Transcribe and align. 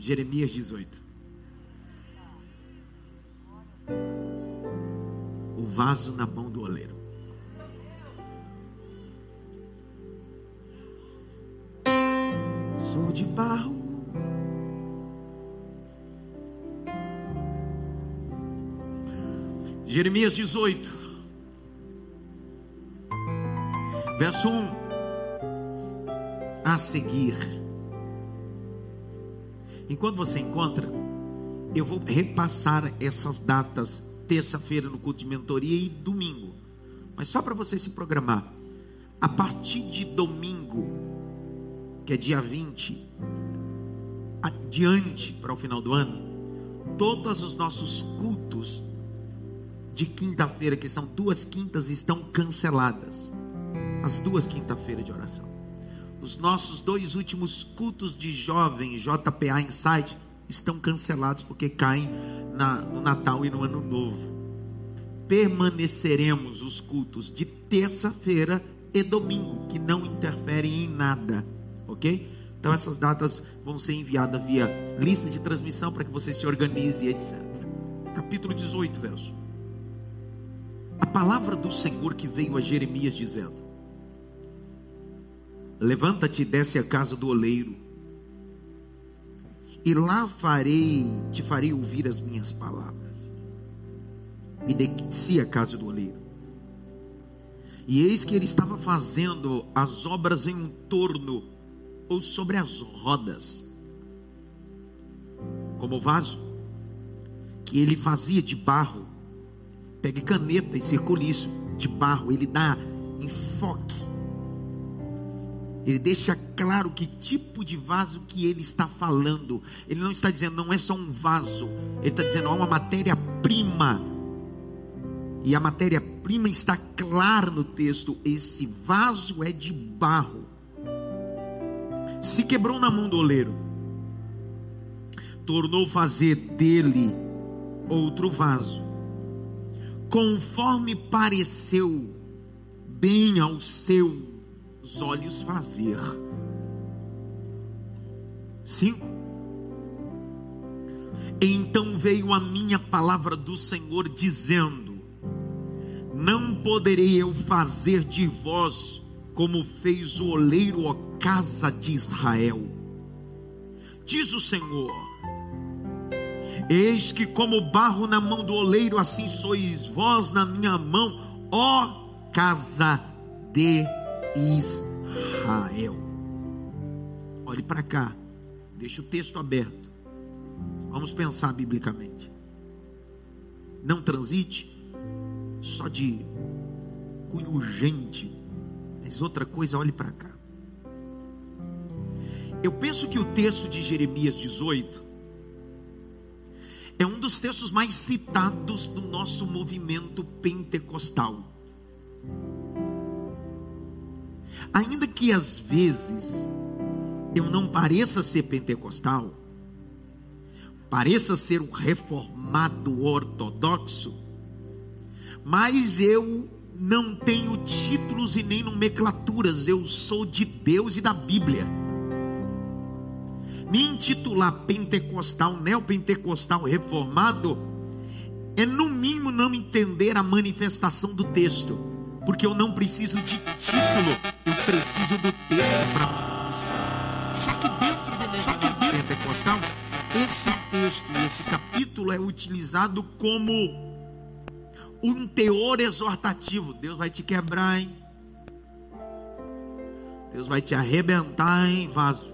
Jeremias 0.00 0.50
18. 0.50 1.02
O 5.58 5.62
vaso 5.66 6.12
na 6.12 6.26
mão 6.26 6.50
do 6.50 6.62
oleiro. 6.62 6.96
Sou 12.76 13.12
de 13.12 13.24
barro. 13.26 13.78
Jeremias 19.86 20.34
18, 20.34 20.90
verso 24.18 24.48
1 24.48 24.68
a 26.64 26.78
seguir. 26.78 27.59
Enquanto 29.90 30.14
você 30.14 30.38
encontra, 30.38 30.88
eu 31.74 31.84
vou 31.84 31.98
repassar 31.98 32.94
essas 33.00 33.40
datas, 33.40 34.00
terça-feira 34.28 34.88
no 34.88 35.00
culto 35.00 35.18
de 35.18 35.26
mentoria 35.26 35.76
e 35.76 35.88
domingo. 35.88 36.54
Mas 37.16 37.26
só 37.26 37.42
para 37.42 37.54
você 37.54 37.76
se 37.76 37.90
programar. 37.90 38.54
A 39.20 39.28
partir 39.28 39.82
de 39.90 40.04
domingo, 40.04 40.86
que 42.06 42.12
é 42.12 42.16
dia 42.16 42.40
20, 42.40 43.04
adiante 44.40 45.32
para 45.32 45.52
o 45.52 45.56
final 45.56 45.82
do 45.82 45.92
ano, 45.92 46.22
todos 46.96 47.42
os 47.42 47.56
nossos 47.56 48.04
cultos 48.20 48.80
de 49.92 50.06
quinta-feira, 50.06 50.76
que 50.76 50.88
são 50.88 51.04
duas 51.04 51.44
quintas, 51.44 51.90
estão 51.90 52.22
canceladas. 52.22 53.32
As 54.04 54.20
duas 54.20 54.46
quinta-feiras 54.46 55.04
de 55.04 55.10
oração. 55.10 55.49
Os 56.20 56.38
nossos 56.38 56.80
dois 56.80 57.14
últimos 57.14 57.64
cultos 57.64 58.16
de 58.16 58.32
jovem, 58.32 58.96
JPA 58.96 59.60
Insight, 59.60 60.16
estão 60.48 60.78
cancelados 60.78 61.42
porque 61.42 61.68
caem 61.68 62.08
na, 62.54 62.76
no 62.76 63.00
Natal 63.00 63.44
e 63.44 63.50
no 63.50 63.62
Ano 63.62 63.80
Novo. 63.80 64.18
Permaneceremos 65.26 66.62
os 66.62 66.80
cultos 66.80 67.32
de 67.32 67.44
terça-feira 67.44 68.62
e 68.92 69.02
domingo, 69.02 69.66
que 69.68 69.78
não 69.78 70.04
interferem 70.04 70.84
em 70.84 70.88
nada, 70.88 71.46
ok? 71.86 72.28
Então 72.58 72.72
essas 72.72 72.98
datas 72.98 73.42
vão 73.64 73.78
ser 73.78 73.94
enviadas 73.94 74.44
via 74.44 74.68
lista 74.98 75.30
de 75.30 75.38
transmissão 75.40 75.92
para 75.92 76.04
que 76.04 76.10
você 76.10 76.32
se 76.32 76.46
organize, 76.46 77.08
etc. 77.08 77.38
Capítulo 78.14 78.52
18, 78.52 79.00
verso 79.00 79.40
a 81.00 81.06
palavra 81.06 81.56
do 81.56 81.72
Senhor 81.72 82.14
que 82.14 82.28
veio 82.28 82.56
a 82.56 82.60
Jeremias 82.60 83.14
dizendo: 83.14 83.54
Levanta-te 85.80 86.42
e 86.42 86.44
desce 86.44 86.78
à 86.78 86.84
casa 86.84 87.16
do 87.16 87.28
oleiro, 87.28 87.74
e 89.82 89.94
lá 89.94 90.28
farei, 90.28 91.06
te 91.32 91.42
farei 91.42 91.72
ouvir 91.72 92.06
as 92.06 92.20
minhas 92.20 92.52
palavras. 92.52 93.16
E 94.68 94.74
desci 94.74 95.40
à 95.40 95.46
casa 95.46 95.78
do 95.78 95.86
oleiro. 95.86 96.20
E 97.88 98.02
eis 98.04 98.22
que 98.22 98.36
ele 98.36 98.44
estava 98.44 98.76
fazendo 98.76 99.64
as 99.74 100.04
obras 100.04 100.46
em 100.46 100.54
um 100.54 100.68
torno, 100.68 101.44
ou 102.10 102.20
sobre 102.20 102.58
as 102.58 102.80
rodas, 102.80 103.64
como 105.78 105.96
o 105.96 106.00
vaso, 106.00 106.38
que 107.64 107.80
ele 107.80 107.96
fazia 107.96 108.42
de 108.42 108.54
barro 108.54 109.10
Pegue 110.02 110.22
caneta 110.22 110.76
e 110.76 110.80
circule 110.80 111.28
isso 111.28 111.50
de 111.76 111.86
barro. 111.86 112.32
Ele 112.32 112.46
dá 112.46 112.76
enfoque. 113.20 114.09
Ele 115.86 115.98
deixa 115.98 116.36
claro 116.56 116.90
que 116.90 117.06
tipo 117.06 117.64
de 117.64 117.76
vaso 117.76 118.20
que 118.28 118.46
ele 118.46 118.60
está 118.60 118.86
falando. 118.86 119.62
Ele 119.88 120.00
não 120.00 120.10
está 120.10 120.30
dizendo, 120.30 120.56
não 120.56 120.72
é 120.72 120.78
só 120.78 120.94
um 120.94 121.10
vaso. 121.10 121.68
Ele 122.00 122.10
está 122.10 122.22
dizendo, 122.22 122.48
há 122.48 122.52
uma 122.52 122.66
matéria-prima. 122.66 124.02
E 125.42 125.54
a 125.54 125.60
matéria-prima 125.60 126.48
está 126.48 126.76
clara 126.76 127.50
no 127.50 127.64
texto. 127.64 128.18
Esse 128.24 128.66
vaso 128.66 129.42
é 129.42 129.50
de 129.50 129.72
barro. 129.72 130.44
Se 132.20 132.44
quebrou 132.44 132.78
na 132.78 132.90
mão 132.90 133.08
do 133.08 133.16
oleiro. 133.16 133.54
Tornou 135.46 135.88
fazer 135.88 136.34
dele 136.36 137.14
outro 137.88 138.30
vaso 138.30 138.90
conforme 140.10 140.96
pareceu 140.96 142.12
bem 142.88 143.38
aos 143.38 143.64
seus 144.90 145.02
olhos 145.02 145.42
fazer. 145.42 145.98
Cinco. 148.64 149.06
Então 151.40 151.96
veio 151.96 152.32
a 152.32 152.40
minha 152.40 152.78
palavra 152.78 153.36
do 153.36 153.56
Senhor 153.56 154.08
dizendo: 154.08 155.00
Não 156.14 156.56
poderei 156.56 157.22
eu 157.22 157.32
fazer 157.32 158.04
de 158.04 158.26
vós 158.26 159.00
como 159.34 159.64
fez 159.64 160.20
o 160.20 160.28
oleiro, 160.30 160.84
ó 160.84 160.94
casa 161.18 161.70
de 161.70 161.92
Israel. 161.92 162.60
Diz 164.04 164.34
o 164.34 164.40
Senhor: 164.40 164.92
Eis 166.68 167.12
que, 167.12 167.26
como 167.26 167.60
barro 167.60 168.06
na 168.06 168.20
mão 168.20 168.44
do 168.44 168.54
oleiro, 168.54 168.98
assim 168.98 169.28
sois 169.28 169.86
vós 169.86 170.30
na 170.30 170.44
minha 170.44 170.76
mão, 170.76 171.48
ó 171.52 172.30
casa 172.32 173.00
de 173.52 173.80
Israel. 173.80 173.99
Olhe 177.44 177.62
para 177.62 177.82
cá, 177.82 178.16
deixa 178.76 179.00
o 179.02 179.04
texto 179.04 179.38
aberto. 179.38 179.90
Vamos 180.88 181.12
pensar 181.12 181.52
biblicamente. 181.52 182.30
Não 183.82 184.00
transite 184.00 184.80
só 185.60 185.88
de 185.88 186.24
cunho 187.28 187.50
urgente, 187.50 188.30
mas 189.02 189.20
outra 189.20 189.44
coisa, 189.44 189.78
olhe 189.78 189.92
para 189.92 190.12
cá. 190.12 190.30
Eu 192.62 192.72
penso 192.72 193.08
que 193.08 193.18
o 193.18 193.24
texto 193.24 193.68
de 193.68 193.82
Jeremias 193.82 194.36
18 194.36 195.02
é 196.98 197.06
um 197.06 197.18
dos 197.18 197.40
textos 197.40 197.70
mais 197.70 197.94
citados 197.94 198.86
do 198.86 199.00
nosso 199.00 199.46
movimento 199.46 200.22
pentecostal. 200.22 201.42
Ainda 204.72 205.06
que 205.06 205.32
às 205.32 205.58
vezes 205.58 206.48
eu 207.34 207.50
não 207.50 207.66
pareça 207.66 208.22
ser 208.22 208.44
pentecostal, 208.44 209.34
pareça 210.88 211.36
ser 211.36 211.60
um 211.60 211.70
reformado 211.70 213.04
ortodoxo, 213.04 214.14
mas 215.44 216.00
eu 216.00 216.48
não 216.74 217.14
tenho 217.14 217.56
títulos 217.58 218.36
e 218.36 218.42
nem 218.42 218.62
nomenclaturas, 218.62 219.68
eu 219.68 219.84
sou 219.86 220.24
de 220.24 220.44
Deus 220.44 220.96
e 220.96 221.00
da 221.00 221.12
Bíblia. 221.12 221.66
Me 223.70 223.82
intitular 223.82 224.52
pentecostal, 224.66 225.60
neopentecostal 225.60 226.62
reformado, 226.62 227.58
é 228.56 228.66
no 228.66 228.88
mínimo 228.88 229.30
não 229.30 229.54
entender 229.54 230.16
a 230.16 230.22
manifestação 230.22 231.14
do 231.14 231.22
texto, 231.22 231.78
porque 232.30 232.46
eu 232.46 232.54
não 232.54 232.70
preciso 232.70 233.20
de 233.22 233.38
título, 233.58 234.16
eu 234.46 234.54
preciso 234.64 235.18
do 235.18 235.32
texto 235.48 235.92
para 235.92 236.06
Só 237.36 237.52
que 237.54 237.68
dentro 237.84 238.28
do 238.28 238.38
só 238.38 238.52
que 238.52 238.68
dentro 238.78 239.08
pentecostal, 239.08 239.58
esse 240.14 240.52
texto, 240.70 241.04
esse 241.26 241.42
capítulo 241.50 242.12
é 242.12 242.20
utilizado 242.20 243.02
como 243.18 243.52
um 245.02 245.26
teor 245.26 245.80
exortativo. 245.80 246.72
Deus 246.72 246.96
vai 246.96 247.10
te 247.10 247.24
quebrar, 247.24 247.80
hein? 247.80 247.90
Deus 250.32 250.46
vai 250.46 250.62
te 250.62 250.72
arrebentar, 250.72 251.68
hein, 251.68 251.90
vaso? 251.92 252.32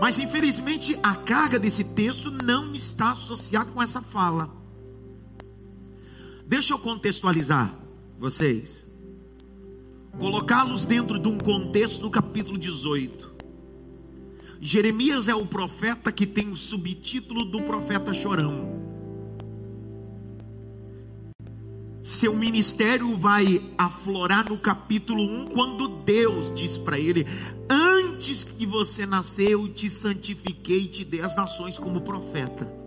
Mas 0.00 0.18
infelizmente 0.18 0.98
a 1.04 1.14
carga 1.14 1.56
desse 1.56 1.84
texto 1.84 2.32
não 2.32 2.74
está 2.74 3.12
associada 3.12 3.70
com 3.70 3.80
essa 3.80 4.02
fala. 4.02 4.61
Deixa 6.52 6.74
eu 6.74 6.78
contextualizar 6.78 7.74
vocês. 8.18 8.84
Colocá-los 10.18 10.84
dentro 10.84 11.18
de 11.18 11.26
um 11.26 11.38
contexto 11.38 12.02
do 12.02 12.10
capítulo 12.10 12.58
18. 12.58 13.32
Jeremias 14.60 15.28
é 15.30 15.34
o 15.34 15.46
profeta 15.46 16.12
que 16.12 16.26
tem 16.26 16.50
o 16.50 16.56
subtítulo 16.56 17.46
do 17.46 17.62
profeta 17.62 18.12
chorão. 18.12 18.70
Seu 22.02 22.36
ministério 22.36 23.16
vai 23.16 23.62
aflorar 23.78 24.50
no 24.50 24.58
capítulo 24.58 25.22
1, 25.22 25.46
quando 25.46 25.88
Deus 26.04 26.52
diz 26.54 26.76
para 26.76 26.98
ele: 26.98 27.26
Antes 27.70 28.44
que 28.44 28.66
você 28.66 29.06
nasceu, 29.06 29.66
te 29.72 29.88
santifiquei 29.88 30.80
e 30.80 30.88
te 30.88 31.02
dei 31.02 31.22
as 31.22 31.34
nações 31.34 31.78
como 31.78 32.02
profeta. 32.02 32.81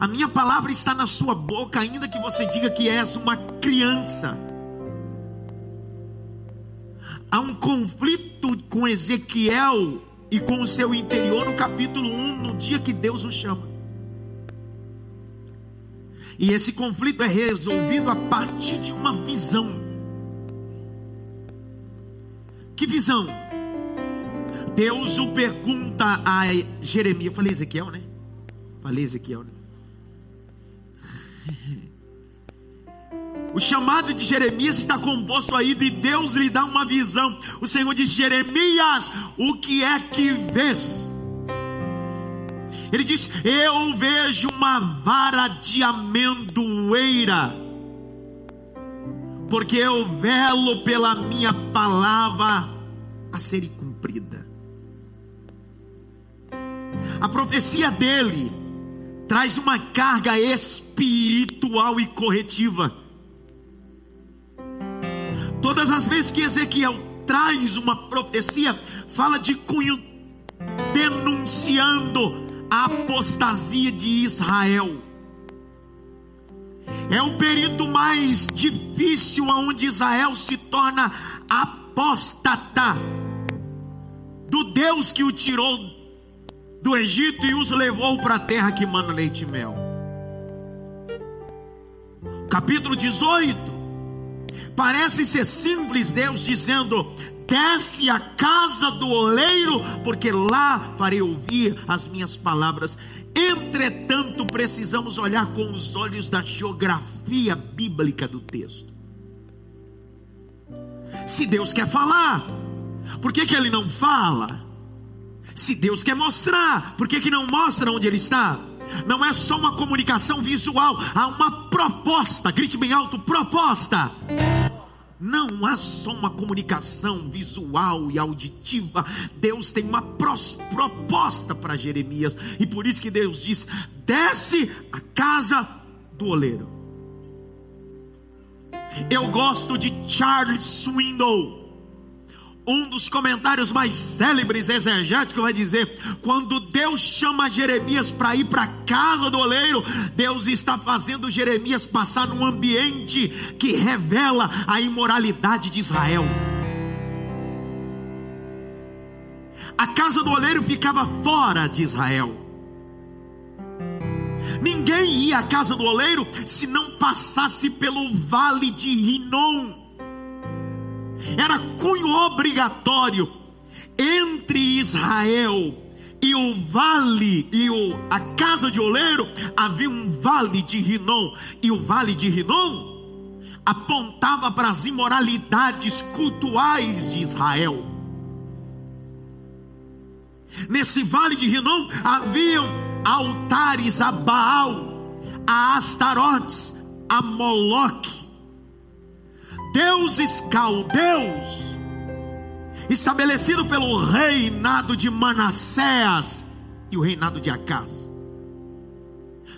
A 0.00 0.08
minha 0.08 0.28
palavra 0.28 0.72
está 0.72 0.94
na 0.94 1.06
sua 1.06 1.34
boca, 1.34 1.80
ainda 1.80 2.08
que 2.08 2.18
você 2.18 2.46
diga 2.46 2.70
que 2.70 2.88
és 2.88 3.16
uma 3.16 3.36
criança. 3.36 4.36
há 7.34 7.40
um 7.40 7.52
conflito 7.52 8.56
com 8.70 8.86
Ezequiel 8.86 10.00
e 10.30 10.38
com 10.38 10.62
o 10.62 10.68
seu 10.68 10.94
interior 10.94 11.44
no 11.46 11.56
capítulo 11.56 12.08
1, 12.08 12.36
no 12.36 12.56
dia 12.56 12.78
que 12.78 12.92
Deus 12.92 13.24
o 13.24 13.32
chama. 13.32 13.66
E 16.38 16.52
esse 16.52 16.72
conflito 16.72 17.24
é 17.24 17.26
resolvido 17.26 18.08
a 18.08 18.14
partir 18.14 18.78
de 18.78 18.92
uma 18.92 19.12
visão. 19.24 19.68
Que 22.76 22.86
visão? 22.86 23.26
Deus 24.76 25.18
o 25.18 25.32
pergunta 25.32 26.04
a 26.24 26.44
Jeremias. 26.80 27.34
Falei 27.34 27.50
Ezequiel, 27.50 27.90
né? 27.90 28.02
Falei 28.80 29.02
Ezequiel, 29.02 29.42
né? 29.42 29.50
O 33.54 33.60
chamado 33.60 34.12
de 34.12 34.24
Jeremias 34.24 34.80
está 34.80 34.98
composto 34.98 35.54
aí 35.54 35.76
de 35.76 35.88
Deus 35.88 36.34
lhe 36.34 36.50
dá 36.50 36.64
uma 36.64 36.84
visão. 36.84 37.38
O 37.60 37.68
Senhor 37.68 37.94
diz: 37.94 38.10
Jeremias, 38.10 39.10
o 39.38 39.54
que 39.54 39.84
é 39.84 40.00
que 40.00 40.32
vês? 40.32 41.06
Ele 42.92 43.04
diz: 43.04 43.30
Eu 43.44 43.94
vejo 43.96 44.48
uma 44.48 44.80
vara 44.80 45.46
de 45.46 45.84
amendoeira, 45.84 47.54
porque 49.48 49.76
eu 49.76 50.04
velo 50.18 50.82
pela 50.82 51.14
minha 51.14 51.54
palavra 51.72 52.68
a 53.32 53.38
ser 53.38 53.68
cumprida. 53.78 54.44
A 57.20 57.28
profecia 57.28 57.88
dele 57.92 58.50
traz 59.28 59.56
uma 59.58 59.78
carga 59.78 60.36
espiritual 60.40 60.83
e 61.02 62.06
corretiva. 62.14 62.94
Todas 65.60 65.90
as 65.90 66.06
vezes 66.06 66.30
que 66.30 66.42
Ezequiel 66.42 66.94
traz 67.26 67.76
uma 67.76 67.96
profecia, 68.08 68.74
fala 69.08 69.38
de 69.38 69.54
cunho 69.54 69.98
denunciando 70.92 72.44
a 72.70 72.84
apostasia 72.84 73.90
de 73.90 74.24
Israel. 74.24 75.02
É 77.10 77.22
o 77.22 77.36
período 77.36 77.88
mais 77.88 78.46
difícil 78.46 79.46
onde 79.48 79.86
Israel 79.86 80.34
se 80.34 80.56
torna 80.56 81.12
apóstata 81.48 82.96
do 84.48 84.64
Deus 84.64 85.12
que 85.12 85.24
o 85.24 85.32
tirou 85.32 85.78
do 86.82 86.96
Egito 86.96 87.44
e 87.46 87.54
os 87.54 87.70
levou 87.70 88.18
para 88.18 88.34
a 88.34 88.38
terra 88.38 88.72
que 88.72 88.84
manda 88.84 89.12
leite 89.12 89.44
e 89.44 89.46
mel. 89.46 89.83
Capítulo 92.48 92.94
18 92.94 93.74
Parece 94.76 95.24
ser 95.24 95.44
simples 95.44 96.10
Deus 96.10 96.44
dizendo: 96.44 97.12
desce 97.46 98.10
a 98.10 98.18
casa 98.18 98.90
do 98.92 99.08
oleiro, 99.08 99.80
porque 100.02 100.32
lá 100.32 100.94
farei 100.98 101.22
ouvir 101.22 101.78
as 101.86 102.06
minhas 102.08 102.36
palavras. 102.36 102.98
Entretanto, 103.34 104.46
precisamos 104.46 105.18
olhar 105.18 105.46
com 105.52 105.70
os 105.72 105.96
olhos 105.96 106.28
da 106.28 106.42
geografia 106.42 107.54
bíblica 107.54 108.28
do 108.28 108.40
texto. 108.40 108.92
Se 111.26 111.46
Deus 111.46 111.72
quer 111.72 111.88
falar, 111.88 112.44
por 113.20 113.32
que, 113.32 113.46
que 113.46 113.54
ele 113.54 113.70
não 113.70 113.88
fala? 113.88 114.64
Se 115.54 115.76
Deus 115.76 116.02
quer 116.02 116.16
mostrar, 116.16 116.96
por 116.96 117.06
que, 117.06 117.20
que 117.20 117.30
não 117.30 117.46
mostra 117.46 117.90
onde 117.90 118.06
ele 118.06 118.16
está? 118.16 118.58
Não 119.06 119.24
é 119.24 119.32
só 119.32 119.56
uma 119.56 119.76
comunicação 119.76 120.42
visual, 120.42 120.96
há 121.14 121.26
uma 121.26 121.68
proposta, 121.68 122.50
grite 122.50 122.76
bem 122.76 122.92
alto: 122.92 123.18
proposta. 123.18 124.10
Não 125.20 125.64
há 125.64 125.76
só 125.76 126.12
uma 126.12 126.28
comunicação 126.28 127.30
visual 127.30 128.10
e 128.10 128.18
auditiva. 128.18 129.06
Deus 129.36 129.72
tem 129.72 129.84
uma 129.84 130.02
proposta 130.02 131.54
para 131.54 131.76
Jeremias. 131.76 132.36
E 132.58 132.66
por 132.66 132.86
isso 132.86 133.00
que 133.00 133.10
Deus 133.10 133.42
diz: 133.42 133.66
desce 134.04 134.70
a 134.92 135.00
casa 135.14 135.66
do 136.12 136.26
oleiro. 136.26 136.68
Eu 139.10 139.28
gosto 139.30 139.78
de 139.78 139.92
Charles 140.08 140.62
Swindoll 140.62 141.63
um 142.66 142.88
dos 142.88 143.08
comentários 143.08 143.70
mais 143.70 143.94
célebres 143.94 144.68
exegéticos 144.68 145.42
vai 145.42 145.52
dizer: 145.52 146.18
quando 146.22 146.60
Deus 146.60 147.00
chama 147.00 147.50
Jeremias 147.50 148.10
para 148.10 148.34
ir 148.34 148.44
para 148.46 148.62
a 148.62 148.68
casa 148.84 149.30
do 149.30 149.38
oleiro, 149.38 149.84
Deus 150.14 150.46
está 150.46 150.78
fazendo 150.78 151.30
Jeremias 151.30 151.84
passar 151.84 152.26
num 152.26 152.44
ambiente 152.44 153.28
que 153.58 153.76
revela 153.76 154.50
a 154.66 154.80
imoralidade 154.80 155.68
de 155.68 155.78
Israel. 155.78 156.24
A 159.76 159.88
casa 159.88 160.22
do 160.22 160.30
oleiro 160.30 160.62
ficava 160.62 161.06
fora 161.22 161.66
de 161.66 161.82
Israel. 161.82 162.40
Ninguém 164.62 165.26
ia 165.26 165.38
à 165.38 165.42
casa 165.42 165.76
do 165.76 165.84
oleiro 165.84 166.26
se 166.46 166.66
não 166.66 166.92
passasse 166.92 167.68
pelo 167.70 168.14
vale 168.14 168.70
de 168.70 168.88
Rinom 168.88 169.83
era 171.36 171.58
cunho 171.78 172.08
obrigatório 172.08 173.30
entre 173.98 174.58
Israel 174.58 175.84
e 176.22 176.34
o 176.34 176.54
vale 176.54 177.48
e 177.52 177.68
o, 177.68 177.94
a 178.10 178.18
casa 178.34 178.70
de 178.70 178.80
oleiro 178.80 179.28
havia 179.56 179.90
um 179.90 180.10
vale 180.20 180.62
de 180.62 180.78
Rinom 180.78 181.34
e 181.62 181.70
o 181.70 181.80
vale 181.80 182.14
de 182.14 182.30
Rinom 182.30 182.94
apontava 183.64 184.50
para 184.50 184.68
as 184.68 184.84
imoralidades 184.84 186.02
cultuais 186.14 187.12
de 187.12 187.22
Israel. 187.22 187.84
Nesse 190.68 191.02
vale 191.02 191.34
de 191.34 191.48
Rinom 191.48 191.88
haviam 192.02 192.66
altares 193.04 194.00
a 194.00 194.12
Baal, 194.12 195.20
a 195.46 195.76
Astarotes, 195.76 196.74
a 197.08 197.20
Moloque, 197.20 198.23
deuses 199.74 200.40
caldeus, 200.52 201.76
estabelecido 202.88 203.66
pelo 203.66 204.04
reinado 204.04 204.96
de 204.96 205.10
Manassés 205.10 206.46
e 206.92 206.96
o 206.96 207.00
reinado 207.00 207.40
de 207.40 207.50
Acas. 207.50 207.90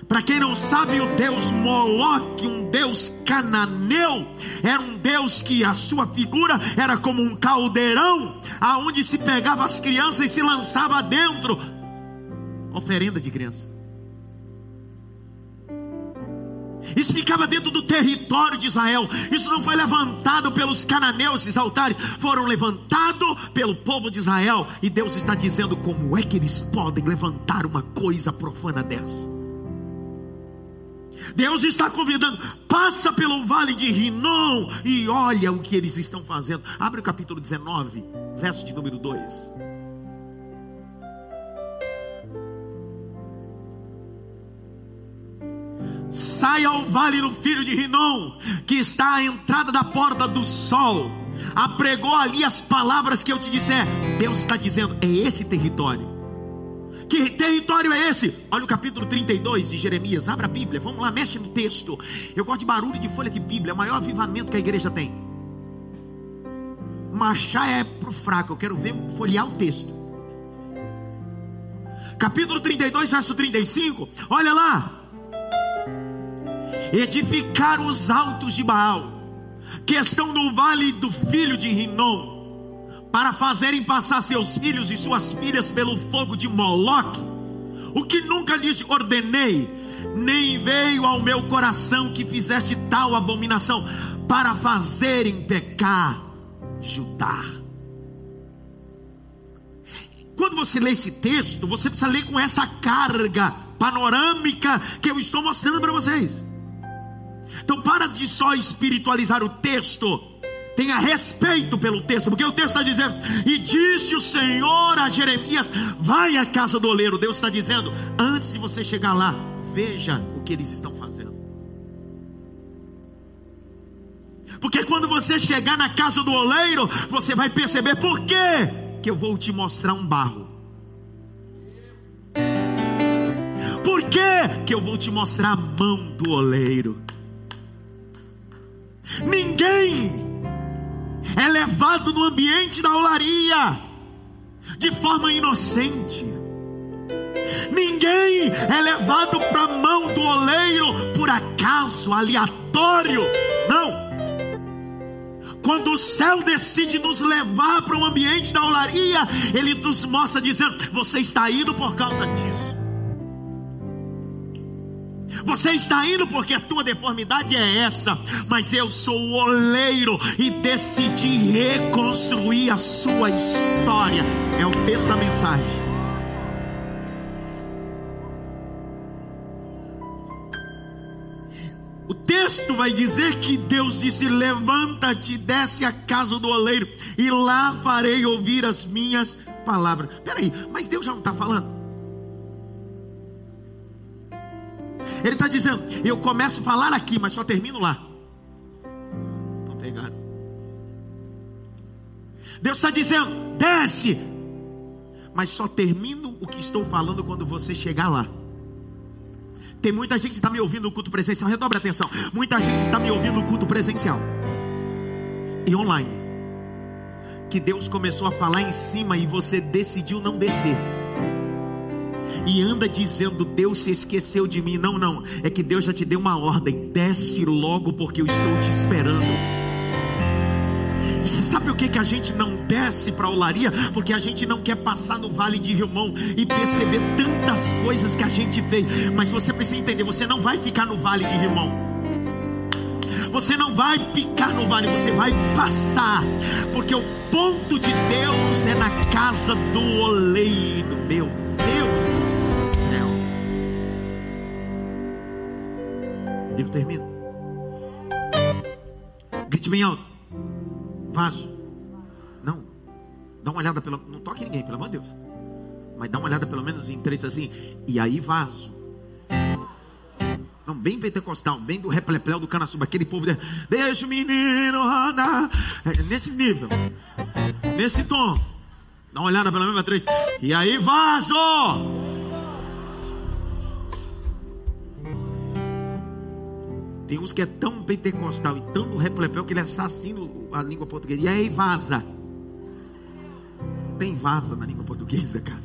Para 0.08 0.22
quem 0.22 0.40
não 0.40 0.56
sabe, 0.56 1.00
o 1.00 1.16
deus 1.16 1.52
Moloque, 1.52 2.46
um 2.46 2.70
deus 2.70 3.12
cananeu, 3.26 4.26
era 4.62 4.80
um 4.80 4.96
deus 4.96 5.42
que 5.42 5.62
a 5.62 5.74
sua 5.74 6.06
figura 6.06 6.58
era 6.78 6.96
como 6.96 7.20
um 7.20 7.36
caldeirão, 7.36 8.40
aonde 8.58 9.04
se 9.04 9.18
pegava 9.18 9.64
as 9.64 9.80
crianças 9.80 10.30
e 10.30 10.32
se 10.32 10.40
lançava 10.40 11.02
dentro. 11.02 11.58
Oferenda 12.72 13.20
de 13.20 13.30
criança. 13.30 13.75
Isso 16.96 17.12
ficava 17.12 17.46
dentro 17.46 17.70
do 17.70 17.82
território 17.82 18.56
de 18.56 18.66
Israel. 18.66 19.08
Isso 19.30 19.50
não 19.50 19.62
foi 19.62 19.76
levantado 19.76 20.50
pelos 20.50 20.84
cananeus, 20.84 21.42
esses 21.42 21.56
altares 21.58 21.96
foram 22.18 22.46
levantados 22.46 23.36
pelo 23.52 23.76
povo 23.76 24.10
de 24.10 24.18
Israel. 24.18 24.66
E 24.82 24.88
Deus 24.88 25.14
está 25.14 25.34
dizendo 25.34 25.76
como 25.76 26.16
é 26.16 26.22
que 26.22 26.38
eles 26.38 26.58
podem 26.58 27.04
levantar 27.04 27.66
uma 27.66 27.82
coisa 27.82 28.32
profana 28.32 28.82
dessa. 28.82 29.36
Deus 31.34 31.64
está 31.64 31.90
convidando, 31.90 32.38
passa 32.68 33.12
pelo 33.12 33.44
vale 33.44 33.74
de 33.74 33.90
Rinom 33.90 34.70
e 34.84 35.08
olha 35.08 35.52
o 35.52 35.58
que 35.58 35.76
eles 35.76 35.96
estão 35.96 36.22
fazendo. 36.22 36.62
Abre 36.78 37.00
o 37.00 37.02
capítulo 37.02 37.40
19, 37.40 38.04
verso 38.38 38.64
de 38.64 38.72
número 38.72 38.98
2. 38.98 39.65
Saia 46.16 46.70
ao 46.70 46.86
vale 46.86 47.20
do 47.20 47.30
filho 47.30 47.62
de 47.62 47.74
Rinom, 47.74 48.38
que 48.66 48.76
está 48.76 49.16
à 49.16 49.22
entrada 49.22 49.70
da 49.70 49.84
porta 49.84 50.26
do 50.26 50.42
sol. 50.42 51.10
Apregou 51.54 52.14
ali 52.14 52.42
as 52.42 52.58
palavras 52.58 53.22
que 53.22 53.30
eu 53.30 53.38
te 53.38 53.50
disser. 53.50 53.84
Deus 54.18 54.38
está 54.38 54.56
dizendo: 54.56 54.96
é 55.02 55.06
esse 55.06 55.44
território. 55.44 56.08
Que 57.06 57.28
território 57.28 57.92
é 57.92 58.08
esse? 58.08 58.34
Olha 58.50 58.64
o 58.64 58.66
capítulo 58.66 59.04
32 59.04 59.68
de 59.68 59.76
Jeremias. 59.76 60.26
Abra 60.26 60.46
a 60.46 60.48
Bíblia, 60.48 60.80
vamos 60.80 61.02
lá, 61.02 61.10
mexe 61.10 61.38
no 61.38 61.48
texto. 61.48 62.00
Eu 62.34 62.46
gosto 62.46 62.60
de 62.60 62.66
barulho 62.66 62.98
de 62.98 63.10
folha 63.10 63.28
de 63.28 63.38
Bíblia, 63.38 63.72
é 63.72 63.74
o 63.74 63.76
maior 63.76 63.96
avivamento 63.96 64.50
que 64.50 64.56
a 64.56 64.60
igreja 64.60 64.90
tem. 64.90 65.14
Marchar 67.12 67.68
é 67.68 67.84
pro 67.84 68.10
fraco, 68.10 68.54
eu 68.54 68.56
quero 68.56 68.74
ver 68.74 68.94
folhear 69.18 69.46
o 69.46 69.52
texto. 69.56 69.92
Capítulo 72.18 72.58
32, 72.58 73.10
verso 73.10 73.34
35. 73.34 74.08
Olha 74.30 74.54
lá 74.54 74.95
edificar 76.92 77.80
os 77.80 78.10
altos 78.10 78.54
de 78.54 78.62
Baal, 78.62 79.12
que 79.84 79.94
estão 79.94 80.32
no 80.32 80.54
vale 80.54 80.92
do 80.92 81.10
filho 81.10 81.56
de 81.56 81.68
Rinom, 81.68 82.36
para 83.12 83.32
fazerem 83.32 83.82
passar 83.82 84.22
seus 84.22 84.58
filhos 84.58 84.90
e 84.90 84.96
suas 84.96 85.32
filhas 85.34 85.70
pelo 85.70 85.96
fogo 85.96 86.36
de 86.36 86.48
Moloque, 86.48 87.20
o 87.94 88.04
que 88.04 88.20
nunca 88.22 88.56
lhes 88.56 88.84
ordenei, 88.88 89.68
nem 90.14 90.58
veio 90.58 91.04
ao 91.06 91.20
meu 91.20 91.44
coração 91.44 92.12
que 92.12 92.24
fizeste 92.24 92.76
tal 92.90 93.14
abominação, 93.14 93.86
para 94.28 94.54
fazerem 94.54 95.42
pecar 95.44 96.20
Judá. 96.80 97.56
você 100.66 100.80
lê 100.80 100.90
esse 100.90 101.12
texto, 101.12 101.66
você 101.66 101.88
precisa 101.88 102.10
ler 102.10 102.24
com 102.26 102.40
essa 102.40 102.66
carga 102.66 103.50
panorâmica 103.78 104.80
que 105.00 105.10
eu 105.10 105.18
estou 105.18 105.42
mostrando 105.42 105.80
para 105.80 105.92
vocês. 105.92 106.45
Então, 107.66 107.82
para 107.82 108.06
de 108.06 108.28
só 108.28 108.54
espiritualizar 108.54 109.42
o 109.42 109.48
texto, 109.48 110.22
tenha 110.76 111.00
respeito 111.00 111.76
pelo 111.76 112.00
texto, 112.00 112.30
porque 112.30 112.44
o 112.44 112.52
texto 112.52 112.68
está 112.68 112.82
dizendo: 112.84 113.16
E 113.44 113.58
disse 113.58 114.14
o 114.14 114.20
Senhor 114.20 114.96
a 114.96 115.10
Jeremias: 115.10 115.72
Vai 115.98 116.36
à 116.36 116.46
casa 116.46 116.78
do 116.78 116.86
oleiro. 116.86 117.18
Deus 117.18 117.38
está 117.38 117.50
dizendo: 117.50 117.92
Antes 118.16 118.52
de 118.52 118.58
você 118.60 118.84
chegar 118.84 119.14
lá, 119.14 119.34
veja 119.74 120.24
o 120.36 120.42
que 120.42 120.52
eles 120.52 120.72
estão 120.72 120.96
fazendo. 120.96 121.34
Porque 124.60 124.84
quando 124.84 125.08
você 125.08 125.40
chegar 125.40 125.76
na 125.76 125.88
casa 125.88 126.22
do 126.22 126.32
oleiro, 126.32 126.88
você 127.10 127.34
vai 127.34 127.50
perceber 127.50 127.96
por 127.96 128.20
quê 128.20 128.70
que 129.02 129.10
eu 129.10 129.16
vou 129.16 129.36
te 129.36 129.52
mostrar 129.52 129.92
um 129.92 130.06
barro. 130.06 130.46
Por 133.82 134.04
quê 134.04 134.62
que 134.64 134.72
eu 134.72 134.80
vou 134.80 134.96
te 134.96 135.10
mostrar 135.10 135.54
a 135.54 135.56
mão 135.56 136.12
do 136.16 136.30
oleiro? 136.30 137.04
Ninguém 139.24 140.12
é 141.36 141.48
levado 141.48 142.12
no 142.12 142.24
ambiente 142.24 142.82
da 142.82 142.94
olaria 142.94 143.78
de 144.78 144.90
forma 144.90 145.32
inocente. 145.32 146.24
Ninguém 147.70 148.48
é 148.48 148.82
levado 148.82 149.38
para 149.38 149.62
a 149.62 149.68
mão 149.68 150.12
do 150.12 150.20
oleiro 150.20 151.12
por 151.14 151.30
acaso, 151.30 152.12
aleatório. 152.12 153.22
Não. 153.68 154.06
Quando 155.62 155.92
o 155.92 155.96
céu 155.96 156.42
decide 156.42 156.98
nos 156.98 157.20
levar 157.20 157.82
para 157.82 157.96
o 157.96 158.04
ambiente 158.04 158.52
da 158.52 158.64
olaria, 158.64 159.20
ele 159.54 159.74
nos 159.74 160.04
mostra 160.04 160.40
dizendo: 160.40 160.76
Você 160.92 161.20
está 161.20 161.50
indo 161.50 161.74
por 161.74 161.94
causa 161.94 162.26
disso. 162.26 162.75
Você 165.46 165.70
está 165.70 166.04
indo 166.04 166.26
porque 166.26 166.54
a 166.54 166.60
tua 166.60 166.82
deformidade 166.82 167.54
é 167.54 167.78
essa, 167.78 168.18
mas 168.48 168.72
eu 168.72 168.90
sou 168.90 169.16
o 169.16 169.32
oleiro 169.34 170.18
e 170.36 170.50
decidi 170.50 171.36
reconstruir 171.38 172.70
a 172.70 172.76
sua 172.76 173.30
história. 173.30 174.24
É 174.58 174.66
o 174.66 174.70
texto 174.84 175.06
da 175.06 175.16
mensagem. 175.16 175.64
O 182.08 182.14
texto 182.14 182.74
vai 182.74 182.92
dizer 182.92 183.36
que 183.36 183.56
Deus 183.56 184.00
disse: 184.00 184.28
Levanta-te, 184.28 185.38
desce 185.38 185.84
à 185.84 185.92
casa 185.92 186.40
do 186.40 186.48
oleiro, 186.48 186.88
e 187.16 187.30
lá 187.30 187.72
farei 187.84 188.26
ouvir 188.26 188.64
as 188.64 188.84
minhas 188.84 189.38
palavras. 189.64 190.10
Peraí, 190.24 190.52
mas 190.72 190.88
Deus 190.88 191.06
já 191.06 191.12
não 191.12 191.20
está 191.20 191.32
falando? 191.32 191.75
Ele 195.26 195.34
está 195.34 195.48
dizendo: 195.48 195.82
Eu 196.04 196.16
começo 196.18 196.60
a 196.60 196.62
falar 196.62 196.92
aqui, 196.92 197.18
mas 197.18 197.32
só 197.32 197.42
termino 197.42 197.80
lá. 197.80 198.00
Não 199.66 199.76
pegaram. 199.76 200.14
Deus 202.62 202.78
está 202.78 202.90
dizendo: 202.90 203.56
Desce, 203.58 204.16
mas 205.34 205.50
só 205.50 205.66
termino 205.66 206.36
o 206.40 206.46
que 206.46 206.60
estou 206.60 206.84
falando 206.84 207.24
quando 207.24 207.44
você 207.44 207.74
chegar 207.74 208.08
lá. 208.08 208.26
Tem 209.82 209.90
muita 209.90 210.16
gente 210.16 210.30
que 210.30 210.36
está 210.36 210.48
me 210.48 210.60
ouvindo 210.60 210.84
no 210.84 210.92
culto 210.92 211.10
presencial. 211.10 211.50
Redobre 211.50 211.76
a 211.76 211.80
atenção. 211.80 212.08
Muita 212.32 212.60
gente 212.60 212.78
está 212.78 213.00
me 213.00 213.10
ouvindo 213.10 213.40
no 213.40 213.44
culto 213.44 213.66
presencial 213.66 214.20
e 215.66 215.74
online. 215.74 216.08
Que 217.50 217.58
Deus 217.58 217.88
começou 217.88 218.28
a 218.28 218.32
falar 218.32 218.62
em 218.62 218.72
cima 218.72 219.16
e 219.16 219.26
você 219.26 219.60
decidiu 219.60 220.20
não 220.20 220.38
descer 220.38 220.76
e 222.46 222.62
anda 222.62 222.88
dizendo: 222.88 223.44
Deus 223.44 223.78
se 223.78 223.90
esqueceu 223.90 224.46
de 224.46 224.62
mim. 224.62 224.78
Não, 224.78 224.98
não, 224.98 225.22
é 225.42 225.50
que 225.50 225.62
Deus 225.62 225.84
já 225.84 225.92
te 225.92 226.04
deu 226.04 226.18
uma 226.18 226.38
ordem: 226.38 226.90
desce 226.92 227.44
logo, 227.44 227.92
porque 227.92 228.22
eu 228.22 228.26
estou 228.26 228.60
te 228.60 228.70
esperando. 228.70 229.26
Você 231.22 231.42
sabe 231.42 231.70
o 231.70 231.74
que, 231.74 231.88
que 231.88 231.98
a 231.98 232.04
gente 232.04 232.32
não 232.32 232.54
desce 232.68 233.10
para 233.10 233.26
a 233.26 233.30
olaria? 233.30 233.72
Porque 233.92 234.12
a 234.12 234.18
gente 234.18 234.46
não 234.46 234.62
quer 234.62 234.76
passar 234.76 235.18
no 235.18 235.28
vale 235.28 235.58
de 235.58 235.74
Rimão 235.74 236.14
e 236.36 236.46
perceber 236.46 237.00
tantas 237.16 237.72
coisas 237.84 238.14
que 238.14 238.22
a 238.22 238.28
gente 238.28 238.62
fez. 238.62 239.10
Mas 239.10 239.30
você 239.30 239.52
precisa 239.52 239.80
entender: 239.80 240.04
você 240.04 240.26
não 240.26 240.40
vai 240.40 240.56
ficar 240.56 240.86
no 240.86 240.96
vale 240.96 241.24
de 241.24 241.34
Rimão. 241.34 241.86
Você 243.32 243.56
não 243.56 243.74
vai 243.74 243.98
ficar 244.14 244.54
no 244.54 244.66
vale, 244.68 244.86
você 244.86 245.10
vai 245.10 245.32
passar, 245.54 246.22
porque 246.72 246.94
o 246.94 247.02
ponto 247.30 247.78
de 247.78 247.92
Deus 247.92 248.66
é 248.66 248.74
na 248.74 248.88
casa 249.06 249.54
do 249.54 249.80
oleiro, 249.80 250.96
meu 251.08 251.45
Eu 256.58 256.68
termino. 256.68 257.04
Grite 259.48 259.70
bem 259.70 259.82
alto. 259.82 260.02
Vaso. 261.12 261.48
Não. 262.42 262.64
Dá 263.42 263.50
uma 263.50 263.60
olhada 263.60 263.80
pelo. 263.80 264.00
Não 264.08 264.20
toque 264.20 264.44
ninguém, 264.44 264.62
pelo 264.62 264.76
amor 264.76 264.88
de 264.88 264.98
Deus. 264.98 265.14
Mas 265.98 266.10
dá 266.10 266.18
uma 266.18 266.28
olhada 266.28 266.46
pelo 266.46 266.62
menos 266.62 266.90
em 266.90 267.00
três 267.00 267.24
assim. 267.24 267.50
E 267.86 267.98
aí, 268.00 268.20
vaso. 268.20 268.74
Não, 270.66 270.74
bem 270.74 270.98
pentecostal, 270.98 271.60
bem 271.60 271.78
do 271.78 271.88
replepleu 271.88 272.40
do 272.40 272.48
Canasuba, 272.48 272.84
aquele 272.84 273.04
povo 273.04 273.24
de, 273.24 273.38
deixa 273.70 274.04
o 274.04 274.08
menino 274.08 274.82
rodar. 274.82 275.48
É, 275.84 276.02
nesse 276.02 276.30
nível, 276.32 276.68
nesse 277.76 278.02
tom. 278.02 278.36
Dá 279.12 279.20
uma 279.20 279.28
olhada 279.28 279.52
pelo 279.52 279.64
menos 279.64 279.82
três. 279.84 280.04
E 280.42 280.52
aí, 280.52 280.76
vaso! 280.76 281.34
Tem 287.16 287.24
uns 287.24 287.32
que 287.32 287.40
é 287.40 287.46
tão 287.46 287.82
pentecostal 287.82 288.58
e 288.58 288.60
tão 288.72 288.90
do 288.90 288.98
replepel 288.98 289.42
que 289.42 289.54
ele 289.54 289.60
assassina 289.60 290.20
a 290.52 290.62
língua 290.62 290.86
portuguesa. 290.86 291.22
E 291.22 291.26
aí 291.26 291.48
vaza. 291.48 292.04
Tem 293.98 294.14
vaza 294.14 294.54
na 294.54 294.66
língua 294.66 294.84
portuguesa, 294.84 295.40
cara. 295.40 295.62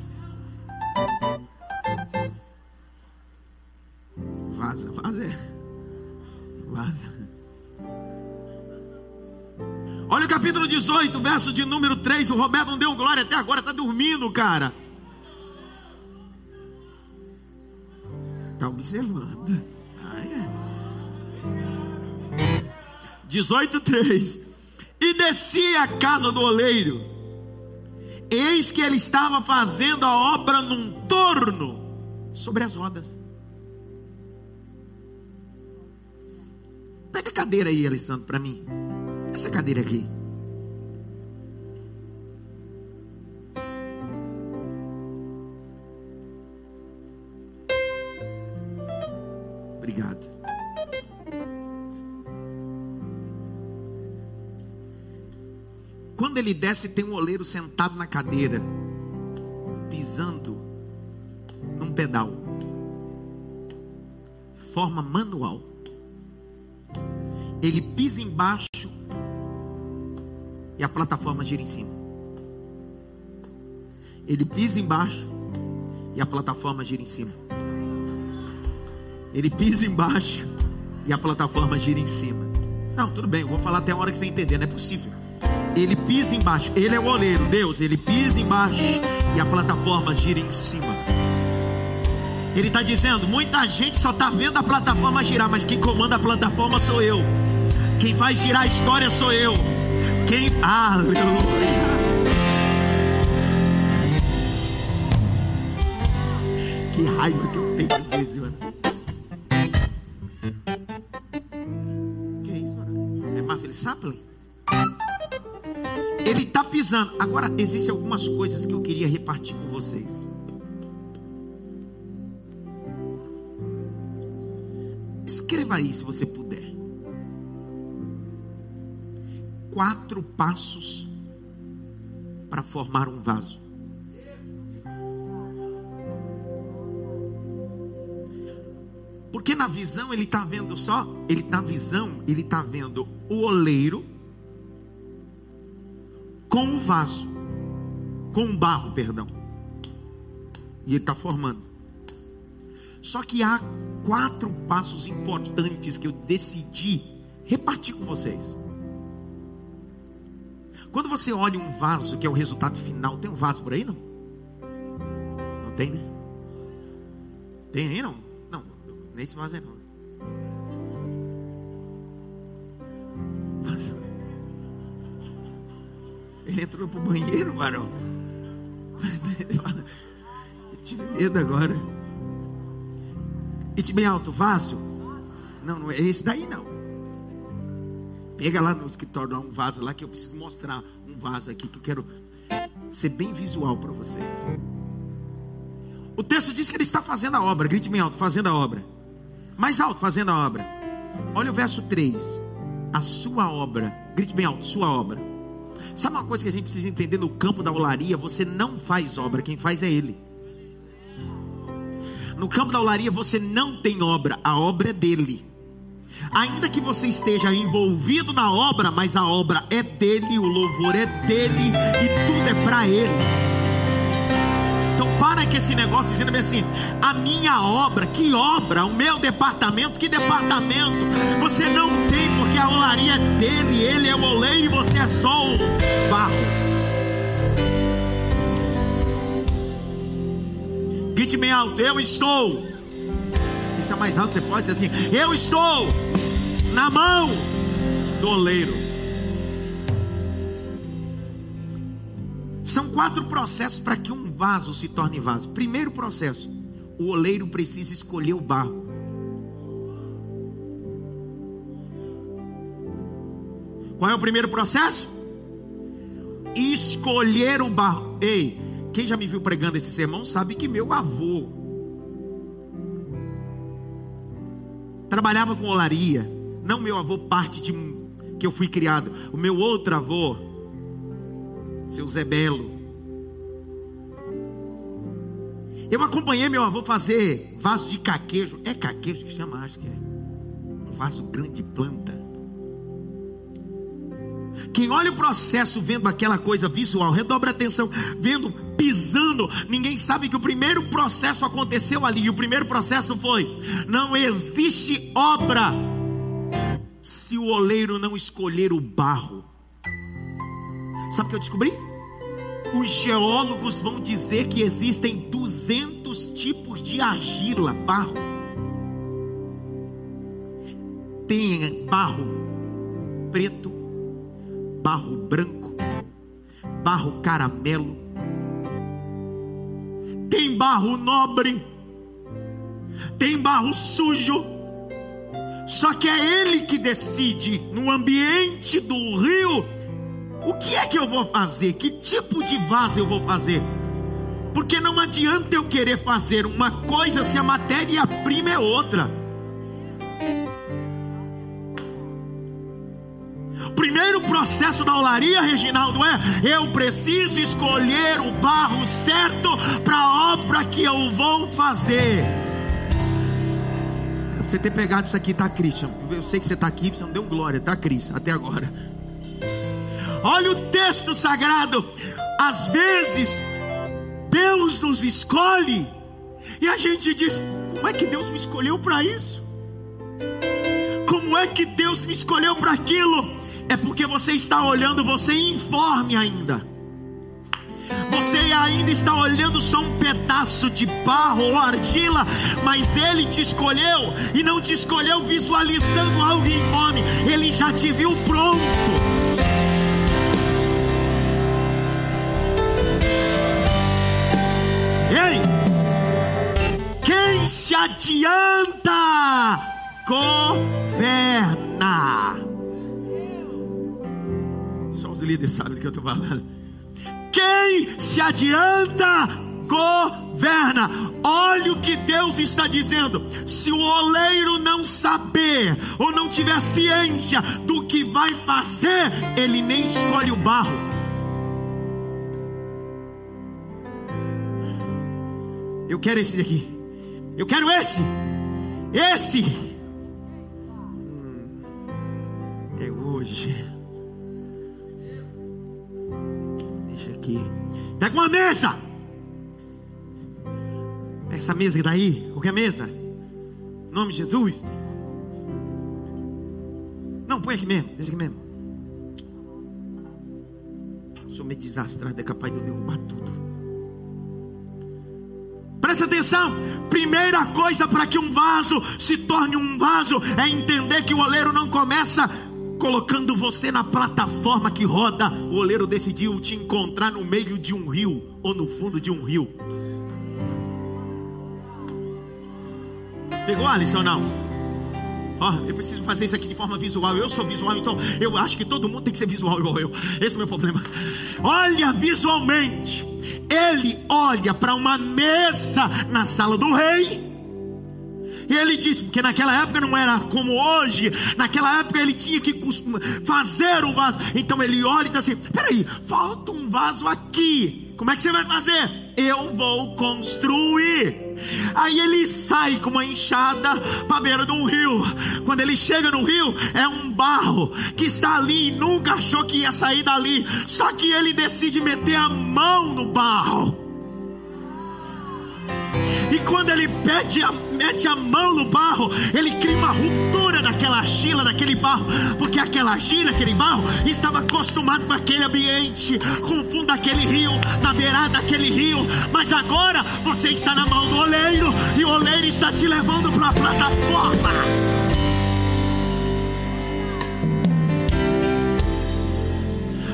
Vaza, 4.51 4.93
vaza 4.93 5.25
é. 5.25 5.53
Vaza. 6.69 7.11
Olha 10.07 10.25
o 10.25 10.29
capítulo 10.29 10.65
18, 10.69 11.19
verso 11.19 11.51
de 11.51 11.65
número 11.65 11.97
3. 11.97 12.31
O 12.31 12.37
Roberto 12.37 12.69
não 12.69 12.77
deu 12.77 12.95
glória 12.95 13.23
até 13.23 13.35
agora, 13.35 13.59
está 13.59 13.73
dormindo, 13.73 14.31
cara. 14.31 14.73
Está 18.53 18.69
observando. 18.69 19.80
18:3 23.31 24.41
E 24.99 25.13
descia 25.13 25.83
a 25.83 25.87
casa 25.87 26.31
do 26.31 26.41
oleiro. 26.41 27.01
Eis 28.29 28.71
que 28.71 28.81
ele 28.81 28.97
estava 28.97 29.43
fazendo 29.43 30.05
a 30.05 30.35
obra 30.35 30.61
num 30.61 31.07
torno 31.07 32.29
sobre 32.33 32.63
as 32.63 32.75
rodas. 32.75 33.15
Pega 37.11 37.29
a 37.29 37.33
cadeira 37.33 37.69
aí, 37.69 37.87
Alessandro, 37.87 38.25
para 38.25 38.37
mim. 38.37 38.63
Essa 39.33 39.49
cadeira 39.49 39.81
aqui. 39.81 40.07
Obrigado. 49.77 50.30
Quando 56.31 56.37
ele 56.37 56.53
desce, 56.53 56.87
tem 56.87 57.03
um 57.03 57.13
oleiro 57.13 57.43
sentado 57.43 57.97
na 57.97 58.07
cadeira, 58.07 58.61
pisando 59.89 60.57
num 61.77 61.91
pedal, 61.91 62.31
forma 64.73 65.01
manual. 65.01 65.61
Ele 67.61 67.81
pisa 67.81 68.21
embaixo 68.21 68.89
e 70.79 70.83
a 70.85 70.87
plataforma 70.87 71.43
gira 71.43 71.63
em 71.63 71.67
cima. 71.67 71.89
Ele 74.25 74.45
pisa 74.45 74.79
embaixo 74.79 75.27
e 76.15 76.21
a 76.21 76.25
plataforma 76.25 76.85
gira 76.85 77.01
em 77.01 77.07
cima. 77.07 77.31
Ele 79.33 79.49
pisa 79.49 79.85
embaixo 79.85 80.47
e 81.05 81.11
a 81.11 81.17
plataforma 81.17 81.77
gira 81.77 81.99
em 81.99 82.07
cima. 82.07 82.45
Não, 82.95 83.11
tudo 83.11 83.27
bem, 83.27 83.41
eu 83.41 83.49
vou 83.49 83.59
falar 83.59 83.79
até 83.79 83.91
a 83.91 83.97
hora 83.97 84.13
que 84.13 84.17
você 84.17 84.27
entender, 84.27 84.57
não 84.57 84.63
é 84.63 84.67
possível. 84.67 85.20
Ele 85.75 85.95
pisa 85.95 86.35
embaixo, 86.35 86.71
ele 86.75 86.95
é 86.95 86.99
o 86.99 87.05
oleiro, 87.05 87.45
Deus, 87.45 87.79
ele 87.79 87.97
pisa 87.97 88.39
embaixo 88.39 88.81
e 89.35 89.39
a 89.39 89.45
plataforma 89.45 90.13
gira 90.13 90.39
em 90.39 90.51
cima. 90.51 90.95
Ele 92.55 92.67
está 92.67 92.81
dizendo: 92.81 93.27
muita 93.27 93.65
gente 93.67 93.97
só 93.97 94.11
está 94.11 94.29
vendo 94.29 94.57
a 94.57 94.63
plataforma 94.63 95.23
girar, 95.23 95.49
mas 95.49 95.65
quem 95.65 95.79
comanda 95.79 96.17
a 96.17 96.19
plataforma 96.19 96.79
sou 96.79 97.01
eu. 97.01 97.21
Quem 97.99 98.15
faz 98.15 98.39
girar 98.39 98.63
a 98.63 98.67
história 98.67 99.09
sou 99.09 99.31
eu. 99.31 99.53
Quem. 100.27 100.51
Aleluia. 100.61 101.91
raiva 107.21 107.47
que 107.49 107.57
eu 107.57 107.75
tenho 107.75 108.03
vezes, 108.03 108.35
mano. 108.35 108.70
Agora, 117.19 117.51
existem 117.57 117.91
algumas 117.91 118.27
coisas 118.27 118.65
que 118.65 118.73
eu 118.73 118.81
queria 118.81 119.07
repartir 119.07 119.55
com 119.55 119.69
vocês. 119.69 120.27
Escreva 125.25 125.75
aí 125.75 125.93
se 125.93 126.03
você 126.03 126.25
puder. 126.25 126.75
Quatro 129.71 130.21
passos 130.21 131.07
para 132.49 132.61
formar 132.61 133.07
um 133.07 133.21
vaso. 133.21 133.61
Porque 139.31 139.55
na 139.55 139.67
visão 139.67 140.13
ele 140.13 140.23
está 140.23 140.43
vendo 140.43 140.75
só, 140.75 141.07
ele 141.29 141.43
na 141.43 141.61
visão 141.61 142.21
ele 142.27 142.41
está 142.41 142.61
vendo 142.61 143.07
o 143.29 143.43
oleiro 143.43 144.10
com 146.51 146.65
o 146.65 146.79
vaso, 146.81 147.29
com 148.33 148.43
o 148.43 148.57
barro, 148.57 148.91
perdão. 148.91 149.25
E 150.85 150.91
ele 150.91 150.97
está 150.97 151.15
formando. 151.15 151.61
Só 153.01 153.23
que 153.23 153.41
há 153.41 153.59
quatro 154.05 154.53
passos 154.67 155.07
importantes 155.07 155.97
que 155.97 156.05
eu 156.07 156.11
decidi 156.11 157.01
repartir 157.45 157.95
com 157.95 158.03
vocês. 158.03 158.59
Quando 160.91 161.07
você 161.07 161.31
olha 161.31 161.57
um 161.57 161.71
vaso, 161.71 162.17
que 162.17 162.27
é 162.27 162.29
o 162.29 162.33
resultado 162.33 162.77
final, 162.77 163.17
tem 163.17 163.31
um 163.31 163.35
vaso 163.35 163.63
por 163.63 163.71
aí 163.71 163.85
não? 163.85 163.95
Não 165.63 165.71
tem, 165.77 165.89
né? 165.89 166.01
Tem 167.71 167.87
aí 167.87 168.01
não? 168.01 168.15
Não, 168.51 168.61
nesse 169.15 169.35
vaso 169.35 169.55
aí 169.55 169.61
não. 169.61 169.81
Ele 176.51 176.63
entrou 176.63 176.85
pro 176.85 176.99
banheiro, 176.99 177.53
varão. 177.53 177.87
Eu 180.73 180.77
tive 180.83 181.01
medo 181.17 181.39
agora. 181.39 181.73
E 183.77 183.93
bem 183.93 184.05
alto, 184.05 184.33
vaso? 184.33 184.75
Não, 185.63 185.79
não 185.79 185.91
é 185.91 186.01
esse 186.01 186.25
daí 186.25 186.45
não. 186.45 186.65
Pega 188.37 188.59
lá 188.59 188.73
no 188.73 188.85
escritório 188.85 189.39
um 189.39 189.49
vaso 189.49 189.81
lá 189.81 189.93
que 189.93 190.03
eu 190.03 190.09
preciso 190.09 190.35
mostrar 190.35 190.83
um 191.07 191.17
vaso 191.17 191.49
aqui 191.49 191.69
que 191.69 191.77
eu 191.77 191.81
quero 191.81 192.05
ser 192.91 193.09
bem 193.09 193.31
visual 193.31 193.77
para 193.77 193.91
vocês. 193.91 194.25
O 196.17 196.23
texto 196.23 196.51
diz 196.51 196.69
que 196.69 196.75
ele 196.75 196.83
está 196.83 197.01
fazendo 197.01 197.37
a 197.37 197.41
obra. 197.41 197.69
Grite 197.69 197.89
bem 197.89 198.01
alto, 198.01 198.17
fazendo 198.17 198.49
a 198.49 198.53
obra. 198.53 198.83
Mais 199.57 199.79
alto, 199.79 200.01
fazendo 200.01 200.31
a 200.31 200.45
obra. 200.45 200.65
Olha 201.33 201.49
o 201.49 201.53
verso 201.53 201.81
3. 201.83 202.41
A 202.91 202.99
sua 202.99 203.49
obra. 203.49 203.95
Grite 204.17 204.33
bem 204.33 204.45
alto, 204.45 204.65
sua 204.65 204.91
obra 204.91 205.30
Sabe 205.95 206.15
uma 206.15 206.25
coisa 206.25 206.43
que 206.43 206.49
a 206.49 206.51
gente 206.51 206.63
precisa 206.63 206.87
entender 206.87 207.17
no 207.17 207.29
campo 207.29 207.61
da 207.63 207.71
olaria? 207.71 208.17
Você 208.17 208.45
não 208.45 208.77
faz 208.77 209.17
obra, 209.17 209.41
quem 209.41 209.57
faz 209.57 209.83
é 209.83 209.89
Ele. 209.89 210.17
No 212.37 212.47
campo 212.47 212.71
da 212.71 212.79
olaria 212.79 213.11
você 213.11 213.37
não 213.39 213.81
tem 213.81 214.01
obra, 214.01 214.39
a 214.43 214.59
obra 214.59 214.89
é 214.89 214.93
dele. 214.93 215.45
Ainda 216.31 216.69
que 216.69 216.79
você 216.79 217.07
esteja 217.07 217.53
envolvido 217.53 218.33
na 218.33 218.51
obra, 218.51 218.89
mas 218.89 219.15
a 219.15 219.25
obra 219.27 219.63
é 219.69 219.83
dele, 219.83 220.39
o 220.39 220.45
louvor 220.45 220.95
é 220.95 221.05
dele 221.27 221.71
e 221.71 222.27
tudo 222.27 222.49
é 222.49 222.63
para 222.63 222.87
ele 222.87 223.51
para 225.21 225.45
que 225.45 225.57
esse 225.57 225.75
negócio 225.75 226.11
dizendo 226.11 226.35
assim: 226.35 226.65
a 226.99 227.13
minha 227.13 227.61
obra, 227.61 228.07
que 228.07 228.33
obra, 228.33 228.85
o 228.85 228.93
meu 228.93 229.19
departamento, 229.19 229.99
que 229.99 230.09
departamento? 230.09 231.05
Você 231.39 231.69
não 231.69 231.87
tem, 232.09 232.35
porque 232.37 232.50
a 232.61 232.69
olaria 232.69 233.15
é 233.15 233.17
dele, 233.39 233.81
ele 233.81 234.07
é 234.07 234.15
o 234.15 234.21
oleiro 234.21 234.65
e 234.65 234.67
você 234.67 234.97
é 234.97 235.07
só 235.07 235.47
o 235.47 235.57
barro. 236.09 236.33
Grite 241.15 241.37
bem 241.37 241.51
alto, 241.51 241.81
eu 241.81 241.99
estou. 241.99 242.63
Isso 243.79 243.91
é 243.91 243.95
mais 243.95 244.17
alto, 244.17 244.33
você 244.33 244.41
pode 244.41 244.67
dizer 244.67 244.85
assim: 244.85 245.15
eu 245.15 245.33
estou 245.33 245.87
na 246.73 246.89
mão 246.89 247.29
do 248.21 248.29
oleiro. 248.29 248.73
São 252.63 252.89
quatro 252.91 253.25
processos 253.25 253.79
para 253.79 253.97
que 253.97 254.11
um 254.11 254.31
vaso 254.31 254.73
se 254.73 254.87
torne 254.87 255.19
vaso. 255.19 255.49
Primeiro 255.49 255.89
processo: 255.91 256.47
o 256.99 257.07
oleiro 257.07 257.47
precisa 257.47 257.91
escolher 257.91 258.33
o 258.33 258.39
barro. 258.39 258.90
Qual 264.01 264.09
é 264.09 264.15
o 264.15 264.19
primeiro 264.19 264.49
processo? 264.49 265.07
Escolher 266.55 267.61
o 267.61 267.69
barro. 267.69 268.17
Ei, 268.19 268.59
quem 268.91 269.05
já 269.05 269.15
me 269.15 269.27
viu 269.27 269.39
pregando 269.39 269.77
esse 269.77 269.91
sermão 269.91 270.25
sabe 270.25 270.55
que 270.55 270.67
meu 270.67 270.91
avô 270.91 271.47
trabalhava 275.07 275.55
com 275.55 275.67
olaria. 275.67 276.27
Não 276.65 276.81
meu 276.81 276.97
avô 276.97 277.15
parte 277.19 277.61
de 277.61 277.71
que 278.39 278.47
eu 278.47 278.49
fui 278.49 278.67
criado. 278.67 279.11
O 279.31 279.37
meu 279.37 279.55
outro 279.55 279.95
avô 279.95 280.35
seu 281.87 282.07
Zé 282.07 282.23
Belo. 282.23 282.71
Eu 285.91 286.01
acompanhei 286.01 286.49
meu 286.49 286.63
avô 286.63 286.83
fazer 286.83 287.55
vaso 287.59 287.87
de 287.87 287.99
caquejo. 287.99 288.61
É 288.65 288.73
caquejo 288.73 289.25
que 289.25 289.31
chama, 289.35 289.59
acho 289.59 289.77
que 289.77 289.85
é. 289.85 289.91
Um 289.91 290.91
vaso 290.91 291.21
grande 291.27 291.51
de 291.51 291.61
planta. 291.61 292.20
Quem 294.73 294.89
olha 294.89 295.11
o 295.11 295.15
processo 295.15 295.81
vendo 295.81 296.07
aquela 296.07 296.37
coisa 296.37 296.69
visual, 296.69 297.11
redobra 297.11 297.51
atenção, 297.51 297.89
vendo, 298.17 298.51
pisando, 298.77 299.49
ninguém 299.67 299.97
sabe 299.97 300.29
que 300.29 300.35
o 300.35 300.39
primeiro 300.39 300.83
processo 300.83 301.43
aconteceu 301.43 302.05
ali. 302.05 302.21
E 302.23 302.29
o 302.29 302.33
primeiro 302.33 302.65
processo 302.65 303.17
foi: 303.17 303.47
não 303.87 304.15
existe 304.15 305.11
obra 305.13 305.73
se 307.01 307.37
o 307.37 307.45
oleiro 307.45 307.99
não 307.99 308.15
escolher 308.15 308.71
o 308.71 308.79
barro. 308.79 309.43
Sabe 311.11 311.27
o 311.27 311.29
que 311.29 311.35
eu 311.35 311.39
descobri? 311.39 311.73
Os 312.73 312.87
geólogos 312.87 313.81
vão 313.81 313.99
dizer 313.99 314.47
que 314.47 314.61
existem 314.61 315.29
200 315.29 316.27
tipos 316.27 316.81
de 316.81 317.01
argila, 317.01 317.73
barro. 317.73 318.13
Tem 321.27 321.85
barro 321.85 322.25
preto, 323.31 323.71
barro 324.81 325.17
branco, 325.27 325.75
barro 326.83 327.21
caramelo, 327.21 327.95
tem 330.29 330.57
barro 330.57 330.97
nobre, 330.97 331.65
tem 333.17 333.37
barro 333.37 333.73
sujo. 333.73 334.45
Só 335.67 335.93
que 335.93 336.09
é 336.09 336.41
ele 336.41 336.61
que 336.61 336.77
decide 336.77 337.59
no 337.71 337.89
ambiente 337.91 338.79
do 338.79 339.17
rio 339.19 339.63
o 340.45 340.55
que 340.55 340.75
é 340.75 340.87
que 340.87 340.97
eu 340.97 341.07
vou 341.07 341.25
fazer? 341.25 341.73
Que 341.73 341.91
tipo 341.91 342.43
de 342.43 342.57
vaso 342.67 342.99
eu 342.99 343.05
vou 343.05 343.21
fazer? 343.21 343.61
Porque 344.53 344.79
não 344.79 344.99
adianta 344.99 345.55
eu 345.55 345.67
querer 345.67 345.97
fazer 345.97 346.45
uma 346.45 346.71
coisa 346.71 347.23
se 347.23 347.37
a 347.37 347.43
matéria-prima 347.43 348.49
é 348.49 348.59
outra. 348.59 349.20
Primeiro 353.71 354.21
processo 354.21 354.83
da 354.83 354.95
olaria, 354.95 355.41
Reginaldo, 355.41 355.99
é 356.03 356.55
eu 356.55 356.67
preciso 356.67 357.39
escolher 357.39 358.19
o 358.21 358.31
barro 358.33 358.85
certo 358.85 359.49
para 359.83 359.97
a 359.97 360.33
obra 360.33 360.63
que 360.65 360.83
eu 360.83 361.09
vou 361.11 361.47
fazer. 361.49 362.23
Você 364.47 364.59
ter 364.59 364.71
pegado 364.71 365.07
isso 365.07 365.15
aqui, 365.15 365.33
tá, 365.33 365.47
Christian? 365.47 365.89
Eu 366.09 366.21
sei 366.21 366.37
que 366.37 366.45
você 366.45 366.55
está 366.55 366.67
aqui, 366.67 366.89
você 366.89 367.03
não 367.03 367.11
deu 367.13 367.23
glória, 367.23 367.57
tá, 367.57 367.73
Cris? 367.73 368.11
Até 368.13 368.31
agora. 368.31 368.69
Olha 370.23 370.51
o 370.51 370.55
texto 370.55 371.15
sagrado. 371.15 371.87
Às 372.37 372.67
vezes, 372.67 373.41
Deus 374.29 374.81
nos 374.81 375.05
escolhe, 375.05 375.87
e 376.59 376.67
a 376.67 376.77
gente 376.77 377.13
diz: 377.13 377.41
como 377.69 377.87
é 377.87 377.93
que 377.93 378.05
Deus 378.05 378.29
me 378.29 378.35
escolheu 378.35 378.77
para 378.77 379.01
isso? 379.01 379.41
Como 381.07 381.37
é 381.37 381.47
que 381.47 381.65
Deus 381.65 382.03
me 382.03 382.11
escolheu 382.11 382.55
para 382.57 382.73
aquilo? 382.73 383.40
É 383.71 383.77
porque 383.77 384.05
você 384.05 384.33
está 384.33 384.65
olhando 384.65 385.01
você 385.01 385.33
informe 385.33 386.17
ainda. 386.17 386.61
Você 388.09 388.37
ainda 388.37 388.91
está 388.91 389.13
olhando 389.13 389.61
só 389.61 389.79
um 389.79 389.97
pedaço 389.97 390.69
de 390.69 390.85
barro 391.05 391.43
ou 391.43 391.57
argila, 391.57 392.27
mas 392.65 392.97
Ele 392.97 393.27
te 393.27 393.39
escolheu 393.39 394.13
e 394.33 394.43
não 394.43 394.59
te 394.59 394.73
escolheu 394.73 395.21
visualizando 395.21 396.21
algo 396.21 396.45
informe, 396.45 397.01
Ele 397.25 397.49
já 397.49 397.71
te 397.71 397.93
viu 397.93 398.13
pronto. 398.27 398.59
Ei! 405.11 405.41
Quem 407.05 407.47
adianta, 407.73 408.91
governa. 410.05 411.61
Os 415.21 415.27
líderes 415.27 415.51
sabem 415.51 415.75
do 415.75 415.79
que 415.79 415.85
eu 415.85 415.89
estou 415.89 416.03
falando. 416.03 416.43
Quem 417.31 417.99
se 417.99 418.19
adianta, 418.19 419.29
governa. 419.67 420.89
Olha 421.23 421.73
o 421.73 421.79
que 421.79 421.95
Deus 421.95 422.39
está 422.39 422.65
dizendo. 422.65 423.21
Se 423.45 423.71
o 423.71 423.77
oleiro 423.77 424.57
não 424.57 424.83
saber 424.83 425.77
ou 425.99 426.11
não 426.11 426.27
tiver 426.27 426.59
ciência 426.59 427.39
do 427.67 427.83
que 427.83 428.03
vai 428.03 428.33
fazer, 428.47 429.11
ele 429.37 429.61
nem 429.61 429.85
escolhe 429.85 430.31
o 430.31 430.35
barro. 430.35 430.71
Eu 435.87 435.99
quero 435.99 436.19
esse 436.19 436.35
daqui. 436.35 436.67
Eu 437.37 437.45
quero 437.45 437.69
esse. 437.69 438.01
Esse. 438.91 439.43
Hum, 441.03 441.59
é 442.79 442.89
hoje. 442.89 443.70
Aqui. 447.21 447.39
Pega 447.99 448.13
uma 448.13 448.27
mesa. 448.27 448.77
Essa 451.29 451.53
mesa 451.53 451.77
que 451.77 451.83
daí, 451.83 452.29
qualquer 452.33 452.51
mesa. 452.51 452.89
Em 452.89 453.93
nome 453.93 454.11
de 454.11 454.17
Jesus. 454.17 454.63
Não, 457.27 457.39
põe 457.39 457.55
aqui 457.55 457.65
mesmo, 457.65 457.89
deixa 457.95 458.11
aqui 458.11 458.17
mesmo. 458.17 458.35
Sou 461.29 461.45
meio 461.45 461.59
desastrado, 461.59 462.19
é 462.19 462.23
capaz 462.23 462.51
de 462.51 462.59
eu 462.59 462.65
derrubar 462.65 462.97
tudo. 463.07 463.31
Presta 465.79 466.05
atenção. 466.05 466.51
Primeira 466.89 467.45
coisa 467.47 467.87
para 467.87 468.05
que 468.05 468.19
um 468.19 468.31
vaso 468.31 468.81
se 468.99 469.17
torne 469.17 469.55
um 469.55 469.77
vaso 469.77 470.21
é 470.37 470.49
entender 470.49 471.03
que 471.03 471.13
o 471.13 471.19
oleiro 471.19 471.53
não 471.53 471.69
começa 471.69 472.29
colocando 472.81 473.35
você 473.35 473.71
na 473.71 473.83
plataforma 473.83 474.71
que 474.71 474.83
roda. 474.83 475.29
O 475.31 475.57
oleiro 475.57 475.85
decidiu 475.85 476.39
te 476.39 476.55
encontrar 476.55 477.11
no 477.11 477.23
meio 477.23 477.59
de 477.59 477.75
um 477.75 477.87
rio 477.87 478.23
ou 478.41 478.55
no 478.55 478.67
fundo 478.67 478.99
de 478.99 479.11
um 479.11 479.23
rio. 479.23 479.47
Pegou, 483.45 483.67
Alisson, 483.67 484.01
não? 484.01 484.21
Ó, 485.39 485.53
eu 485.67 485.75
preciso 485.75 486.01
fazer 486.01 486.25
isso 486.25 486.35
aqui 486.35 486.47
de 486.47 486.55
forma 486.55 486.75
visual. 486.75 487.15
Eu 487.15 487.29
sou 487.29 487.45
visual, 487.45 487.77
então 487.77 487.99
eu 488.19 488.35
acho 488.35 488.57
que 488.57 488.65
todo 488.65 488.89
mundo 488.89 489.03
tem 489.03 489.13
que 489.13 489.19
ser 489.19 489.27
visual 489.27 489.59
igual 489.59 489.79
eu. 489.79 489.91
Esse 490.19 490.33
é 490.33 490.37
o 490.37 490.39
meu 490.39 490.47
problema. 490.47 490.83
Olha 491.43 491.93
visualmente. 491.93 493.05
Ele 493.47 493.95
olha 494.09 494.55
para 494.55 494.73
uma 494.73 494.97
mesa 494.97 495.87
na 496.09 496.25
sala 496.25 496.57
do 496.57 496.73
rei. 496.73 497.30
Ele 498.53 498.77
diz, 498.77 499.01
porque 499.01 499.21
naquela 499.21 499.61
época 499.61 499.81
não 499.81 499.95
era 499.95 500.19
como 500.19 500.53
hoje, 500.53 501.11
naquela 501.37 501.79
época 501.79 501.99
ele 501.99 502.13
tinha 502.13 502.39
que 502.39 502.59
fazer 503.25 503.83
o 503.85 503.93
vaso. 503.93 504.19
Então 504.35 504.61
ele 504.61 504.83
olha 504.83 505.05
e 505.05 505.09
diz 505.09 505.17
assim: 505.17 505.35
peraí, 505.35 505.85
falta 506.05 506.51
um 506.51 506.67
vaso 506.67 507.07
aqui. 507.07 507.91
Como 507.97 508.09
é 508.09 508.15
que 508.15 508.21
você 508.23 508.31
vai 508.31 508.43
fazer? 508.45 508.89
Eu 509.15 509.55
vou 509.55 509.95
construir. 509.95 511.31
Aí 511.75 511.99
ele 511.99 512.25
sai 512.25 512.77
com 512.77 512.89
uma 512.89 513.05
enxada 513.05 513.79
para 514.07 514.17
a 514.17 514.21
beira 514.21 514.45
de 514.45 514.51
um 514.51 514.65
rio. 514.65 515.03
Quando 515.45 515.61
ele 515.61 515.77
chega 515.77 516.09
no 516.09 516.23
rio, 516.23 516.55
é 516.73 516.87
um 516.87 517.11
barro 517.11 517.71
que 517.95 518.05
está 518.05 518.37
ali 518.37 518.69
e 518.69 518.71
nunca 518.71 519.13
achou 519.13 519.45
que 519.45 519.57
ia 519.57 519.71
sair 519.71 520.01
dali. 520.01 520.43
Só 520.65 520.91
que 520.93 521.11
ele 521.11 521.31
decide 521.31 521.79
meter 521.79 522.15
a 522.15 522.27
mão 522.27 522.93
no 522.93 523.11
barro. 523.11 523.77
E 526.31 526.39
quando 526.39 526.69
ele 526.69 526.87
mete 526.87 527.43
a, 527.43 527.51
mete 527.81 528.07
a 528.07 528.15
mão 528.15 528.53
no 528.53 528.65
barro, 528.65 529.09
ele 529.33 529.49
cria 529.55 529.75
uma 529.75 529.91
ruptura 529.91 530.61
daquela 530.61 530.97
argila, 530.97 531.43
daquele 531.43 531.75
barro, 531.75 532.05
porque 532.37 532.59
aquela 532.59 532.91
argila, 532.91 533.31
aquele 533.31 533.55
barro, 533.55 533.83
estava 534.05 534.39
acostumado 534.39 535.07
com 535.07 535.13
aquele 535.13 535.43
ambiente, 535.43 536.19
com 536.41 536.59
o 536.59 536.63
fundo 536.63 536.87
daquele 536.87 537.25
rio, 537.25 537.51
na 537.81 537.91
beirada 537.91 538.39
daquele 538.39 538.69
rio. 538.69 538.99
Mas 539.31 539.51
agora 539.51 540.03
você 540.23 540.49
está 540.49 540.75
na 540.75 540.85
mão 540.85 541.07
do 541.07 541.17
oleiro 541.17 541.73
e 541.97 542.05
o 542.05 542.09
oleiro 542.09 542.45
está 542.45 542.71
te 542.71 542.87
levando 542.87 543.31
para 543.31 543.49
a 543.49 543.53
plataforma. 543.53 544.51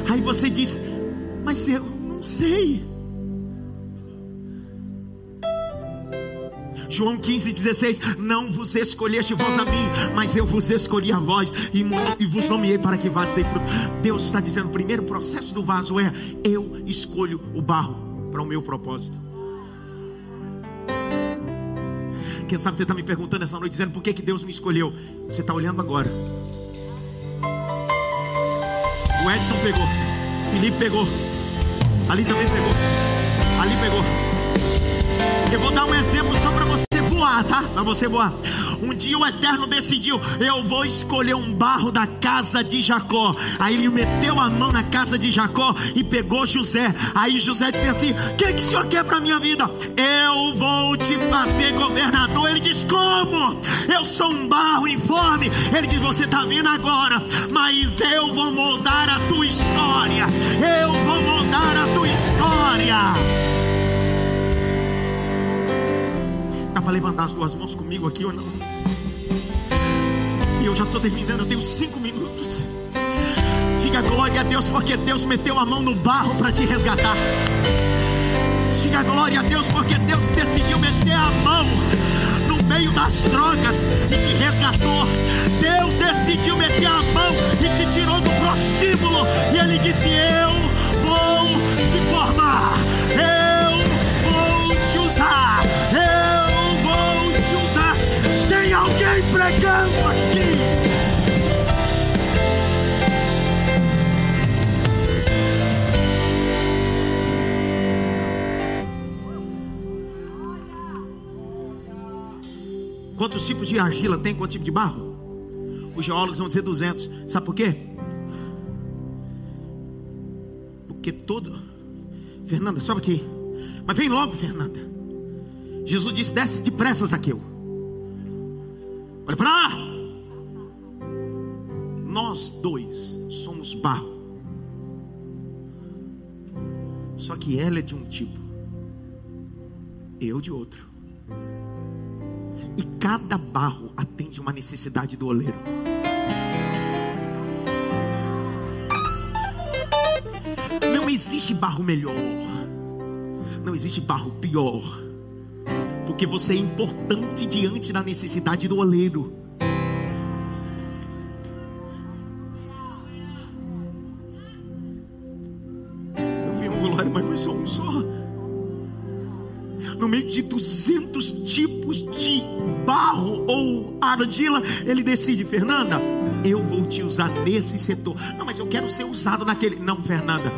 Aí 0.09 0.21
você 0.21 0.49
diz, 0.49 0.79
mas 1.43 1.67
eu 1.67 1.83
não 1.83 2.23
sei. 2.23 2.86
João 6.89 7.17
15, 7.17 7.51
16: 7.51 8.01
Não 8.17 8.51
vos 8.51 8.75
escolheste 8.75 9.33
vós 9.33 9.57
a 9.59 9.65
mim, 9.65 9.87
mas 10.15 10.35
eu 10.35 10.45
vos 10.45 10.69
escolhi 10.69 11.11
a 11.11 11.19
vós 11.19 11.51
e, 11.73 11.85
e 12.19 12.25
vos 12.25 12.49
nomeei 12.49 12.77
para 12.77 12.97
que 12.97 13.09
vós 13.09 13.33
dei 13.33 13.43
fruto. 13.43 13.65
Deus 14.01 14.23
está 14.23 14.39
dizendo: 14.39 14.67
o 14.67 14.71
primeiro 14.71 15.03
processo 15.03 15.53
do 15.53 15.63
vaso 15.63 15.99
é 15.99 16.11
eu 16.43 16.81
escolho 16.85 17.41
o 17.53 17.61
barro 17.61 18.29
para 18.31 18.41
o 18.41 18.45
meu 18.45 18.61
propósito. 18.61 19.17
Quem 22.47 22.57
sabe 22.57 22.77
você 22.77 22.83
está 22.83 22.93
me 22.93 23.03
perguntando 23.03 23.43
essa 23.43 23.59
noite, 23.59 23.71
dizendo 23.71 23.91
por 23.91 24.01
que, 24.01 24.13
que 24.13 24.21
Deus 24.21 24.43
me 24.43 24.51
escolheu? 24.51 24.93
Você 25.27 25.41
está 25.41 25.53
olhando 25.53 25.81
agora. 25.81 26.09
O 29.25 29.31
Edson 29.31 29.55
pegou, 29.61 29.85
Felipe 30.51 30.77
pegou, 30.77 31.05
ali 32.07 32.23
também 32.23 32.47
pegou, 32.47 32.71
ali 33.59 33.75
pegou. 33.81 34.26
Eu 35.51 35.61
vou 35.61 35.71
dar 35.71 35.85
um 35.85 35.95
exemplo 35.95 36.35
só 36.41 36.51
para 36.51 36.65
você 36.65 37.01
voar, 37.09 37.43
tá? 37.45 37.63
Para 37.73 37.81
você 37.81 38.07
voar. 38.07 38.33
Um 38.81 38.93
dia 38.93 39.17
o 39.17 39.25
Eterno 39.25 39.65
decidiu: 39.65 40.19
eu 40.39 40.61
vou 40.63 40.85
escolher 40.85 41.35
um 41.35 41.53
barro 41.53 41.89
da 41.89 42.05
casa 42.05 42.63
de 42.63 42.81
Jacó. 42.81 43.33
Aí 43.57 43.75
ele 43.75 43.89
meteu 43.89 44.39
a 44.39 44.49
mão 44.49 44.71
na 44.73 44.83
casa 44.83 45.17
de 45.17 45.31
Jacó 45.31 45.73
e 45.95 46.03
pegou 46.03 46.45
José. 46.45 46.93
Aí 47.15 47.39
José 47.39 47.71
disse 47.71 47.83
assim: 47.85 48.11
O 48.11 48.35
que, 48.35 48.53
que 48.53 48.61
o 48.61 48.65
senhor 48.65 48.87
quer 48.87 49.05
para 49.05 49.21
minha 49.21 49.39
vida? 49.39 49.69
Eu 49.95 50.53
vou 50.55 50.97
te 50.97 51.15
fazer 51.29 51.71
governador. 51.73 52.49
Ele 52.49 52.59
diz: 52.59 52.83
Como? 52.83 53.59
Eu 53.91 54.03
sou 54.03 54.29
um 54.29 54.49
barro 54.49 54.87
informe. 54.87 55.49
Ele 55.75 55.87
diz: 55.87 55.99
Você 55.99 56.25
está 56.25 56.43
vendo 56.43 56.67
agora, 56.67 57.23
mas 57.51 58.01
eu 58.01 58.33
vou 58.33 58.51
moldar 58.51 59.09
a 59.09 59.19
tua 59.27 59.45
história. 59.45 60.27
Eu 60.81 60.91
vou 60.91 61.21
moldar 61.21 61.77
a 61.77 61.93
tua 61.93 62.07
história. 62.07 63.26
Para 66.87 66.93
levantar 66.93 67.25
as 67.25 67.33
duas 67.33 67.53
mãos 67.53 67.75
comigo 67.75 68.07
aqui 68.07 68.23
ou 68.23 68.31
não? 68.31 68.45
E 70.61 70.65
eu 70.65 70.73
já 70.73 70.85
estou 70.85 71.01
terminando, 71.01 71.41
eu 71.41 71.45
tenho 71.45 71.61
cinco 71.61 71.99
minutos. 71.99 72.65
Diga 73.77 74.01
glória 74.03 74.39
a 74.39 74.43
Deus, 74.43 74.69
porque 74.69 74.95
Deus 74.95 75.25
meteu 75.25 75.59
a 75.59 75.65
mão 75.65 75.81
no 75.81 75.93
barro 75.95 76.33
para 76.35 76.49
te 76.49 76.63
resgatar. 76.63 77.17
Diga 78.81 79.03
glória 79.03 79.41
a 79.41 79.43
Deus, 79.43 79.67
porque 79.67 79.95
Deus 79.95 80.25
decidiu 80.27 80.79
meter 80.79 81.11
a 81.11 81.29
mão 81.43 81.65
no 82.47 82.63
meio 82.63 82.89
das 82.93 83.23
drogas 83.23 83.89
e 84.09 84.25
te 84.25 84.35
resgatou. 84.35 85.05
Deus 85.59 85.97
decidiu 85.97 86.55
meter 86.55 86.87
a 86.87 87.03
mão 87.13 87.33
e 87.59 87.67
te 87.77 87.93
tirou 87.93 88.21
do 88.21 88.29
prostíbulo. 88.29 89.27
E 89.53 89.57
Ele 89.57 89.77
disse: 89.79 90.07
Eu 90.07 90.51
vou 91.01 91.47
te 91.75 91.99
formar, 92.09 92.77
eu 93.11 93.77
vou 94.31 94.75
te 94.89 94.99
usar. 94.99 95.65
Eu 95.91 96.06
alguém 98.77 99.23
pregando 99.31 100.07
aqui. 100.07 101.07
Quantos 113.17 113.47
tipos 113.47 113.67
de 113.67 113.79
argila 113.79 114.19
tem? 114.19 114.35
Quanto 114.35 114.51
tipo 114.51 114.63
de 114.63 114.71
barro? 114.71 115.17
Os 115.95 116.05
geólogos 116.05 116.37
vão 116.37 116.47
dizer 116.47 116.61
200. 116.61 117.09
Sabe 117.27 117.45
por 117.45 117.55
quê? 117.55 117.75
Porque 120.87 121.11
todo. 121.11 121.53
Fernanda, 122.45 122.79
sobe 122.79 123.01
aqui. 123.01 123.23
Mas 123.85 123.97
vem 123.97 124.07
logo, 124.07 124.33
Fernanda. 124.33 124.96
Jesus 125.87 126.13
disse: 126.13 126.33
desce 126.33 126.61
depressa, 126.61 127.05
Zaqueu. 127.07 127.41
Olha 129.25 129.37
para 129.37 129.49
lá. 129.49 129.69
Nós 132.05 132.59
dois 132.61 133.15
somos 133.29 133.73
barro. 133.73 134.17
Só 137.15 137.37
que 137.37 137.57
ela 137.57 137.79
é 137.79 137.81
de 137.81 137.95
um 137.95 138.03
tipo, 138.03 138.37
eu 140.19 140.41
de 140.41 140.51
outro. 140.51 140.87
E 142.75 142.83
cada 142.99 143.37
barro 143.37 143.91
atende 143.95 144.41
uma 144.41 144.51
necessidade 144.51 145.15
do 145.15 145.27
oleiro. 145.27 145.57
Não 150.93 151.09
existe 151.09 151.53
barro 151.53 151.81
melhor. 151.81 152.13
Não 153.63 153.73
existe 153.73 154.01
barro 154.01 154.31
pior. 154.31 155.06
Porque 156.07 156.25
você 156.25 156.53
é 156.53 156.57
importante 156.57 157.45
diante 157.45 157.91
da 157.91 158.01
necessidade 158.01 158.67
do 158.67 158.77
oleiro. 158.77 159.33
Eu 166.17 166.59
vi 166.59 166.69
um 166.69 166.79
glória, 166.79 167.11
mas 167.13 167.27
foi 167.27 167.37
só 167.37 167.51
um 167.51 167.67
só. 167.67 168.03
No 169.99 170.07
meio 170.07 170.29
de 170.29 170.43
200 170.43 171.31
tipos 171.43 171.97
de 172.17 172.41
barro 172.85 173.45
ou 173.47 173.97
argila, 173.99 174.61
ele 174.85 175.03
decide, 175.03 175.43
Fernanda, 175.43 175.99
eu 176.45 176.63
vou 176.63 176.85
te 176.85 177.03
usar 177.03 177.29
nesse 177.43 177.77
setor. 177.77 178.15
Não, 178.37 178.45
mas 178.45 178.59
eu 178.59 178.67
quero 178.67 178.89
ser 178.89 179.03
usado 179.03 179.43
naquele. 179.43 179.75
Não, 179.75 180.01
Fernanda, 180.01 180.51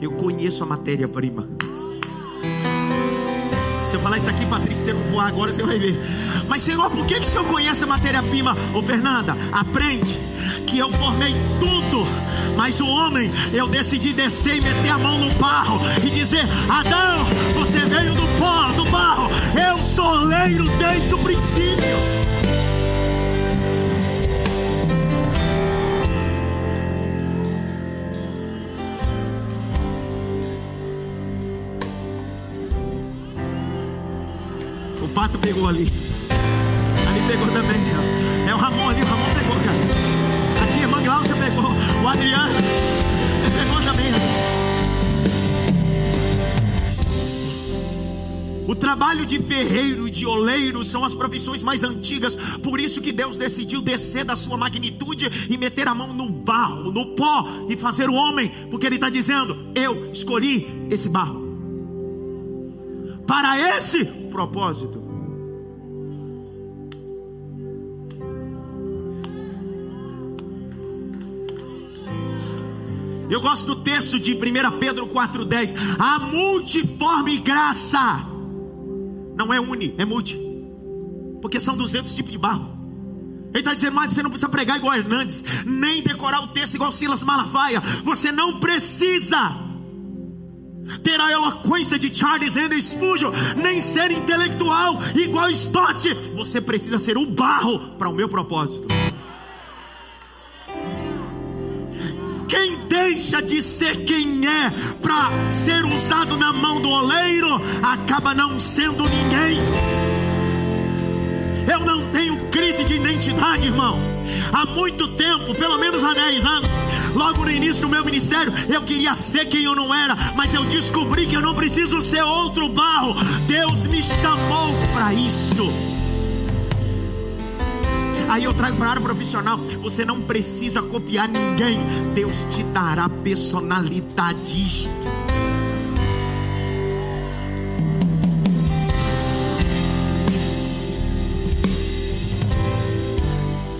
eu 0.00 0.12
conheço 0.12 0.62
a 0.64 0.66
matéria-prima. 0.66 1.55
Se 3.88 3.96
eu 3.96 4.00
falar 4.00 4.18
isso 4.18 4.28
aqui, 4.28 4.44
Patrícia, 4.46 4.92
você 4.94 5.10
voar 5.10 5.28
agora, 5.28 5.52
você 5.52 5.62
vai 5.62 5.78
ver. 5.78 5.96
Mas, 6.48 6.62
Senhor, 6.62 6.90
por 6.90 7.06
que, 7.06 7.14
que 7.14 7.20
o 7.20 7.24
Senhor 7.24 7.46
conhece 7.46 7.84
a 7.84 7.86
matéria-prima? 7.86 8.56
Ô, 8.74 8.82
Fernanda, 8.82 9.36
aprende 9.52 10.18
que 10.66 10.78
eu 10.78 10.90
formei 10.92 11.34
tudo. 11.60 12.06
Mas 12.56 12.80
o 12.80 12.86
homem, 12.86 13.30
eu 13.52 13.68
decidi 13.68 14.12
descer 14.12 14.56
e 14.56 14.60
meter 14.60 14.90
a 14.90 14.98
mão 14.98 15.18
no 15.18 15.30
barro 15.34 15.80
e 16.04 16.10
dizer: 16.10 16.44
Adão, 16.68 17.26
você 17.54 17.80
veio 17.80 18.14
do 18.14 18.26
pó, 18.38 18.72
do 18.72 18.84
barro. 18.86 19.30
Eu 19.68 19.78
sou 19.78 20.22
oleiro 20.22 20.68
desde 20.78 21.14
o 21.14 21.18
princípio. 21.18 22.25
Pato 35.16 35.38
pegou 35.38 35.66
ali. 35.66 35.90
Ali 37.08 37.26
pegou 37.26 37.46
também. 37.46 37.78
Ó. 37.96 38.50
É 38.50 38.54
o 38.54 38.58
Ramon 38.58 38.90
ali, 38.90 39.00
o 39.00 39.06
Ramon 39.06 39.34
pegou, 39.34 39.56
cara. 39.64 40.62
Aqui, 40.62 40.80
irmã 40.80 41.02
Glaucia 41.02 41.34
pegou. 41.34 41.72
O 42.04 42.06
Adriano 42.06 42.52
pegou 43.56 43.80
também. 43.82 44.12
O 48.68 48.74
trabalho 48.74 49.24
de 49.24 49.38
ferreiro 49.38 50.06
e 50.06 50.10
de 50.10 50.26
oleiro 50.26 50.84
são 50.84 51.02
as 51.02 51.14
profissões 51.14 51.62
mais 51.62 51.82
antigas, 51.82 52.36
por 52.62 52.78
isso 52.78 53.00
que 53.00 53.12
Deus 53.12 53.38
decidiu 53.38 53.80
descer 53.80 54.24
da 54.24 54.36
sua 54.36 54.58
magnitude 54.58 55.30
e 55.48 55.56
meter 55.56 55.88
a 55.88 55.94
mão 55.94 56.12
no 56.12 56.28
barro, 56.28 56.92
no 56.92 57.14
pó 57.14 57.46
e 57.70 57.76
fazer 57.76 58.10
o 58.10 58.14
homem, 58.14 58.52
porque 58.70 58.84
Ele 58.84 58.96
está 58.96 59.08
dizendo: 59.08 59.56
Eu 59.74 60.12
escolhi 60.12 60.88
esse 60.90 61.08
barro 61.08 61.46
para 63.26 63.76
esse 63.76 64.04
propósito. 64.04 65.05
Eu 73.36 73.40
gosto 73.42 73.66
do 73.66 73.76
texto 73.76 74.18
de 74.18 74.32
1 74.32 74.78
Pedro 74.78 75.06
4,10. 75.08 75.76
A 75.98 76.18
multiforme 76.20 77.36
graça 77.36 78.26
não 79.36 79.52
é 79.52 79.60
uni, 79.60 79.94
é 79.98 80.06
multi, 80.06 80.40
porque 81.42 81.60
são 81.60 81.76
200 81.76 82.14
tipos 82.14 82.32
de 82.32 82.38
barro. 82.38 82.66
Ele 83.50 83.58
está 83.58 83.74
dizendo, 83.74 83.94
mas 83.94 84.14
você 84.14 84.22
não 84.22 84.30
precisa 84.30 84.48
pregar 84.48 84.78
igual 84.78 84.94
Hernandes, 84.94 85.44
nem 85.66 86.02
decorar 86.02 86.44
o 86.44 86.46
texto 86.46 86.76
igual 86.76 86.90
Silas 86.90 87.22
Malafaia. 87.22 87.78
Você 88.04 88.32
não 88.32 88.58
precisa 88.58 89.54
ter 91.04 91.20
a 91.20 91.30
eloquência 91.30 91.98
de 91.98 92.16
Charles 92.16 92.56
Henry 92.56 92.80
Spurgeon, 92.80 93.32
nem 93.54 93.82
ser 93.82 94.12
intelectual 94.12 94.98
igual 95.14 95.50
Stott. 95.50 96.08
Você 96.34 96.58
precisa 96.58 96.98
ser 96.98 97.18
o 97.18 97.26
barro 97.26 97.98
para 97.98 98.08
o 98.08 98.14
meu 98.14 98.30
propósito. 98.30 98.88
Deixa 103.16 103.40
de 103.40 103.62
ser 103.62 104.04
quem 104.04 104.46
é 104.46 104.70
para 105.00 105.48
ser 105.48 105.86
usado 105.86 106.36
na 106.36 106.52
mão 106.52 106.78
do 106.82 106.90
oleiro, 106.90 107.48
acaba 107.82 108.34
não 108.34 108.60
sendo 108.60 109.08
ninguém. 109.08 109.58
Eu 111.66 111.80
não 111.80 112.06
tenho 112.08 112.36
crise 112.50 112.84
de 112.84 112.92
identidade, 112.92 113.68
irmão. 113.68 113.98
Há 114.52 114.66
muito 114.66 115.08
tempo, 115.08 115.54
pelo 115.54 115.78
menos 115.78 116.04
há 116.04 116.12
10 116.12 116.44
anos, 116.44 116.70
logo 117.14 117.42
no 117.42 117.50
início 117.50 117.80
do 117.82 117.88
meu 117.88 118.04
ministério, 118.04 118.52
eu 118.68 118.82
queria 118.82 119.16
ser 119.16 119.46
quem 119.46 119.64
eu 119.64 119.74
não 119.74 119.94
era, 119.94 120.14
mas 120.36 120.52
eu 120.52 120.66
descobri 120.66 121.24
que 121.24 121.36
eu 121.36 121.40
não 121.40 121.54
preciso 121.54 122.02
ser 122.02 122.22
outro 122.22 122.68
barro. 122.68 123.14
Deus 123.46 123.86
me 123.86 124.02
chamou 124.02 124.74
para 124.92 125.14
isso. 125.14 125.95
Aí 128.36 128.44
eu 128.44 128.52
trago 128.52 128.76
para 128.76 128.88
a 128.88 128.90
área 128.90 129.02
profissional. 129.02 129.56
Você 129.80 130.04
não 130.04 130.20
precisa 130.20 130.82
copiar 130.82 131.26
ninguém. 131.26 131.78
Deus 132.14 132.42
te 132.54 132.62
dará 132.64 133.08
personalidade. 133.08 134.90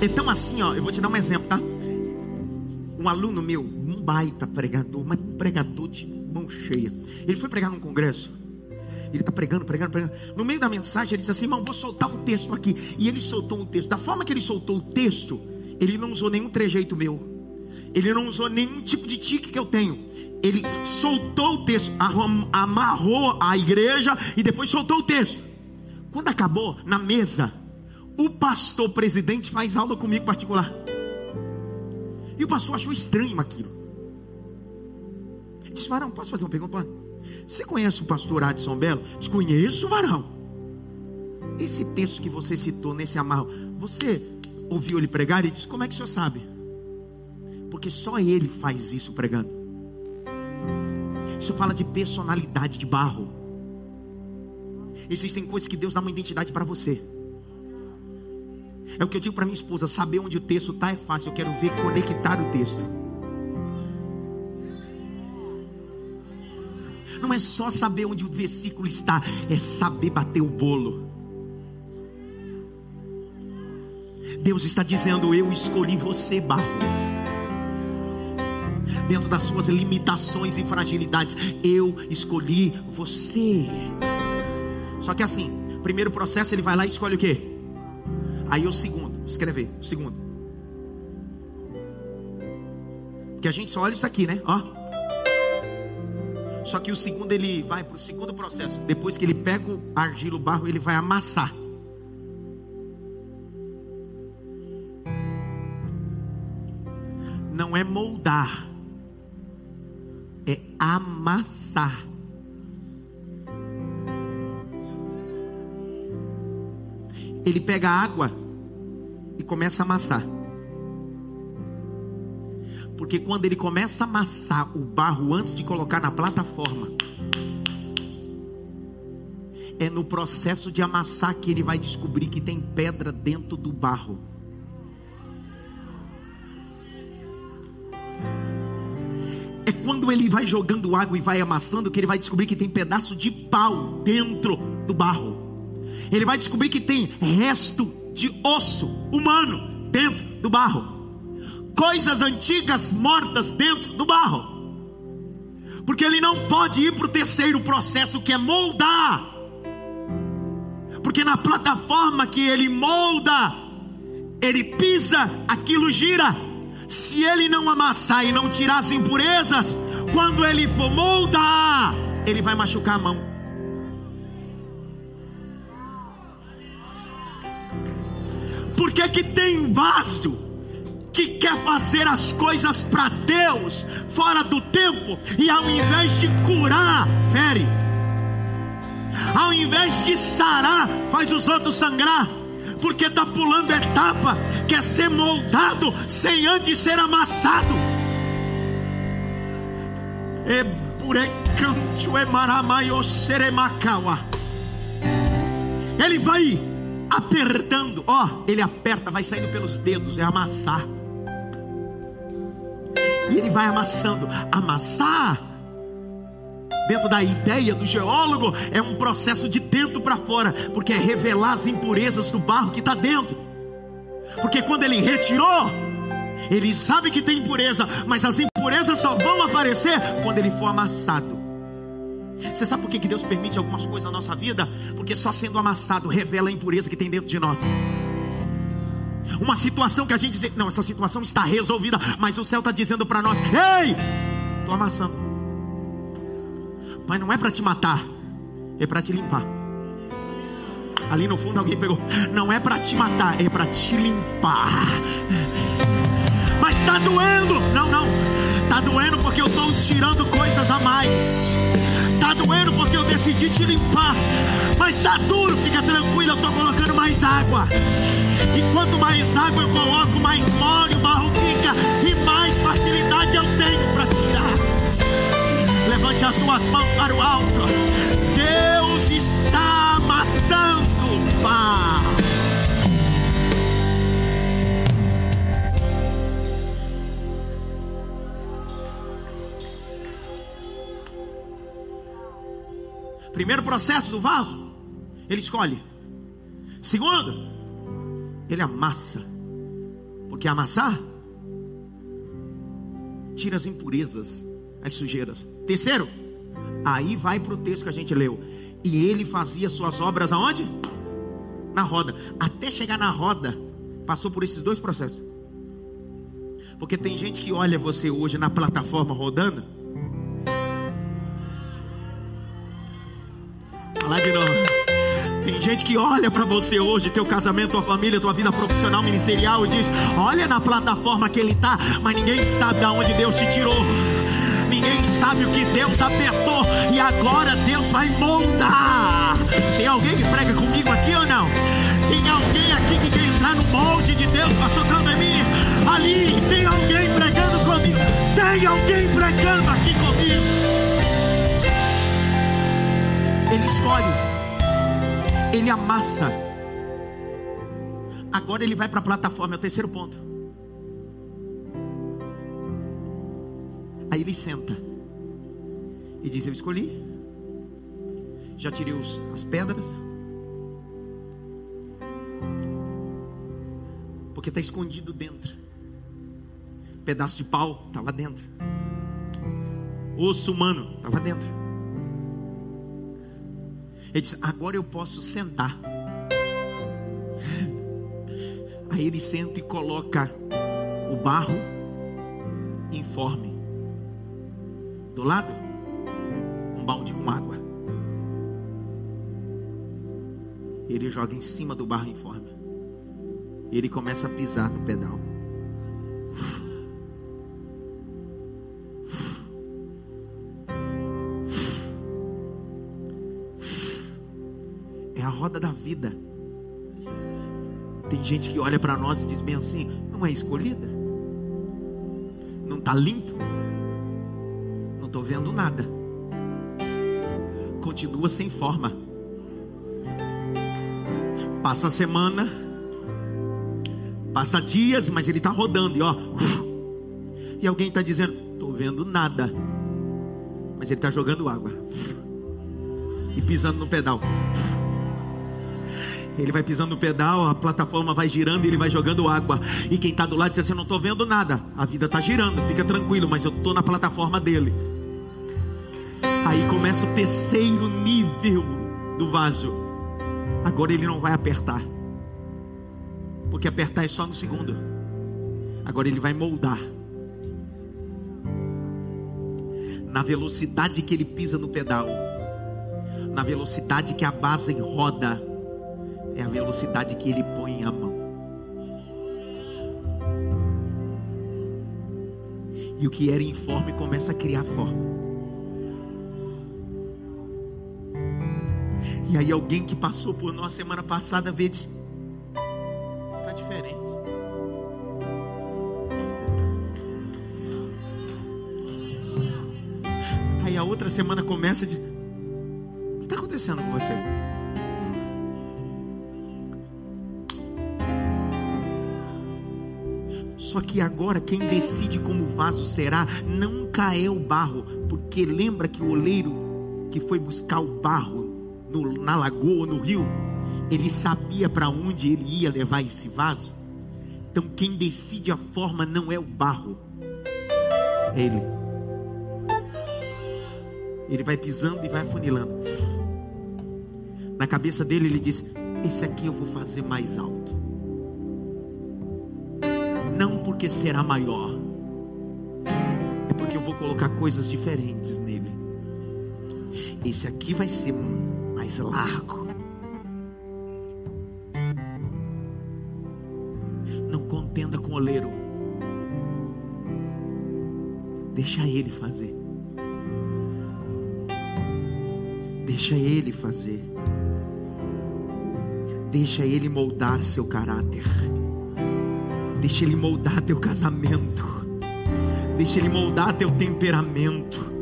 Então 0.00 0.30
assim, 0.30 0.62
ó, 0.62 0.72
eu 0.72 0.82
vou 0.82 0.90
te 0.90 1.02
dar 1.02 1.10
um 1.10 1.16
exemplo, 1.16 1.48
tá? 1.48 1.60
Um 2.98 3.10
aluno 3.10 3.42
meu, 3.42 3.60
um 3.60 4.00
baita 4.00 4.46
pregador, 4.46 5.04
mas 5.06 5.20
um 5.20 5.36
pregador 5.36 5.86
de 5.86 6.06
mão 6.06 6.48
cheia. 6.48 6.90
Ele 7.28 7.36
foi 7.36 7.50
pregar 7.50 7.70
num 7.70 7.78
congresso. 7.78 8.45
Ele 9.12 9.20
está 9.20 9.32
pregando, 9.32 9.64
pregando, 9.64 9.90
pregando. 9.90 10.12
No 10.36 10.44
meio 10.44 10.60
da 10.60 10.68
mensagem, 10.68 11.14
ele 11.14 11.20
disse 11.20 11.30
assim: 11.30 11.44
irmão, 11.44 11.64
vou 11.64 11.74
soltar 11.74 12.08
um 12.08 12.22
texto 12.24 12.52
aqui. 12.54 12.94
E 12.98 13.08
ele 13.08 13.20
soltou 13.20 13.60
um 13.60 13.64
texto. 13.64 13.88
Da 13.88 13.98
forma 13.98 14.24
que 14.24 14.32
ele 14.32 14.40
soltou 14.40 14.76
o 14.76 14.80
texto, 14.80 15.40
ele 15.80 15.98
não 15.98 16.10
usou 16.10 16.30
nenhum 16.30 16.48
trejeito 16.48 16.96
meu. 16.96 17.34
Ele 17.94 18.12
não 18.12 18.28
usou 18.28 18.48
nenhum 18.48 18.80
tipo 18.82 19.06
de 19.06 19.16
tique 19.16 19.48
que 19.48 19.58
eu 19.58 19.66
tenho. 19.66 20.06
Ele 20.42 20.62
soltou 20.84 21.54
o 21.54 21.64
texto, 21.64 21.92
amarrou 22.52 23.38
a 23.40 23.56
igreja 23.56 24.16
e 24.36 24.42
depois 24.42 24.68
soltou 24.68 24.98
o 24.98 25.02
texto. 25.02 25.38
Quando 26.12 26.28
acabou, 26.28 26.76
na 26.84 26.98
mesa, 26.98 27.52
o 28.18 28.30
pastor 28.30 28.90
presidente 28.90 29.50
faz 29.50 29.76
aula 29.76 29.96
comigo 29.96 30.24
particular. 30.24 30.72
E 32.38 32.44
o 32.44 32.48
pastor 32.48 32.74
achou 32.74 32.92
estranho 32.92 33.40
aquilo. 33.40 33.70
Ele 35.64 35.74
disse: 35.74 35.88
Varão, 35.88 36.10
posso 36.10 36.30
fazer 36.30 36.44
uma 36.44 36.50
pergunta? 36.50 37.05
Você 37.46 37.64
conhece 37.64 38.02
o 38.02 38.06
pastor 38.06 38.42
Adson 38.42 38.76
Belo? 38.76 39.02
Desconheço, 39.18 39.88
varão. 39.88 40.24
Esse 41.58 41.94
texto 41.94 42.20
que 42.20 42.28
você 42.28 42.56
citou 42.56 42.92
nesse 42.92 43.18
amarro, 43.18 43.48
você 43.78 44.22
ouviu 44.68 44.98
ele 44.98 45.08
pregar 45.08 45.44
e 45.44 45.50
disse: 45.50 45.68
Como 45.68 45.84
é 45.84 45.88
que 45.88 45.94
o 45.94 45.96
senhor 45.96 46.08
sabe? 46.08 46.40
Porque 47.70 47.90
só 47.90 48.18
ele 48.18 48.48
faz 48.48 48.92
isso 48.92 49.12
pregando. 49.12 49.50
Isso 51.38 51.52
fala 51.54 51.74
de 51.74 51.84
personalidade 51.84 52.78
de 52.78 52.86
barro. 52.86 53.28
Existem 55.08 55.46
coisas 55.46 55.68
que 55.68 55.76
Deus 55.76 55.94
dá 55.94 56.00
uma 56.00 56.10
identidade 56.10 56.52
para 56.52 56.64
você. 56.64 57.02
É 58.98 59.04
o 59.04 59.08
que 59.08 59.16
eu 59.16 59.20
digo 59.20 59.34
para 59.34 59.44
minha 59.44 59.54
esposa: 59.54 59.86
saber 59.86 60.18
onde 60.18 60.36
o 60.36 60.40
texto 60.40 60.72
está 60.72 60.90
é 60.90 60.96
fácil. 60.96 61.30
Eu 61.30 61.34
quero 61.34 61.52
ver 61.60 61.70
conectar 61.82 62.40
o 62.40 62.50
texto. 62.50 63.05
Não 67.26 67.34
é 67.34 67.40
só 67.40 67.72
saber 67.72 68.06
onde 68.06 68.24
o 68.24 68.30
versículo 68.30 68.86
está, 68.86 69.20
é 69.50 69.58
saber 69.58 70.10
bater 70.10 70.40
o 70.40 70.46
bolo. 70.46 71.10
Deus 74.40 74.64
está 74.64 74.84
dizendo: 74.84 75.34
Eu 75.34 75.50
escolhi 75.50 75.96
você, 75.96 76.40
barro. 76.40 76.62
Dentro 79.08 79.28
das 79.28 79.42
suas 79.42 79.68
limitações 79.68 80.56
e 80.56 80.62
fragilidades, 80.62 81.36
eu 81.64 81.96
escolhi 82.08 82.72
você. 82.92 83.66
Só 85.00 85.12
que 85.12 85.24
assim, 85.24 85.80
primeiro 85.82 86.12
processo 86.12 86.54
ele 86.54 86.62
vai 86.62 86.76
lá 86.76 86.86
e 86.86 86.90
escolhe 86.90 87.16
o 87.16 87.18
quê? 87.18 87.40
Aí 88.48 88.68
o 88.68 88.72
segundo, 88.72 89.26
escrever, 89.26 89.68
o 89.80 89.84
segundo. 89.84 90.16
Que 93.42 93.48
a 93.48 93.52
gente 93.52 93.72
só 93.72 93.80
olha 93.80 93.94
isso 93.94 94.06
aqui, 94.06 94.28
né? 94.28 94.40
Ó. 94.44 94.75
Só 96.66 96.80
que 96.80 96.90
o 96.90 96.96
segundo 96.96 97.30
ele 97.30 97.62
vai 97.62 97.84
para 97.84 97.94
o 97.94 97.98
segundo 97.98 98.34
processo. 98.34 98.80
Depois 98.80 99.16
que 99.16 99.24
ele 99.24 99.34
pega 99.34 99.70
o 99.70 99.80
argila, 99.94 100.34
o 100.34 100.38
barro, 100.38 100.66
ele 100.66 100.80
vai 100.80 100.96
amassar. 100.96 101.54
Não 107.54 107.76
é 107.76 107.84
moldar, 107.84 108.66
é 110.44 110.60
amassar. 110.76 112.04
Ele 117.44 117.60
pega 117.60 117.88
a 117.88 118.02
água 118.02 118.32
e 119.38 119.44
começa 119.44 119.84
a 119.84 119.86
amassar. 119.86 120.35
Porque 122.96 123.18
quando 123.18 123.44
ele 123.44 123.56
começa 123.56 124.04
a 124.04 124.06
amassar 124.06 124.76
o 124.76 124.84
barro 124.84 125.34
antes 125.34 125.54
de 125.54 125.62
colocar 125.62 126.00
na 126.00 126.10
plataforma, 126.10 126.96
É 129.78 129.90
no 129.90 130.02
processo 130.02 130.72
de 130.72 130.80
amassar 130.80 131.34
que 131.34 131.50
ele 131.50 131.62
vai 131.62 131.78
descobrir 131.78 132.26
que 132.28 132.40
tem 132.40 132.60
pedra 132.60 133.12
dentro 133.12 133.56
do 133.56 133.70
barro. 133.72 134.18
É 139.66 139.72
quando 139.72 140.10
ele 140.10 140.30
vai 140.30 140.46
jogando 140.46 140.96
água 140.96 141.18
e 141.18 141.20
vai 141.20 141.40
amassando 141.40 141.90
que 141.90 142.00
ele 142.00 142.06
vai 142.06 142.18
descobrir 142.18 142.46
que 142.46 142.56
tem 142.56 142.68
pedaço 142.68 143.14
de 143.14 143.30
pau 143.30 144.00
dentro 144.02 144.56
do 144.86 144.94
barro. 144.94 145.36
Ele 146.10 146.24
vai 146.24 146.38
descobrir 146.38 146.70
que 146.70 146.80
tem 146.80 147.10
resto 147.20 147.92
de 148.14 148.32
osso 148.42 148.86
humano 149.12 149.90
dentro 149.90 150.24
do 150.40 150.48
barro. 150.48 150.95
Coisas 151.76 152.22
antigas 152.22 152.90
mortas 152.90 153.50
dentro 153.50 153.92
do 153.92 154.06
barro. 154.06 154.56
Porque 155.84 156.04
ele 156.04 156.20
não 156.20 156.48
pode 156.48 156.80
ir 156.80 156.92
para 156.92 157.06
o 157.06 157.08
terceiro 157.08 157.60
processo 157.60 158.20
que 158.20 158.32
é 158.32 158.38
moldar. 158.38 159.34
Porque 161.04 161.22
na 161.22 161.36
plataforma 161.36 162.26
que 162.26 162.48
ele 162.48 162.68
molda, 162.68 163.52
ele 164.40 164.64
pisa, 164.64 165.30
aquilo 165.46 165.90
gira 165.90 166.34
se 166.88 167.24
ele 167.24 167.48
não 167.48 167.68
amassar 167.68 168.24
e 168.24 168.32
não 168.32 168.48
tirar 168.48 168.78
as 168.78 168.90
impurezas, 168.90 169.76
quando 170.12 170.44
ele 170.44 170.68
for 170.68 170.90
moldar, 170.90 171.94
ele 172.26 172.40
vai 172.40 172.54
machucar 172.54 172.96
a 172.96 172.98
mão. 172.98 173.16
Por 178.76 178.92
que 178.92 179.08
que 179.08 179.24
tem 179.24 179.72
vaso 179.72 180.45
que 181.16 181.28
quer 181.38 181.56
fazer 181.64 182.06
as 182.06 182.34
coisas 182.34 182.82
para 182.82 183.08
Deus 183.08 183.86
fora 184.10 184.44
do 184.44 184.60
tempo 184.60 185.18
e 185.38 185.48
ao 185.48 185.68
invés 185.70 186.20
de 186.20 186.28
curar, 186.44 187.08
fere? 187.32 187.66
Ao 189.34 189.50
invés 189.50 190.04
de 190.04 190.14
sarar, 190.14 190.86
faz 191.10 191.32
os 191.32 191.48
outros 191.48 191.74
sangrar 191.74 192.28
porque 192.82 193.06
está 193.06 193.24
pulando 193.24 193.70
etapa, 193.70 194.36
quer 194.68 194.82
ser 194.82 195.08
moldado 195.08 195.94
sem 196.06 196.46
antes 196.46 196.78
ser 196.78 196.98
amassado. 196.98 197.74
Ele 205.98 206.18
vai 206.18 206.60
apertando, 207.08 208.04
ó, 208.06 208.28
ele 208.46 208.60
aperta, 208.60 209.10
vai 209.10 209.24
saindo 209.24 209.50
pelos 209.50 209.78
dedos, 209.78 210.18
é 210.18 210.22
amassar. 210.22 210.95
Ele 213.36 213.50
vai 213.50 213.66
amassando, 213.66 214.28
amassar 214.50 215.40
dentro 216.88 217.08
da 217.08 217.22
ideia 217.22 217.74
do 217.74 217.86
geólogo, 217.86 218.54
é 218.70 218.80
um 218.80 218.94
processo 218.94 219.48
de 219.48 219.58
dentro 219.58 220.00
para 220.00 220.16
fora, 220.16 220.52
porque 220.72 220.92
é 220.92 220.98
revelar 220.98 221.52
as 221.52 221.66
impurezas 221.66 222.30
do 222.30 222.38
barro 222.38 222.70
que 222.70 222.78
está 222.78 222.94
dentro. 222.94 223.36
Porque 224.40 224.62
quando 224.62 224.84
ele 224.84 225.00
retirou, 225.00 225.70
ele 226.50 226.72
sabe 226.72 227.10
que 227.10 227.22
tem 227.22 227.38
impureza, 227.38 227.88
mas 228.06 228.24
as 228.24 228.38
impurezas 228.38 228.98
só 228.98 229.14
vão 229.14 229.42
aparecer 229.42 230.00
quando 230.22 230.38
ele 230.38 230.50
for 230.50 230.66
amassado. 230.66 231.36
Você 232.38 232.66
sabe 232.66 232.82
por 232.82 232.90
que 232.90 232.98
Deus 233.08 233.22
permite 233.22 233.58
algumas 233.58 233.86
coisas 233.86 234.04
na 234.04 234.10
nossa 234.10 234.34
vida? 234.36 234.68
Porque 234.94 235.14
só 235.14 235.32
sendo 235.32 235.58
amassado 235.58 236.08
revela 236.08 236.50
a 236.50 236.52
impureza 236.52 236.88
que 236.88 236.96
tem 236.96 237.10
dentro 237.10 237.26
de 237.26 237.38
nós. 237.40 237.60
Uma 239.40 239.56
situação 239.56 240.06
que 240.06 240.12
a 240.12 240.16
gente 240.16 240.38
diz, 240.38 240.56
não, 240.56 240.68
essa 240.68 240.82
situação 240.82 241.22
está 241.22 241.42
resolvida, 241.42 241.98
mas 242.18 242.38
o 242.38 242.44
céu 242.44 242.60
está 242.60 242.70
dizendo 242.70 243.04
para 243.04 243.22
nós: 243.22 243.40
ei, 243.40 243.96
estou 244.60 244.74
amassando. 244.74 245.14
Mas 247.06 247.20
não 247.20 247.32
é 247.32 247.36
para 247.36 247.50
te 247.50 247.62
matar, 247.62 248.02
é 248.78 248.86
para 248.86 249.00
te 249.02 249.12
limpar. 249.12 249.42
Ali 251.10 251.28
no 251.28 251.36
fundo 251.36 251.58
alguém 251.58 251.76
pegou. 251.76 251.98
Não 252.32 252.52
é 252.52 252.58
para 252.58 252.78
te 252.78 252.96
matar, 252.96 253.40
é 253.40 253.48
para 253.48 253.66
te 253.66 253.96
limpar. 253.96 254.86
Mas 256.60 256.76
está 256.78 256.98
doendo. 256.98 257.60
Não, 257.72 257.88
não. 257.88 258.06
Está 258.64 258.80
doendo 258.80 259.18
porque 259.18 259.40
eu 259.40 259.46
estou 259.46 259.72
tirando 259.74 260.24
coisas 260.26 260.70
a 260.70 260.80
mais. 260.80 261.56
Está 262.28 262.42
doendo 262.44 262.72
porque 262.72 262.96
eu 262.96 263.04
decidi 263.04 263.48
te 263.48 263.64
limpar. 263.64 264.16
Mas 264.76 264.96
está 264.96 265.16
duro, 265.16 265.56
fica 265.58 265.80
tranquilo, 265.80 266.32
eu 266.32 266.34
estou 266.34 266.50
colocando 266.50 266.92
mais 266.92 267.22
água. 267.22 267.68
E 267.72 268.72
quanto 268.72 268.98
mais 268.98 269.36
água 269.36 269.62
eu 269.62 269.68
coloco, 269.68 270.18
mais 270.18 270.44
mole 270.54 270.96
o 270.96 270.98
barro 270.98 271.30
fica. 271.30 271.72
E 272.04 272.16
mais 272.24 272.56
facilidade 272.56 273.36
eu 273.36 273.44
tenho 273.56 273.94
para 273.94 274.06
tirar. 274.06 275.88
Levante 275.88 276.24
as 276.24 276.34
suas 276.34 276.66
mãos 276.66 276.90
para 276.96 277.14
o 277.14 277.22
alto. 277.22 277.60
Deus 278.34 279.08
está 279.08 279.75
Primeiro 293.36 293.62
processo 293.62 294.10
do 294.10 294.18
vaso, 294.18 294.72
ele 295.28 295.42
escolhe. 295.42 295.78
Segundo, 296.80 297.34
ele 298.48 298.62
amassa. 298.62 299.22
Porque 300.30 300.48
amassar 300.48 300.98
tira 303.34 303.58
as 303.58 303.66
impurezas 303.66 304.42
as 304.82 304.94
sujeiras. 304.94 305.46
Terceiro, 305.66 306.08
aí 306.82 307.14
vai 307.14 307.38
para 307.38 307.52
o 307.52 307.58
texto 307.58 307.82
que 307.82 307.90
a 307.90 307.92
gente 307.92 308.14
leu. 308.14 308.40
E 308.82 309.04
ele 309.04 309.22
fazia 309.22 309.68
suas 309.68 310.00
obras 310.00 310.32
aonde? 310.32 310.66
Na 311.74 311.82
roda. 311.82 312.14
Até 312.40 312.70
chegar 312.70 312.96
na 312.96 313.10
roda, 313.10 313.54
passou 314.06 314.30
por 314.30 314.44
esses 314.44 314.62
dois 314.62 314.78
processos. 314.78 315.22
Porque 316.78 316.96
tem 316.96 317.18
gente 317.18 317.42
que 317.42 317.52
olha 317.52 317.78
você 317.78 318.10
hoje 318.10 318.38
na 318.38 318.48
plataforma 318.48 319.14
rodando. 319.14 319.62
Falar 324.06 324.20
de 324.20 324.32
novo. 324.32 324.46
Tem 325.44 325.60
gente 325.60 325.84
que 325.84 325.96
olha 325.96 326.30
para 326.30 326.44
você 326.44 326.78
hoje, 326.78 327.10
teu 327.10 327.26
casamento, 327.26 327.72
tua 327.72 327.82
família, 327.82 328.20
tua 328.20 328.32
vida 328.32 328.52
profissional, 328.52 329.02
ministerial, 329.02 329.66
e 329.66 329.68
diz: 329.68 329.90
Olha 330.16 330.46
na 330.46 330.60
plataforma 330.60 331.28
que 331.28 331.40
ele 331.40 331.50
está, 331.50 331.76
mas 332.02 332.14
ninguém 332.14 332.44
sabe 332.44 332.78
de 332.78 332.86
onde 332.86 333.12
Deus 333.14 333.34
te 333.34 333.52
tirou 333.52 333.74
ninguém 334.68 335.02
sabe 335.04 335.44
o 335.44 335.50
que 335.50 335.64
Deus 335.66 336.00
apertou 336.02 336.66
e 336.92 337.00
agora 337.00 337.56
Deus 337.56 337.90
vai 337.90 338.08
moldar. 338.10 339.36
Tem 339.76 339.86
alguém 339.86 340.16
que 340.16 340.24
prega 340.24 340.54
comigo 340.54 340.92
aqui 340.92 341.14
ou 341.14 341.26
não? 341.26 341.48
Tem 342.08 342.28
alguém 342.28 342.72
aqui 342.72 342.98
que 343.00 343.10
quer 343.10 343.26
entrar 343.26 343.56
no 343.56 343.64
molde 343.64 344.14
de 344.14 344.26
Deus, 344.26 344.52
pastor 344.54 344.86
Claudemir? 344.86 345.44
Ali, 345.92 346.40
tem 346.48 346.66
alguém 346.66 347.08
pregando 347.14 347.58
comigo? 347.64 347.98
Tem 348.34 348.66
alguém 348.66 349.08
pregando 349.08 349.70
aqui 349.70 349.95
escolhe, 353.66 354.06
ele 355.52 355.68
amassa. 355.68 356.30
Agora 358.32 358.62
ele 358.62 358.74
vai 358.74 358.88
para 358.88 359.00
a 359.00 359.02
plataforma, 359.02 359.54
é 359.54 359.58
o 359.58 359.60
terceiro 359.60 359.88
ponto. 359.88 360.18
Aí 364.10 364.20
ele 364.20 364.34
senta 364.34 364.76
e 366.22 366.30
diz: 366.30 366.46
Eu 366.46 366.52
escolhi, 366.52 367.04
já 368.56 368.70
tirei 368.70 368.94
os, 368.94 369.20
as 369.34 369.42
pedras, 369.42 369.86
porque 374.34 374.48
está 374.48 374.60
escondido 374.60 375.12
dentro. 375.12 375.54
Pedaço 377.04 377.36
de 377.36 377.44
pau 377.44 377.84
estava 377.88 378.12
dentro, 378.12 378.44
osso 380.16 380.52
humano 380.52 380.94
estava 380.96 381.20
dentro. 381.20 381.65
Ele 384.12 384.20
diz: 384.20 384.38
Agora 384.42 384.76
eu 384.76 384.84
posso 384.84 385.20
sentar. 385.20 385.78
Aí 388.90 389.06
ele 389.06 389.20
senta 389.20 389.58
e 389.58 389.62
coloca 389.62 390.30
o 391.12 391.16
barro 391.16 391.54
informe 392.92 393.54
do 395.14 395.22
lado, 395.22 395.52
um 396.78 396.84
balde 396.84 397.12
com 397.12 397.30
água. 397.30 397.56
Ele 400.88 401.10
joga 401.10 401.34
em 401.34 401.40
cima 401.40 401.74
do 401.74 401.86
barro 401.86 402.08
informe. 402.08 402.54
Ele 403.72 403.88
começa 403.88 404.26
a 404.26 404.30
pisar 404.30 404.70
no 404.70 404.82
pedal. 404.82 405.18
Vida. 415.86 416.16
Tem 418.10 418.22
gente 418.22 418.50
que 418.50 418.58
olha 418.58 418.78
para 418.78 418.96
nós 418.96 419.22
e 419.22 419.26
diz 419.26 419.40
bem 419.40 419.54
assim: 419.54 419.90
não 420.10 420.26
é 420.26 420.30
escolhida, 420.30 420.88
não 422.66 422.78
está 422.78 422.94
limpo 422.94 423.36
estou 425.16 425.22
vendo 425.22 425.50
nada. 425.50 425.82
Continua 427.80 428.28
sem 428.28 428.50
forma. 428.50 428.92
Passa 431.62 431.88
a 431.88 431.90
semana, 431.90 432.46
passa 434.34 434.60
dias, 434.60 435.08
mas 435.08 435.26
ele 435.26 435.38
está 435.38 435.50
rodando 435.50 435.96
e 435.96 436.02
ó. 436.02 436.14
E 437.58 437.66
alguém 437.66 437.88
está 437.88 438.02
dizendo: 438.02 438.34
estou 438.52 438.74
vendo 438.74 439.06
nada, 439.06 439.50
mas 440.78 440.90
ele 440.90 440.98
está 440.98 441.10
jogando 441.10 441.48
água 441.48 441.72
e 443.34 443.40
pisando 443.40 443.78
no 443.78 443.86
pedal. 443.86 444.20
Ele 446.38 446.52
vai 446.52 446.62
pisando 446.62 446.90
no 446.90 446.96
pedal, 446.96 447.48
a 447.48 447.54
plataforma 447.54 448.12
vai 448.12 448.28
girando 448.28 448.64
e 448.64 448.68
ele 448.68 448.76
vai 448.76 448.90
jogando 448.90 449.28
água. 449.28 449.60
E 449.90 449.96
quem 449.96 450.10
está 450.10 450.26
do 450.26 450.36
lado 450.36 450.50
diz 450.50 450.58
assim: 450.60 450.72
Eu 450.72 450.76
não 450.76 450.82
estou 450.82 451.00
vendo 451.00 451.24
nada. 451.24 451.60
A 451.76 451.86
vida 451.86 452.06
está 452.06 452.20
girando, 452.20 452.62
fica 452.66 452.84
tranquilo, 452.84 453.28
mas 453.28 453.44
eu 453.44 453.50
estou 453.50 453.72
na 453.72 453.82
plataforma 453.82 454.38
dele. 454.38 454.72
Aí 456.46 456.66
começa 456.68 457.06
o 457.06 457.14
terceiro 457.14 457.88
nível 457.88 458.64
do 459.18 459.30
vaso. 459.30 459.72
Agora 460.64 460.92
ele 460.92 461.06
não 461.06 461.20
vai 461.20 461.32
apertar, 461.32 461.80
porque 463.50 463.68
apertar 463.68 464.04
é 464.04 464.08
só 464.08 464.26
no 464.26 464.34
segundo. 464.34 464.76
Agora 465.84 466.08
ele 466.08 466.20
vai 466.20 466.34
moldar. 466.34 466.78
Na 470.04 470.22
velocidade 470.22 471.02
que 471.02 471.14
ele 471.14 471.24
pisa 471.24 471.58
no 471.58 471.68
pedal, 471.68 472.06
na 473.32 473.42
velocidade 473.42 474.14
que 474.14 474.24
a 474.24 474.30
base 474.30 474.72
roda 474.72 475.45
é 476.36 476.42
a 476.42 476.48
velocidade 476.48 477.16
que 477.16 477.30
ele 477.30 477.42
põe 477.56 477.82
a 477.82 477.90
mão. 477.90 478.14
E 482.98 483.06
o 483.06 483.10
que 483.10 483.30
era 483.30 483.42
informe 483.42 483.92
começa 483.92 484.32
a 484.32 484.34
criar 484.34 484.64
forma. 484.64 485.16
E 489.28 489.36
aí 489.36 489.50
alguém 489.50 489.84
que 489.84 489.94
passou 489.94 490.32
por 490.32 490.52
nós 490.52 490.72
semana 490.72 491.02
passada 491.02 491.50
vê 491.50 491.68
diz: 491.68 491.88
está 493.40 493.52
diferente. 493.52 493.96
Aí 500.64 500.76
a 500.76 500.82
outra 500.82 501.10
semana 501.10 501.42
começa 501.42 501.86
de 501.86 501.96
o 501.96 503.18
que 503.18 503.24
está 503.24 503.36
acontecendo 503.36 503.82
com 503.82 503.90
você? 503.90 504.14
Só 510.66 510.80
que 510.80 511.00
agora 511.00 511.40
quem 511.40 511.60
decide 511.60 512.18
como 512.18 512.42
o 512.42 512.48
vaso 512.48 512.84
será 512.84 513.24
nunca 513.46 514.16
é 514.16 514.28
o 514.28 514.34
barro, 514.34 514.84
porque 515.08 515.46
lembra 515.46 515.86
que 515.86 516.02
o 516.02 516.10
oleiro 516.10 517.06
que 517.08 517.20
foi 517.20 517.38
buscar 517.38 517.78
o 517.78 518.00
barro 518.00 518.84
no, 518.90 519.12
na 519.12 519.36
lagoa, 519.36 519.86
no 519.86 520.00
rio, 520.00 520.26
ele 520.90 521.08
sabia 521.08 521.68
para 521.68 521.88
onde 521.88 522.32
ele 522.32 522.44
ia 522.48 522.68
levar 522.68 523.00
esse 523.00 523.28
vaso. 523.28 523.72
Então 524.50 524.64
quem 524.74 524.96
decide 524.96 525.52
a 525.52 525.56
forma 525.56 526.04
não 526.04 526.32
é 526.32 526.38
o 526.38 526.42
barro, 526.42 526.98
é 528.34 528.42
ele. 528.42 528.62
Ele 531.28 531.44
vai 531.44 531.56
pisando 531.56 532.04
e 532.04 532.08
vai 532.08 532.22
afunilando. 532.22 532.72
Na 534.58 534.66
cabeça 534.66 535.04
dele 535.04 535.26
ele 535.26 535.38
diz: 535.38 535.64
Esse 536.04 536.24
aqui 536.24 536.46
eu 536.46 536.52
vou 536.52 536.66
fazer 536.66 537.04
mais 537.04 537.38
alto 537.38 537.85
porque 540.76 540.90
será 540.90 541.22
maior, 541.22 541.70
é 543.48 543.54
porque 543.54 543.78
eu 543.78 543.80
vou 543.80 543.94
colocar 543.94 544.28
coisas 544.28 544.68
diferentes 544.68 545.38
nele. 545.38 545.72
Esse 547.24 547.48
aqui 547.48 547.72
vai 547.72 547.88
ser 547.88 548.12
mais 548.74 548.98
largo. 548.98 549.68
Não 554.30 554.40
contenda 554.40 554.98
com 554.98 555.12
o 555.12 555.14
oleiro. 555.14 555.50
Deixa 558.52 558.86
ele 558.86 559.08
fazer. 559.08 559.56
Deixa 562.84 563.14
ele 563.14 563.50
fazer. 563.50 564.04
Deixa 566.30 566.66
ele 566.66 566.90
moldar 566.90 567.42
seu 567.42 567.64
caráter. 567.66 568.24
Deixa 569.80 570.04
Ele 570.04 570.16
moldar 570.16 570.60
teu 570.60 570.76
casamento. 570.76 571.64
Deixa 572.76 572.98
Ele 572.98 573.08
moldar 573.08 573.52
teu 573.54 573.70
temperamento. 573.70 574.96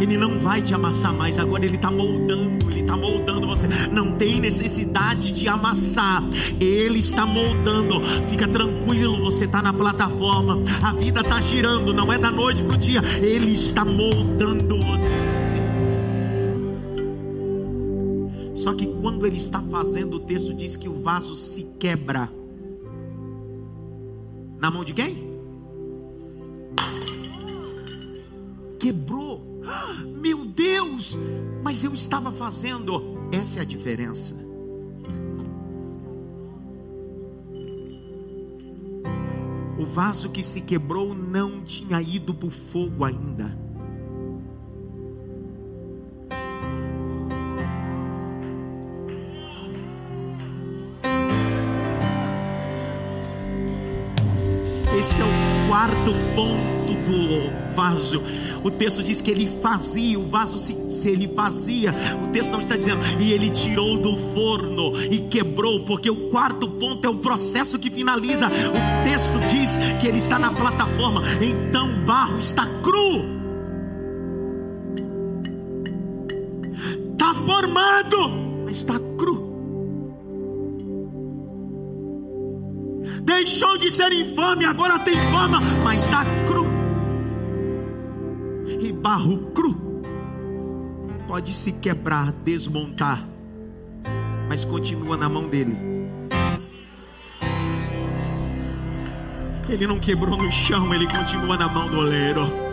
Ele 0.00 0.16
não 0.16 0.38
vai 0.38 0.62
te 0.62 0.72
amassar 0.72 1.12
mais, 1.12 1.38
agora 1.38 1.64
Ele 1.64 1.74
está 1.74 1.90
moldando, 1.90 2.70
Ele 2.70 2.82
está 2.82 2.96
moldando 2.96 3.46
você. 3.46 3.66
Não 3.90 4.12
tem 4.12 4.40
necessidade 4.40 5.32
de 5.32 5.48
amassar, 5.48 6.22
Ele 6.60 7.00
está 7.00 7.26
moldando. 7.26 8.00
Fica 8.28 8.46
tranquilo, 8.46 9.18
você 9.24 9.44
está 9.44 9.60
na 9.60 9.72
plataforma, 9.72 10.60
a 10.82 10.92
vida 10.92 11.20
está 11.20 11.40
girando, 11.40 11.92
não 11.92 12.12
é 12.12 12.18
da 12.18 12.30
noite 12.30 12.62
para 12.62 12.74
o 12.74 12.78
dia, 12.78 13.02
Ele 13.20 13.52
está 13.52 13.84
moldando 13.84 14.76
você. 14.76 15.38
Só 18.54 18.72
que 18.74 18.86
quando 18.86 19.26
Ele 19.26 19.38
está 19.38 19.60
fazendo, 19.62 20.14
o 20.14 20.20
texto 20.20 20.54
diz 20.54 20.76
que 20.76 20.88
o 20.88 21.02
vaso 21.02 21.34
se 21.34 21.66
quebra. 21.78 22.37
Na 24.60 24.70
mão 24.70 24.84
de 24.84 24.92
quem? 24.92 25.38
Quebrou. 28.78 29.62
Meu 30.20 30.44
Deus! 30.44 31.16
Mas 31.62 31.84
eu 31.84 31.94
estava 31.94 32.32
fazendo. 32.32 33.18
Essa 33.30 33.58
é 33.58 33.62
a 33.62 33.64
diferença. 33.64 34.34
O 39.78 39.86
vaso 39.86 40.30
que 40.30 40.42
se 40.42 40.60
quebrou 40.62 41.14
não 41.14 41.60
tinha 41.62 42.00
ido 42.02 42.34
para 42.34 42.48
o 42.48 42.50
fogo 42.50 43.04
ainda. 43.04 43.67
Esse 54.98 55.20
é 55.20 55.24
o 55.24 55.68
quarto 55.68 56.12
ponto 56.34 56.92
do 57.06 57.72
vaso. 57.72 58.20
O 58.64 58.68
texto 58.68 59.00
diz 59.00 59.22
que 59.22 59.30
ele 59.30 59.48
fazia, 59.62 60.18
o 60.18 60.26
vaso 60.26 60.58
se, 60.58 60.74
se, 60.90 61.08
ele 61.08 61.28
fazia, 61.28 61.94
o 62.20 62.26
texto 62.32 62.50
não 62.50 62.60
está 62.60 62.76
dizendo, 62.76 63.00
e 63.20 63.32
ele 63.32 63.48
tirou 63.50 63.96
do 63.96 64.16
forno 64.34 65.00
e 65.00 65.20
quebrou, 65.20 65.84
porque 65.84 66.10
o 66.10 66.28
quarto 66.30 66.68
ponto 66.68 67.06
é 67.06 67.08
o 67.08 67.14
processo 67.14 67.78
que 67.78 67.92
finaliza. 67.92 68.48
O 68.48 69.04
texto 69.08 69.38
diz 69.48 69.78
que 70.00 70.08
ele 70.08 70.18
está 70.18 70.36
na 70.36 70.52
plataforma, 70.52 71.22
então 71.40 71.92
o 71.92 72.04
barro 72.04 72.40
está 72.40 72.66
cru, 72.82 73.37
deixou 83.58 83.76
de 83.76 83.90
ser 83.90 84.12
infame, 84.12 84.64
agora 84.64 85.00
tem 85.00 85.16
fama, 85.32 85.60
mas 85.82 86.04
está 86.04 86.24
cru. 86.46 86.64
E 88.80 88.92
barro 88.92 89.50
cru 89.50 89.74
pode 91.26 91.52
se 91.52 91.72
quebrar, 91.72 92.30
desmontar, 92.30 93.26
mas 94.48 94.64
continua 94.64 95.16
na 95.16 95.28
mão 95.28 95.48
dele. 95.48 95.76
Ele 99.68 99.88
não 99.88 99.98
quebrou 99.98 100.36
no 100.36 100.52
chão, 100.52 100.94
ele 100.94 101.08
continua 101.08 101.56
na 101.56 101.68
mão 101.68 101.90
do 101.90 101.98
oleiro. 101.98 102.67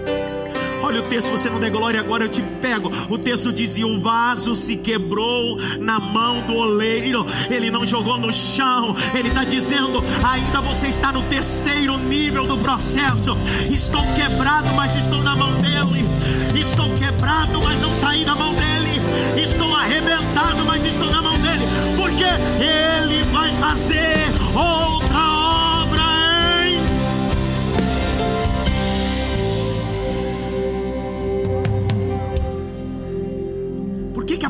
Olha 0.85 0.99
o 0.99 1.03
texto, 1.09 1.31
você 1.31 1.49
não 1.49 1.59
der 1.59 1.71
glória 1.71 1.99
agora, 1.99 2.25
eu 2.25 2.29
te 2.29 2.43
pego. 2.61 2.91
O 3.09 3.17
texto 3.17 3.51
dizia: 3.51 3.87
o 3.87 3.99
vaso 3.99 4.55
se 4.55 4.77
quebrou 4.77 5.57
na 5.79 5.99
mão 5.99 6.41
do 6.41 6.53
oleiro, 6.53 7.25
ele 7.49 7.71
não 7.71 7.83
jogou 7.83 8.19
no 8.19 8.31
chão. 8.31 8.95
Ele 9.15 9.29
está 9.29 9.43
dizendo: 9.43 10.03
ainda 10.23 10.61
você 10.61 10.85
está 10.89 11.11
no 11.11 11.23
terceiro 11.23 11.97
nível 11.97 12.45
do 12.45 12.55
processo. 12.59 13.35
Estou 13.71 14.05
quebrado, 14.13 14.75
mas 14.75 14.95
estou 14.95 15.23
na 15.23 15.35
mão 15.35 15.51
dele. 15.59 16.05
Estou 16.55 16.87
quebrado, 16.97 17.59
mas 17.63 17.81
não 17.81 17.93
saí 17.95 18.23
da 18.23 18.35
mão 18.35 18.53
dele. 18.53 19.41
Estou 19.43 19.75
arrebentado, 19.75 20.63
mas 20.65 20.85
estou 20.85 21.09
na 21.09 21.21
mão 21.23 21.37
dele. 21.39 21.65
Porque 21.95 22.23
ele 22.63 23.23
vai 23.33 23.51
fazer 23.55 24.27
outra 24.53 25.14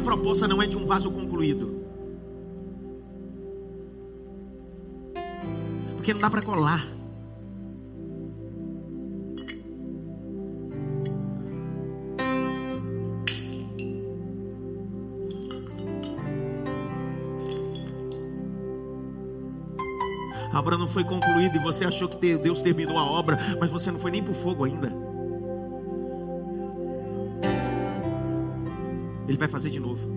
proposta 0.05 0.47
não 0.47 0.61
é 0.61 0.67
de 0.67 0.77
um 0.77 0.85
vaso 0.85 1.11
concluído. 1.11 1.83
Porque 5.95 6.13
não 6.13 6.21
dá 6.21 6.29
para 6.29 6.43
colar. 6.43 6.85
A 20.53 20.59
obra 20.59 20.77
não 20.77 20.87
foi 20.87 21.03
concluída 21.03 21.57
e 21.57 21.59
você 21.59 21.83
achou 21.83 22.07
que 22.07 22.37
Deus 22.37 22.61
terminou 22.61 22.97
a 22.97 23.03
obra, 23.03 23.37
mas 23.59 23.69
você 23.69 23.91
não 23.91 23.99
foi 23.99 24.11
nem 24.11 24.23
para 24.23 24.31
o 24.31 24.35
fogo 24.35 24.63
ainda. 24.63 25.04
Ele 29.27 29.37
vai 29.37 29.47
fazer 29.47 29.69
de 29.69 29.79
novo. 29.79 30.07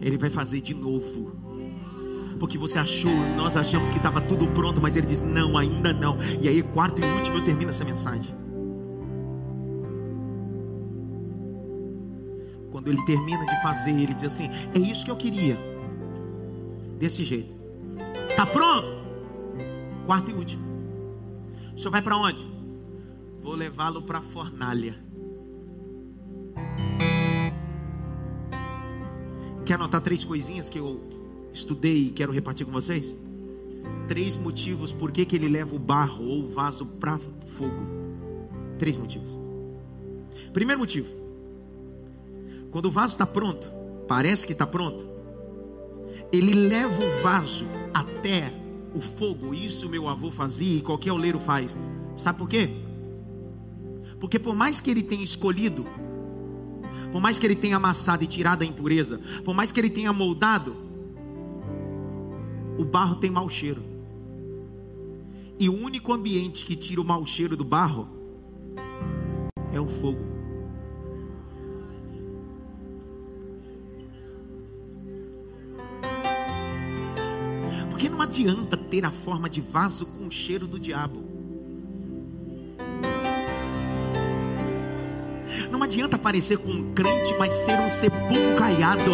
Ele 0.00 0.18
vai 0.18 0.30
fazer 0.30 0.60
de 0.60 0.74
novo. 0.74 1.32
Porque 2.38 2.58
você 2.58 2.78
achou, 2.78 3.14
nós 3.36 3.56
achamos 3.56 3.90
que 3.90 3.96
estava 3.96 4.20
tudo 4.20 4.46
pronto, 4.48 4.80
mas 4.80 4.96
ele 4.96 5.06
diz: 5.06 5.22
não, 5.22 5.56
ainda 5.56 5.92
não. 5.92 6.18
E 6.40 6.48
aí, 6.48 6.62
quarto 6.62 7.00
e 7.00 7.04
último, 7.04 7.38
eu 7.38 7.44
termino 7.44 7.70
essa 7.70 7.84
mensagem. 7.84 8.34
Quando 12.70 12.88
ele 12.88 13.02
termina 13.06 13.46
de 13.46 13.62
fazer, 13.62 13.92
ele 13.92 14.14
diz 14.14 14.24
assim: 14.24 14.48
é 14.74 14.78
isso 14.78 15.04
que 15.04 15.10
eu 15.10 15.16
queria. 15.16 15.56
Desse 16.98 17.24
jeito. 17.24 17.54
Tá 18.36 18.44
pronto? 18.44 18.86
Quarto 20.04 20.30
e 20.30 20.34
último. 20.34 20.64
O 21.74 21.78
senhor 21.78 21.92
vai 21.92 22.02
para 22.02 22.16
onde? 22.16 22.44
Vou 23.40 23.54
levá-lo 23.54 24.02
para 24.02 24.18
a 24.18 24.22
fornalha. 24.22 25.02
Quer 29.64 29.74
anotar 29.74 30.02
três 30.02 30.22
coisinhas 30.24 30.68
que 30.68 30.78
eu 30.78 31.00
estudei 31.52 32.08
e 32.08 32.10
quero 32.10 32.32
repartir 32.32 32.66
com 32.66 32.72
vocês? 32.72 33.14
Três 34.06 34.36
motivos 34.36 34.92
por 34.92 35.10
que, 35.10 35.24
que 35.24 35.36
ele 35.36 35.48
leva 35.48 35.74
o 35.74 35.78
barro 35.78 36.24
ou 36.24 36.44
o 36.44 36.48
vaso 36.48 36.84
para 36.84 37.18
fogo. 37.56 37.82
Três 38.78 38.98
motivos. 38.98 39.38
Primeiro 40.52 40.80
motivo: 40.80 41.08
quando 42.70 42.86
o 42.86 42.90
vaso 42.90 43.14
está 43.14 43.24
pronto, 43.24 43.72
parece 44.06 44.46
que 44.46 44.52
está 44.52 44.66
pronto, 44.66 45.08
ele 46.30 46.52
leva 46.52 47.02
o 47.02 47.22
vaso 47.22 47.64
até 47.94 48.52
o 48.94 49.00
fogo. 49.00 49.54
Isso 49.54 49.88
meu 49.88 50.08
avô 50.08 50.30
fazia 50.30 50.78
e 50.78 50.82
qualquer 50.82 51.12
oleiro 51.12 51.38
faz. 51.38 51.74
Sabe 52.16 52.38
por 52.38 52.48
quê? 52.48 52.68
Porque 54.20 54.38
por 54.38 54.54
mais 54.54 54.80
que 54.80 54.90
ele 54.90 55.02
tenha 55.02 55.24
escolhido 55.24 55.86
por 57.10 57.20
mais 57.20 57.38
que 57.38 57.46
ele 57.46 57.54
tenha 57.54 57.76
amassado 57.76 58.24
e 58.24 58.26
tirado 58.26 58.62
a 58.62 58.66
impureza, 58.66 59.20
por 59.44 59.54
mais 59.54 59.70
que 59.70 59.80
ele 59.80 59.90
tenha 59.90 60.12
moldado, 60.12 60.76
o 62.78 62.84
barro 62.84 63.16
tem 63.16 63.30
mau 63.30 63.48
cheiro. 63.48 63.82
E 65.58 65.68
o 65.68 65.72
único 65.72 66.12
ambiente 66.12 66.64
que 66.64 66.74
tira 66.74 67.00
o 67.00 67.04
mau 67.04 67.24
cheiro 67.24 67.56
do 67.56 67.64
barro 67.64 68.08
é 69.72 69.80
o 69.80 69.86
fogo. 69.86 70.34
Porque 77.90 78.08
não 78.08 78.20
adianta 78.20 78.76
ter 78.76 79.04
a 79.04 79.10
forma 79.10 79.48
de 79.48 79.60
vaso 79.60 80.06
com 80.06 80.26
o 80.26 80.30
cheiro 80.30 80.66
do 80.66 80.78
diabo. 80.78 81.22
Adianta 85.94 86.18
parecer 86.18 86.58
com 86.58 86.72
um 86.72 86.92
crente, 86.92 87.32
mas 87.38 87.52
ser 87.52 87.78
um 87.78 87.88
sepulcro 87.88 88.56
caiado. 88.56 89.12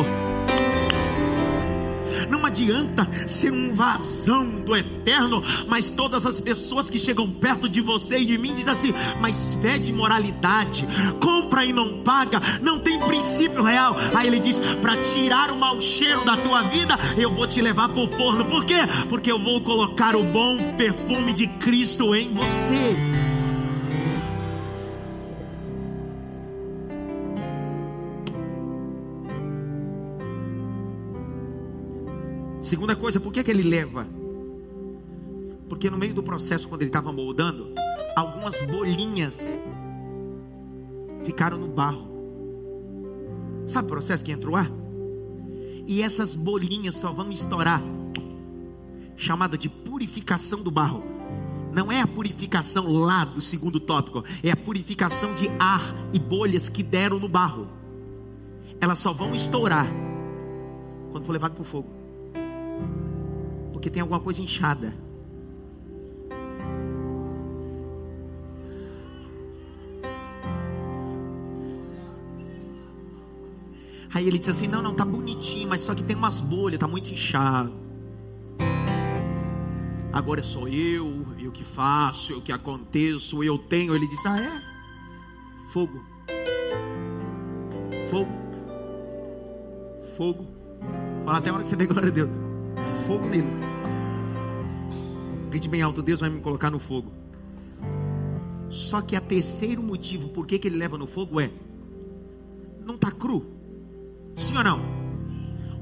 Não 2.31 2.47
adianta 2.47 3.07
ser 3.29 3.53
um 3.53 3.75
vazão 3.75 4.47
do 4.63 4.75
eterno, 4.75 5.43
mas 5.69 5.91
todas 5.91 6.25
as 6.25 6.41
pessoas 6.41 6.89
que 6.89 6.99
chegam 6.99 7.29
perto 7.29 7.69
de 7.69 7.83
você 7.83 8.19
e 8.19 8.25
de 8.25 8.39
mim 8.39 8.55
dizem 8.55 8.73
assim: 8.73 8.95
mas 9.21 9.59
fé 9.61 9.79
de 9.79 9.93
moralidade, 9.93 10.89
compra 11.21 11.67
e 11.67 11.73
não 11.73 12.03
paga, 12.03 12.41
não 12.63 12.79
tem 12.79 12.99
princípio 12.99 13.63
real. 13.63 13.95
Aí 14.15 14.27
ele 14.27 14.41
diz: 14.41 14.59
para 14.81 14.97
tirar 14.97 15.51
o 15.51 15.59
mau 15.59 15.83
cheiro 15.83 16.25
da 16.25 16.39
tua 16.39 16.63
vida, 16.63 16.99
eu 17.19 17.31
vou 17.31 17.47
te 17.47 17.61
levar 17.61 17.91
para 17.91 18.03
o 18.03 18.09
forno. 18.09 18.47
Por 18.47 18.65
quê? 18.65 18.81
Porque 19.11 19.31
eu 19.31 19.39
vou 19.39 19.61
colocar 19.61 20.17
o 20.17 20.25
bom 20.25 20.57
perfume 20.79 21.35
de 21.35 21.47
Cristo 21.47 22.15
em 22.15 22.33
você. 22.33 23.10
Coisa, 33.11 33.19
por 33.19 33.33
que, 33.33 33.43
que 33.43 33.51
ele 33.51 33.65
leva? 33.65 34.07
Porque 35.69 35.91
no 35.91 35.99
meio 35.99 36.15
do 36.15 36.23
processo, 36.23 36.69
quando 36.69 36.83
ele 36.83 36.91
estava 36.91 37.13
moldando, 37.13 37.73
algumas 38.15 38.61
bolinhas 38.63 39.53
ficaram 41.25 41.59
no 41.59 41.67
barro. 41.67 42.09
Sabe 43.67 43.87
o 43.87 43.89
processo 43.89 44.23
que 44.23 44.31
entrou 44.31 44.55
ar? 44.55 44.71
E 45.89 46.03
essas 46.03 46.37
bolinhas 46.37 46.95
só 46.95 47.13
vão 47.13 47.33
estourar, 47.33 47.83
chamada 49.17 49.59
de 49.59 49.69
purificação 49.69 50.63
do 50.63 50.71
barro. 50.71 51.03
Não 51.73 51.91
é 51.91 52.01
a 52.01 52.07
purificação 52.07 52.87
lá 52.93 53.25
do 53.25 53.41
segundo 53.41 53.81
tópico, 53.81 54.25
é 54.41 54.53
a 54.53 54.57
purificação 54.57 55.35
de 55.35 55.49
ar 55.59 55.83
e 56.13 56.19
bolhas 56.21 56.69
que 56.69 56.85
deram 56.85 57.19
no 57.19 57.29
barro. 57.29 57.67
Elas 58.81 59.01
só 59.01 59.13
vão 59.13 59.35
estourar 59.35 59.89
quando 61.11 61.25
for 61.25 61.33
levado 61.33 61.55
para 61.55 61.63
o 61.63 61.65
fogo 61.65 62.00
porque 63.81 63.89
tem 63.89 64.03
alguma 64.03 64.21
coisa 64.21 64.43
inchada. 64.43 64.95
Aí 74.13 74.27
ele 74.27 74.39
diz 74.39 74.51
assim: 74.51 74.69
Não, 74.69 74.83
não, 74.83 74.95
tá 74.95 75.05
bonitinho, 75.05 75.67
mas 75.67 75.81
só 75.81 75.95
que 75.95 76.05
tem 76.05 76.15
umas 76.15 76.41
bolhas, 76.43 76.79
tá 76.79 76.87
muito 76.87 77.11
inchado. 77.11 77.73
Agora 80.13 80.41
é 80.41 80.45
só 80.45 80.69
eu, 80.69 81.27
eu 81.39 81.51
que 81.51 81.65
faço, 81.65 82.35
eu 82.35 82.43
que 82.43 82.53
aconteço, 82.53 83.43
eu 83.43 83.57
tenho. 83.57 83.95
Ele 83.95 84.07
diz: 84.07 84.27
Ah, 84.27 84.43
é? 84.43 84.63
Fogo. 85.73 86.05
Fogo. 88.11 88.33
Fogo. 90.19 90.47
Fala 91.25 91.39
até 91.39 91.49
a 91.49 91.55
hora 91.55 91.63
que 91.63 91.69
você 91.71 91.77
dê 91.77 91.87
glória 91.87 92.11
a 92.11 92.13
Deus. 92.13 92.29
Fogo 93.07 93.27
nele. 93.27 93.70
Grite 95.51 95.69
bem 95.69 95.83
alto, 95.83 96.01
Deus 96.01 96.21
vai 96.21 96.31
me 96.31 96.41
colocar 96.41 96.71
no 96.71 96.79
fogo. 96.79 97.11
Só 98.69 99.03
que 99.03 99.17
a 99.17 99.21
terceiro 99.21 99.83
motivo 99.83 100.29
por 100.29 100.47
que, 100.47 100.65
ele 100.65 100.77
leva 100.77 100.97
no 100.97 101.09
fogo 101.09 101.41
é: 101.41 101.51
não 102.87 102.95
está 102.95 103.11
cru. 103.11 103.45
Sim 104.37 104.57
ou 104.59 104.63
não? 104.63 104.81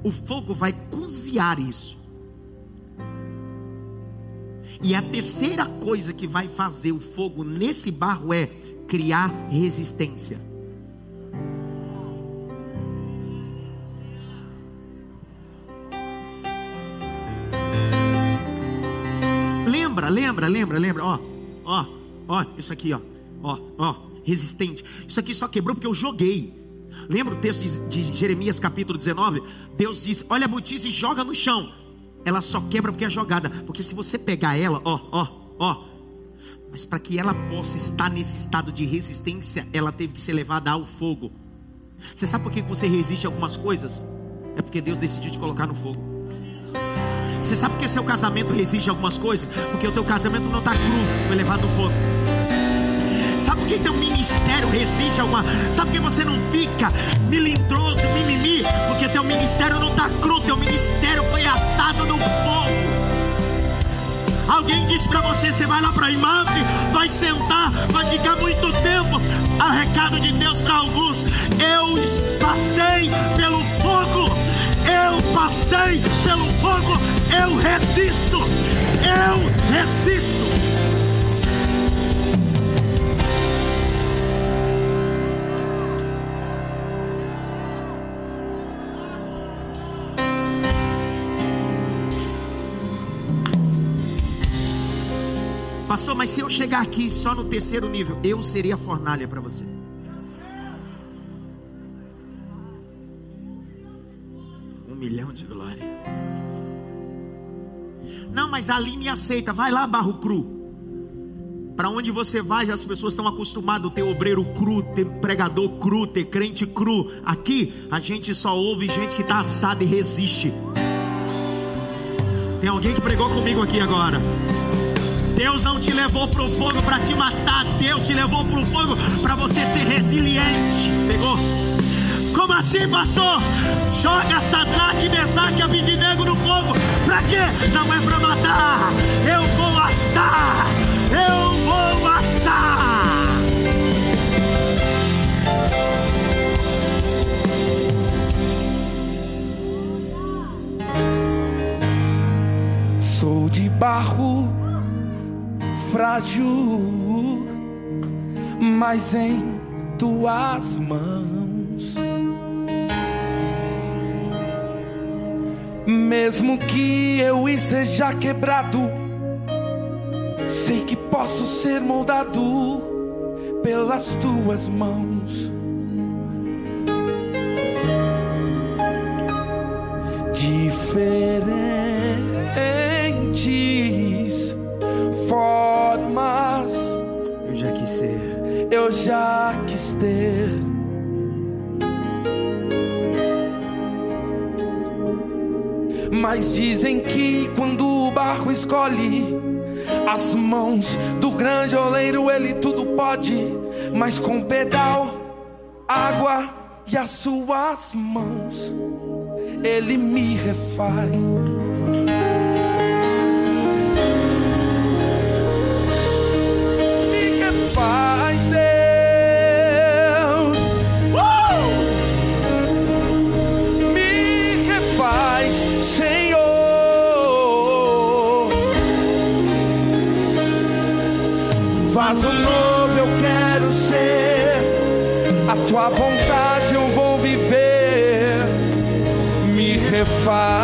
O 0.03 0.11
fogo 0.11 0.55
vai 0.55 0.73
cozinhar 0.73 1.61
isso. 1.61 1.99
E 4.83 4.95
a 4.95 5.03
terceira 5.03 5.67
coisa 5.67 6.15
que 6.15 6.27
vai 6.27 6.49
fazer 6.49 6.93
o 6.93 7.01
fogo 7.01 7.45
nesse 7.45 7.91
barro 7.91 8.33
é 8.33 8.47
criar 8.87 9.27
resistência. 9.51 10.48
Lembra, 20.49 20.79
lembra, 20.79 21.05
ó, 21.05 21.19
ó, 21.65 21.87
ó, 22.27 22.45
isso 22.57 22.73
aqui, 22.73 22.93
ó, 22.93 23.01
ó, 23.43 23.59
ó, 23.79 23.97
resistente. 24.25 24.85
Isso 25.07 25.21
aqui 25.21 25.35
só 25.35 25.49
quebrou 25.49 25.75
porque 25.75 25.87
eu 25.87 25.95
joguei. 25.95 26.57
Lembra 27.09 27.35
o 27.35 27.39
texto 27.39 27.63
de, 27.63 27.89
de 27.89 28.17
Jeremias 28.17 28.59
capítulo 28.59 28.99
19? 28.99 29.43
Deus 29.77 30.03
diz: 30.03 30.25
Olha 30.29 30.47
a 30.47 30.49
botija 30.49 30.89
e 30.89 30.93
joga 30.93 31.25
no 31.25 31.35
chão. 31.35 31.73
Ela 32.25 32.41
só 32.41 32.61
quebra 32.61 32.93
porque 32.93 33.05
é 33.05 33.11
jogada. 33.11 33.49
Porque 33.65 33.83
se 33.83 33.95
você 33.95 34.19
pegar 34.19 34.59
ela, 34.59 34.83
ó, 34.85 35.01
ó, 35.13 35.29
ó. 35.59 35.85
Mas 36.71 36.85
para 36.85 36.99
que 36.99 37.19
ela 37.19 37.35
possa 37.35 37.79
estar 37.79 38.11
nesse 38.11 38.37
estado 38.37 38.71
de 38.71 38.85
resistência, 38.85 39.67
ela 39.73 39.91
teve 39.91 40.15
que 40.15 40.21
ser 40.21 40.33
levada 40.33 40.71
ao 40.71 40.85
fogo. 40.85 41.33
Você 42.15 42.27
sabe 42.27 42.45
por 42.45 42.53
que 42.53 42.63
você 42.63 42.87
resiste 42.87 43.27
a 43.27 43.31
algumas 43.31 43.57
coisas? 43.57 44.05
É 44.57 44.63
porque 44.63 44.81
Deus 44.81 44.99
decidiu 44.99 45.31
te 45.31 45.39
colocar 45.39 45.67
no 45.67 45.75
fogo. 45.75 46.18
Você 47.43 47.57
sabe 47.57 47.75
por 47.75 47.81
que 47.81 47.89
seu 47.89 48.05
casamento 48.05 48.53
resiste 48.53 48.91
algumas 48.91 49.17
coisas? 49.17 49.49
Porque 49.71 49.87
o 49.87 49.93
teu 49.93 50.05
casamento 50.05 50.49
não 50.49 50.59
está 50.59 50.73
cru, 50.73 51.27
foi 51.27 51.37
levado 51.37 51.63
no 51.63 51.69
fogo. 51.69 51.93
Sabe 53.39 53.61
por 53.61 53.69
que 53.69 53.79
teu 53.79 53.95
ministério 53.95 54.69
resiste 54.69 55.21
alguma? 55.21 55.45
Sabe 55.71 55.91
por 55.91 55.97
que 55.97 56.01
você 56.01 56.25
não 56.25 56.35
fica 56.51 56.93
milindroso, 57.29 58.03
mimimi? 58.13 58.65
Porque 58.89 59.09
teu 59.09 59.23
ministério 59.23 59.79
não 59.79 59.91
está 59.91 60.11
cru, 60.21 60.41
teu 60.41 60.57
ministério 60.57 61.23
foi 61.31 61.47
assado 61.47 62.05
no 62.05 62.19
fogo. 62.19 63.09
Alguém 64.49 64.87
disse 64.87 65.09
para 65.09 65.21
você, 65.21 65.53
você 65.53 65.67
vai 65.67 65.81
lá 65.81 65.93
para 65.93 66.07
a 66.07 66.11
imagem, 66.11 66.65
vai 66.93 67.09
sentar, 67.09 67.71
vai 67.93 68.07
ficar 68.07 68.35
muito 68.37 68.73
tempo. 68.83 69.21
A 69.61 69.73
recado 69.73 70.19
de 70.19 70.33
Deus 70.33 70.63
para 70.63 70.75
alguns: 70.75 71.23
eu 71.23 71.89
passei 72.41 73.11
pelo 73.37 73.63
fogo, 73.81 74.35
eu 75.09 75.23
passei 75.35 76.03
pelo 76.23 76.45
fogo, 76.61 77.01
eu 77.33 77.57
resisto, 77.57 78.37
eu 78.37 79.73
resisto. 79.73 80.49
Pastor, 95.89 96.15
mas 96.15 96.29
se 96.29 96.41
eu 96.41 96.51
chegar 96.51 96.83
aqui 96.83 97.11
só 97.11 97.35
no 97.35 97.45
terceiro 97.45 97.89
nível, 97.89 98.19
eu 98.23 98.43
seria 98.43 98.77
fornalha 98.77 99.27
para 99.27 99.41
você. 99.41 99.78
Milhão 105.09 105.33
de 105.33 105.45
glória. 105.47 105.83
Não, 108.31 108.49
mas 108.49 108.69
ali 108.69 108.97
me 108.97 109.09
aceita. 109.09 109.53
Vai 109.53 109.71
lá, 109.71 109.87
barro 109.87 110.15
cru. 110.15 110.59
Para 111.75 111.89
onde 111.89 112.11
você 112.11 112.43
vai, 112.43 112.71
as 112.71 112.85
pessoas 112.85 113.15
estão 113.15 113.27
acostumadas 113.27 113.91
a 113.91 113.95
ter 113.95 114.03
obreiro 114.03 114.45
cru, 114.53 114.83
ter 114.83 115.07
pregador 115.07 115.71
cru, 115.79 116.07
ter 116.07 116.27
crente 116.27 116.67
cru. 116.67 117.11
Aqui, 117.25 117.73
a 117.91 118.01
gente 118.01 118.35
só 118.35 118.57
ouve 118.57 118.87
gente 118.87 119.17
que 119.17 119.23
está 119.23 119.41
assada 119.41 119.83
e 119.83 119.87
resiste. 119.87 120.53
Tem 122.61 122.69
alguém 122.69 122.95
que 122.95 123.01
pregou 123.01 123.31
comigo 123.31 123.63
aqui 123.63 123.81
agora. 123.81 124.21
Deus 125.37 125.63
não 125.63 125.79
te 125.79 125.93
levou 125.93 126.27
para 126.29 126.43
o 126.43 126.51
fogo 126.51 126.83
para 126.83 126.99
te 126.99 127.15
matar. 127.15 127.65
Deus 127.79 128.07
te 128.07 128.13
levou 128.13 128.45
para 128.45 128.61
o 128.61 128.67
fogo 128.67 128.97
para 129.23 129.37
você 129.37 129.65
ser 129.65 129.85
resiliente. 129.85 130.91
Pegou? 131.07 131.78
Como 132.39 132.53
assim, 132.53 132.89
pastor? 132.89 133.43
Joga 134.01 134.41
Sadraque, 134.41 135.09
Mesaque 135.09 135.59
e 135.59 135.63
Abidinego 135.63 136.25
no 136.25 136.37
fogo. 136.37 136.73
Para 137.05 137.21
quê? 137.25 137.41
Não 137.75 137.93
é 137.93 138.01
para 138.01 138.21
matar. 138.21 138.93
Eu 139.27 139.43
vou 139.57 139.77
assar. 139.83 140.65
Eu 141.11 141.53
vou 141.65 142.09
assar. 142.13 143.27
Sou 153.01 153.49
de 153.49 153.69
barro 153.69 154.49
frágil, 155.91 157.45
mas 158.61 159.13
em 159.13 159.59
tuas 159.99 160.77
mãos. 160.77 161.38
Mesmo 165.91 166.59
que 166.59 167.19
eu 167.19 167.49
esteja 167.49 168.13
quebrado, 168.13 168.79
sei 170.47 170.85
que 170.85 170.95
posso 170.95 171.47
ser 171.47 171.81
moldado 171.81 172.83
pelas 173.63 174.05
tuas 174.21 174.69
mãos. 174.69 175.51
Diferentes 180.35 180.95
formas 185.27 186.71
Eu 187.49 187.57
já 187.57 187.73
quis 187.73 187.89
ser. 187.89 188.69
eu 188.71 188.93
já 188.93 189.38
Mas 196.31 196.53
dizem 196.53 197.01
que 197.01 197.51
quando 197.57 197.89
o 197.89 198.11
barro 198.11 198.53
escolhe 198.53 199.35
as 200.07 200.35
mãos 200.35 200.95
do 201.19 201.31
grande 201.31 201.75
oleiro, 201.75 202.31
ele 202.31 202.53
tudo 202.57 202.85
pode. 202.95 203.35
Mas 203.95 204.19
com 204.19 204.43
pedal, 204.43 205.15
água 205.89 206.51
e 206.87 206.99
as 206.99 207.09
suas 207.09 207.93
mãos, 207.95 208.77
ele 209.65 209.97
me 209.97 210.35
refaz. 210.35 211.25
Refaz, 240.29 240.58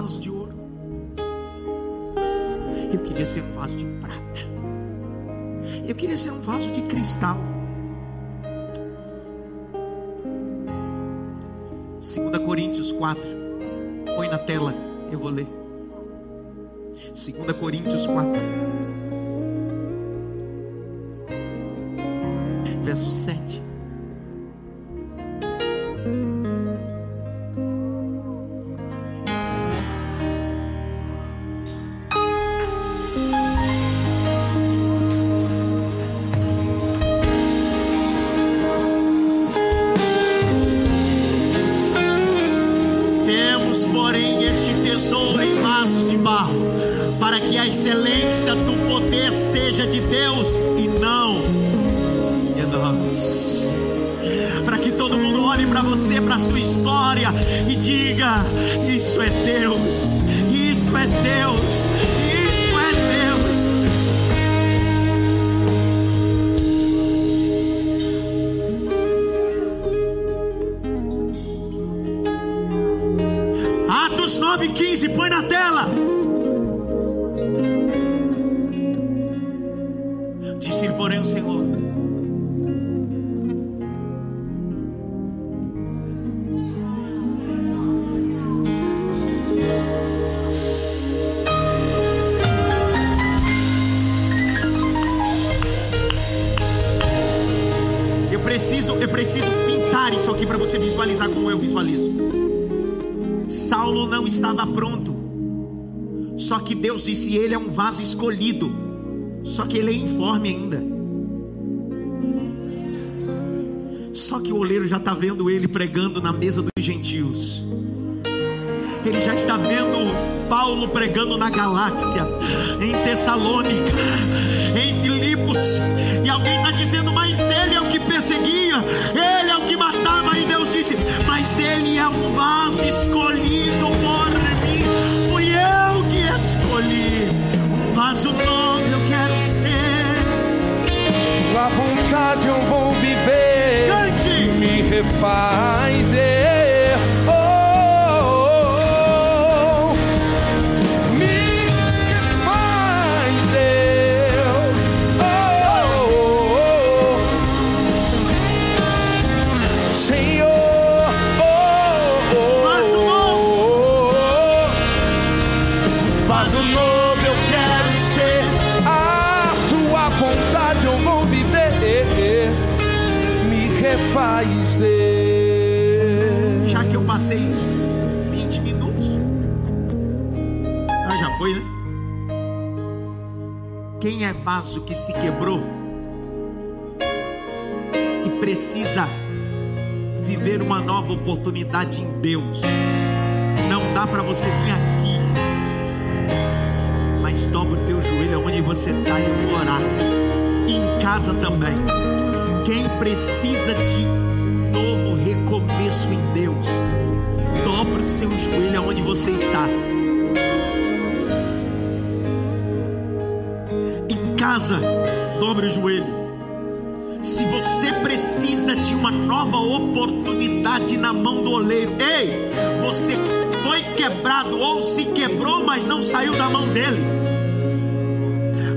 vaso 0.00 0.20
de 0.20 0.28
ouro. 0.28 0.52
Eu 2.92 2.98
queria 3.00 3.24
ser 3.26 3.42
um 3.44 3.52
vaso 3.52 3.76
de 3.76 3.84
prata. 4.00 4.40
Eu 5.86 5.94
queria 5.94 6.18
ser 6.18 6.32
um 6.32 6.40
vaso 6.40 6.68
de 6.72 6.82
cristal. 6.82 7.38
2 12.00 12.44
Coríntios 12.44 12.90
4. 12.90 13.22
Põe 14.16 14.28
na 14.28 14.38
tela, 14.38 14.74
eu 15.12 15.18
vou 15.18 15.30
ler. 15.30 15.46
2 17.10 17.52
Coríntios 17.52 18.04
4. 18.08 18.32
Verso 22.82 23.12
7. 23.12 23.63
Tesouro 44.94 45.42
em 45.42 45.60
vasos 45.60 46.10
de 46.10 46.16
barro, 46.16 46.54
para 47.18 47.40
que 47.40 47.58
a 47.58 47.66
excelência 47.66 48.54
do 48.54 48.88
poder 48.88 49.34
seja 49.34 49.84
de 49.88 50.00
Deus 50.00 50.48
e 50.78 50.86
não 50.86 51.40
de 52.54 52.62
nós. 52.62 53.74
Para 54.64 54.78
que 54.78 54.92
todo 54.92 55.18
mundo 55.18 55.44
olhe 55.44 55.66
para 55.66 55.82
você, 55.82 56.20
para 56.20 56.36
a 56.36 56.38
sua 56.38 56.60
história 56.60 57.28
e 57.68 57.74
diga: 57.74 58.36
Isso 58.88 59.20
é 59.20 59.30
Deus, 59.30 60.12
isso 60.52 60.96
é 60.96 61.06
Deus, 61.08 61.88
Atos 74.64 74.72
9,15, 74.72 75.14
põe 75.14 75.28
na 75.28 75.42
tela. 75.42 76.13
Deus 107.04 107.18
disse: 107.18 107.36
Ele 107.36 107.54
é 107.54 107.58
um 107.58 107.68
vaso 107.68 108.02
escolhido. 108.02 108.74
Só 109.42 109.66
que 109.66 109.76
ele 109.76 109.90
é 109.90 109.94
informe 109.94 110.48
ainda. 110.48 110.82
Só 114.14 114.40
que 114.40 114.52
o 114.52 114.56
oleiro 114.56 114.86
já 114.86 114.96
está 114.96 115.12
vendo 115.12 115.50
ele 115.50 115.68
pregando 115.68 116.22
na 116.22 116.32
mesa 116.32 116.62
dos 116.62 116.82
gentios. 116.82 117.62
Ele 119.04 119.20
já 119.20 119.34
está 119.34 119.58
vendo 119.58 119.98
Paulo 120.48 120.88
pregando 120.88 121.36
na 121.36 121.50
galáxia, 121.50 122.26
em 122.80 122.92
Tessalônica, 123.04 123.92
em 124.80 125.02
Filipos, 125.02 125.58
e 126.24 126.28
alguém 126.30 126.56
está 126.56 126.70
dizendo, 126.70 127.12
mas 127.12 127.38
ele 127.38 127.74
é 127.74 127.80
o 127.82 127.88
que 127.88 128.00
perseguia, 128.00 128.76
ele 129.12 129.50
é 129.50 129.56
o 129.58 129.66
que 129.66 129.76
matava, 129.76 130.38
e 130.38 130.46
Deus 130.46 130.72
disse, 130.72 130.96
mas 131.26 131.58
ele 131.58 131.98
é 131.98 132.08
um 132.08 132.34
vaso 132.34 132.82
escolhido 132.82 133.88
por 134.02 134.43
um 138.04 138.08
vaso 138.08 138.32
novo 138.32 138.86
eu 138.86 139.00
quero 139.08 139.40
ser. 139.40 140.14
Tua 141.52 141.68
vontade 141.68 142.46
eu 142.46 142.60
vou 142.66 142.92
viver. 142.92 143.88
Cante! 143.88 144.48
Me 144.58 144.82
refaz. 144.82 146.06
Vaso 184.54 184.82
que 184.82 184.94
se 184.94 185.12
quebrou 185.12 185.60
e 188.24 188.30
precisa 188.38 189.08
viver 190.22 190.62
uma 190.62 190.78
nova 190.80 191.12
oportunidade 191.12 192.00
em 192.00 192.20
Deus? 192.20 192.62
Não 193.68 193.92
dá 193.92 194.06
para 194.06 194.22
você 194.22 194.46
vir 194.46 194.70
aqui, 194.70 195.18
mas 197.20 197.48
dobra 197.48 197.80
o 197.80 197.84
teu 197.84 198.00
joelho 198.00 198.36
aonde 198.36 198.60
você 198.60 198.90
está 198.90 199.18
e 199.18 199.52
orar. 199.52 199.82
E 200.68 200.74
em 200.76 201.00
casa 201.00 201.34
também. 201.34 201.74
Quem 202.64 202.88
precisa 203.00 203.74
de 203.74 204.06
um 204.06 204.70
novo 204.70 205.16
recomeço 205.16 206.08
em 206.12 206.32
Deus, 206.32 206.66
dobra 207.64 208.00
o 208.00 208.04
seu 208.04 208.30
joelho 208.38 208.78
aonde 208.78 209.02
você 209.02 209.32
está. 209.32 209.66
Casa, 214.54 214.80
dobre 215.40 215.66
o 215.66 215.70
joelho. 215.70 216.06
Se 217.20 217.44
você 217.44 217.92
precisa 218.02 218.76
de 218.76 218.94
uma 218.94 219.10
nova 219.10 219.56
oportunidade 219.56 220.96
na 220.96 221.12
mão 221.12 221.42
do 221.42 221.50
oleiro, 221.50 221.92
ei, 221.98 222.50
você 222.80 223.18
foi 223.64 223.82
quebrado 223.96 224.56
ou 224.56 224.80
se 224.80 225.06
quebrou, 225.06 225.64
mas 225.64 225.88
não 225.88 226.00
saiu 226.00 226.36
da 226.36 226.48
mão 226.48 226.68
dele. 226.68 227.02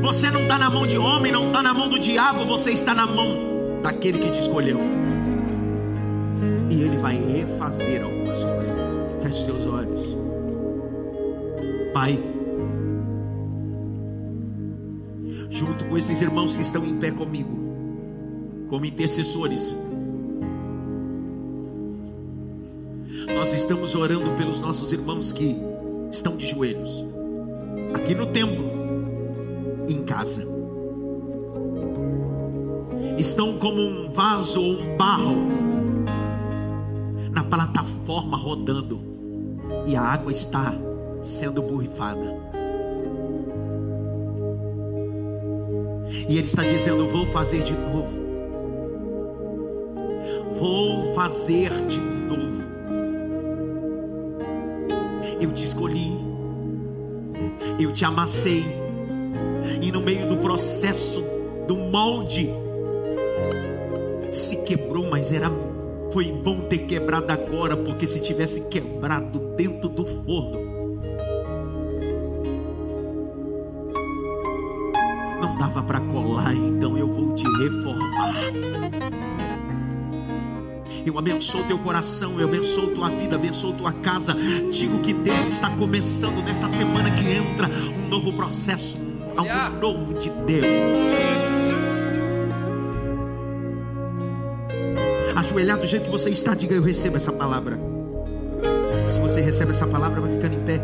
Você 0.02 0.32
não 0.32 0.42
está 0.42 0.58
na 0.58 0.70
mão 0.72 0.88
de 0.88 0.98
homem, 0.98 1.32
não 1.32 1.48
está 1.48 1.62
na 1.62 1.76
mão 1.76 1.88
do 1.88 2.00
diabo, 2.00 2.44
você 2.46 2.72
está 2.72 2.96
na 2.96 3.06
mão 3.06 3.80
daquele 3.84 4.18
que 4.18 4.32
te 4.32 4.40
escolheu. 4.40 4.80
E 6.72 6.82
ele 6.82 6.98
vai 6.98 7.16
refazer 7.18 8.04
algumas 8.04 8.44
coisas. 8.44 8.80
Feche 9.22 9.46
seus 9.46 9.68
olhos. 9.68 10.18
Pai, 11.94 12.20
esses 16.18 16.22
irmãos 16.24 16.56
que 16.56 16.64
estão 16.64 16.84
em 16.84 16.98
pé 16.98 17.12
comigo, 17.12 17.52
como 18.70 18.86
intercessores, 18.86 19.76
nós 23.36 23.54
estamos 23.54 23.94
orando 23.94 24.32
pelos 24.32 24.60
nossos 24.60 24.92
irmãos 24.92 25.32
que 25.32 25.56
estão 26.12 26.36
de 26.36 26.48
joelhos, 26.48 27.06
aqui 27.94 28.16
no 28.16 28.26
templo, 28.26 28.66
em 29.88 30.02
casa. 30.06 30.44
Estão 33.20 33.60
como 33.60 33.80
um 33.80 34.10
vaso 34.10 34.60
ou 34.60 34.72
um 34.72 34.98
barro 34.98 35.36
na 37.32 37.44
plataforma 37.44 38.36
rodando, 38.36 39.00
e 39.86 39.96
a 39.96 40.02
água 40.02 40.32
está 40.32 40.74
sendo 41.22 41.62
borrifada. 41.62 42.57
E 46.28 46.38
ele 46.38 46.48
está 46.48 46.64
dizendo: 46.64 47.08
Vou 47.08 47.26
fazer 47.28 47.62
de 47.62 47.74
novo. 47.74 48.28
Vou 50.54 51.14
fazer 51.14 51.72
de 51.88 52.00
novo. 52.00 52.64
Eu 55.40 55.52
te 55.52 55.64
escolhi, 55.64 56.18
eu 57.80 57.94
te 57.94 58.04
amassei, 58.04 58.66
e 59.82 59.92
no 59.92 60.02
meio 60.02 60.28
do 60.28 60.38
processo 60.38 61.24
do 61.68 61.76
molde 61.76 62.50
se 64.32 64.58
quebrou, 64.64 65.08
mas 65.10 65.32
era 65.32 65.52
foi 66.12 66.32
bom 66.32 66.62
ter 66.62 66.80
quebrado 66.80 67.32
agora, 67.32 67.76
porque 67.76 68.08
se 68.08 68.20
tivesse 68.20 68.62
quebrado 68.70 69.40
dentro 69.56 69.90
do 69.90 70.06
forno, 70.06 70.67
para 75.84 76.00
colar, 76.02 76.54
então 76.54 76.98
eu 76.98 77.08
vou 77.08 77.34
te 77.34 77.44
reformar. 77.44 78.34
Eu 81.06 81.18
abençoo 81.18 81.64
teu 81.64 81.80
coração, 81.80 82.38
eu 82.40 82.48
abençoo 82.48 82.88
tua 82.88 83.10
vida, 83.10 83.38
abençoo 83.38 83.72
tua 83.74 83.94
casa. 83.94 84.36
Digo 84.72 85.00
que 85.00 85.14
Deus 85.14 85.48
está 85.48 85.70
começando 85.70 86.44
nessa 86.44 86.68
semana 86.68 87.10
que 87.12 87.32
entra 87.32 87.68
um 87.68 88.10
novo 88.10 88.34
processo, 88.34 88.98
algo 89.38 89.80
novo 89.80 90.14
de 90.16 90.30
Deus. 90.30 90.66
Ajoelhado 95.34 95.82
do 95.82 95.88
jeito 95.88 96.06
que 96.06 96.12
você 96.12 96.30
está, 96.30 96.54
diga 96.54 96.76
eu 96.76 96.84
recebo 96.84 97.16
essa 97.16 97.32
palavra. 97.32 97.80
Se 99.08 99.20
você 99.22 99.40
recebe 99.40 99.72
essa 99.72 99.88
palavra, 99.88 100.20
vai 100.20 100.32
ficando 100.32 100.56
em 100.56 100.64
pé. 100.66 100.82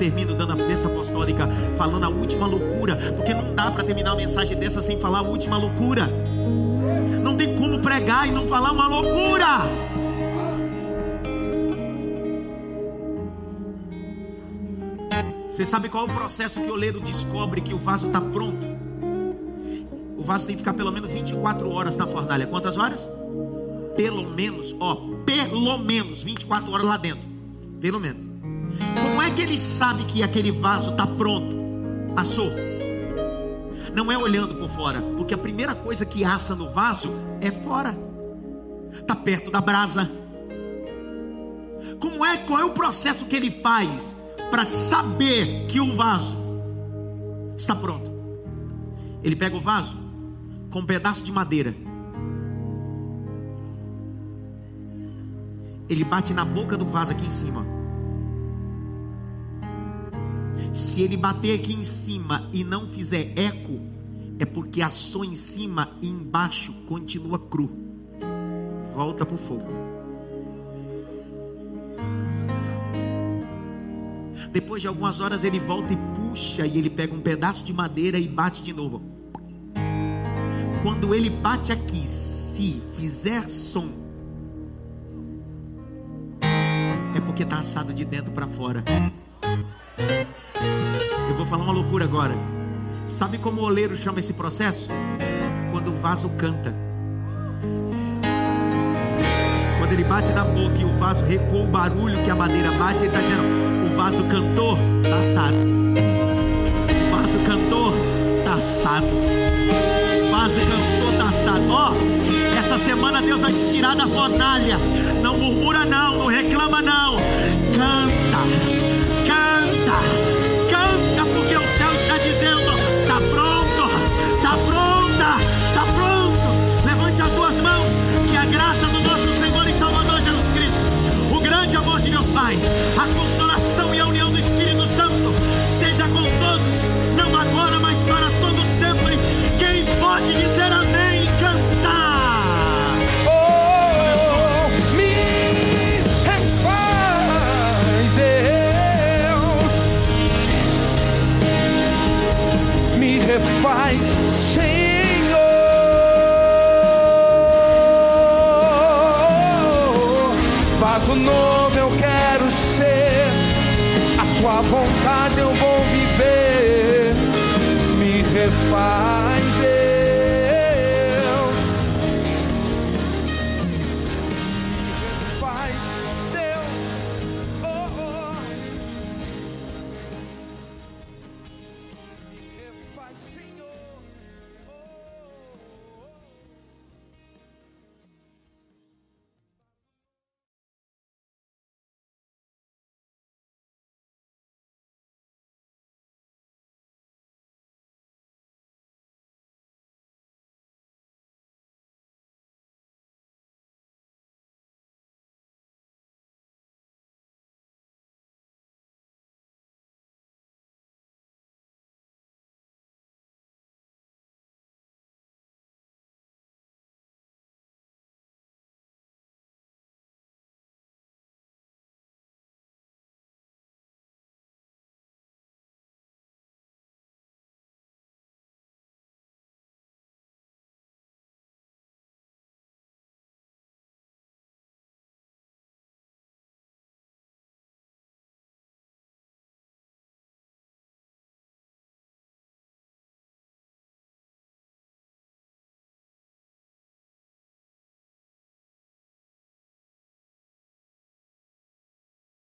Termino 0.00 0.34
dando 0.34 0.54
a 0.54 0.56
bênção 0.56 0.90
apostólica, 0.90 1.46
falando 1.76 2.04
a 2.04 2.08
última 2.08 2.46
loucura. 2.46 2.96
Porque 3.14 3.34
não 3.34 3.54
dá 3.54 3.70
para 3.70 3.84
terminar 3.84 4.12
uma 4.12 4.16
mensagem 4.16 4.56
dessa 4.56 4.80
sem 4.80 4.98
falar 4.98 5.18
a 5.18 5.22
última 5.22 5.58
loucura. 5.58 6.08
Não 7.22 7.36
tem 7.36 7.54
como 7.54 7.80
pregar 7.80 8.26
e 8.26 8.30
não 8.30 8.46
falar 8.46 8.72
uma 8.72 8.88
loucura. 8.88 9.60
Você 15.50 15.66
sabe 15.66 15.90
qual 15.90 16.06
é 16.06 16.10
o 16.10 16.14
processo 16.14 16.58
que 16.58 16.70
o 16.70 16.72
oleiro 16.72 16.98
descobre 16.98 17.60
que 17.60 17.74
o 17.74 17.78
vaso 17.78 18.06
está 18.06 18.22
pronto? 18.22 18.66
O 20.16 20.22
vaso 20.22 20.46
tem 20.46 20.56
que 20.56 20.62
ficar 20.62 20.72
pelo 20.72 20.90
menos 20.90 21.10
24 21.10 21.68
horas 21.68 21.98
na 21.98 22.06
fornalha. 22.06 22.46
Quantas 22.46 22.78
horas? 22.78 23.06
Pelo 23.98 24.30
menos, 24.30 24.74
ó, 24.80 24.94
pelo 25.26 25.76
menos 25.76 26.22
24 26.22 26.72
horas 26.72 26.86
lá 26.86 26.96
dentro. 26.96 27.28
Pelo 27.78 28.00
menos. 28.00 28.29
Que 29.40 29.44
ele 29.44 29.58
sabe 29.58 30.04
que 30.04 30.22
aquele 30.22 30.52
vaso 30.52 30.90
está 30.90 31.06
pronto? 31.06 31.56
Assou. 32.14 32.50
Não 33.94 34.12
é 34.12 34.18
olhando 34.18 34.54
por 34.56 34.68
fora, 34.68 35.00
porque 35.16 35.32
a 35.32 35.38
primeira 35.38 35.74
coisa 35.74 36.04
que 36.04 36.22
assa 36.22 36.54
no 36.54 36.68
vaso 36.68 37.10
é 37.40 37.50
fora. 37.50 37.98
Está 38.92 39.16
perto 39.16 39.50
da 39.50 39.62
brasa. 39.62 40.10
Como 41.98 42.22
é? 42.22 42.36
Qual 42.36 42.60
é 42.60 42.64
o 42.66 42.72
processo 42.72 43.24
que 43.24 43.34
ele 43.34 43.50
faz 43.50 44.14
para 44.50 44.70
saber 44.70 45.66
que 45.68 45.80
o 45.80 45.96
vaso 45.96 46.36
está 47.56 47.74
pronto? 47.74 48.12
Ele 49.22 49.36
pega 49.36 49.56
o 49.56 49.60
vaso 49.60 49.96
com 50.70 50.80
um 50.80 50.86
pedaço 50.86 51.24
de 51.24 51.32
madeira. 51.32 51.74
Ele 55.88 56.04
bate 56.04 56.34
na 56.34 56.44
boca 56.44 56.76
do 56.76 56.84
vaso 56.84 57.12
aqui 57.12 57.24
em 57.24 57.30
cima. 57.30 57.79
Se 60.72 61.02
ele 61.02 61.16
bater 61.16 61.58
aqui 61.58 61.74
em 61.74 61.84
cima 61.84 62.48
e 62.52 62.62
não 62.62 62.86
fizer 62.88 63.32
eco, 63.36 63.80
é 64.38 64.44
porque 64.44 64.80
assou 64.80 65.24
em 65.24 65.34
cima 65.34 65.96
e 66.00 66.08
embaixo 66.08 66.72
continua 66.86 67.38
cru. 67.38 67.70
Volta 68.94 69.26
para 69.26 69.34
o 69.34 69.38
fogo. 69.38 69.68
Depois 74.52 74.82
de 74.82 74.88
algumas 74.88 75.20
horas 75.20 75.44
ele 75.44 75.60
volta 75.60 75.92
e 75.92 75.96
puxa 76.14 76.66
e 76.66 76.78
ele 76.78 76.90
pega 76.90 77.14
um 77.14 77.20
pedaço 77.20 77.64
de 77.64 77.72
madeira 77.72 78.18
e 78.18 78.26
bate 78.26 78.62
de 78.62 78.72
novo. 78.72 79.02
Quando 80.82 81.14
ele 81.14 81.30
bate 81.30 81.72
aqui, 81.72 82.06
se 82.06 82.82
fizer 82.96 83.48
som, 83.50 83.88
é 87.14 87.20
porque 87.20 87.42
está 87.42 87.58
assado 87.58 87.92
de 87.92 88.04
dentro 88.04 88.32
para 88.32 88.48
fora. 88.48 88.82
Eu 91.28 91.36
vou 91.36 91.46
falar 91.46 91.64
uma 91.64 91.72
loucura 91.72 92.04
agora. 92.04 92.34
Sabe 93.08 93.38
como 93.38 93.60
o 93.60 93.64
oleiro 93.64 93.96
chama 93.96 94.20
esse 94.20 94.32
processo? 94.32 94.88
Quando 95.70 95.88
o 95.88 95.94
vaso 95.94 96.28
canta. 96.30 96.74
Quando 99.78 99.92
ele 99.92 100.04
bate 100.04 100.32
na 100.32 100.44
boca 100.44 100.76
e 100.78 100.84
o 100.84 100.92
vaso 100.98 101.24
recuou 101.24 101.64
o 101.64 101.66
barulho 101.66 102.22
que 102.22 102.30
a 102.30 102.34
madeira 102.34 102.70
bate, 102.72 103.00
ele 103.00 103.08
está 103.08 103.20
dizendo: 103.20 103.42
o 103.92 103.96
vaso 103.96 104.22
cantor 104.24 104.78
está 105.02 105.18
assado. 105.18 105.56
O 107.06 107.16
vaso 107.16 107.38
cantor 107.40 107.92
está 108.38 108.54
assado. 108.54 109.06
O 109.06 110.30
vaso 110.30 110.60
cantor 110.60 111.12
está 111.12 111.28
assado. 111.28 111.70
Ó, 111.70 111.92
oh, 111.92 112.56
essa 112.56 112.78
semana 112.78 113.20
Deus 113.20 113.40
vai 113.40 113.52
te 113.52 113.72
tirar 113.72 113.96
da 113.96 114.06
fornalha. 114.06 114.78
Não 115.22 115.36
murmura, 115.36 115.84
não, 115.84 116.18
não 116.18 116.26
reclama, 116.26 116.80
não. 116.80 117.16
Canta. 117.76 118.69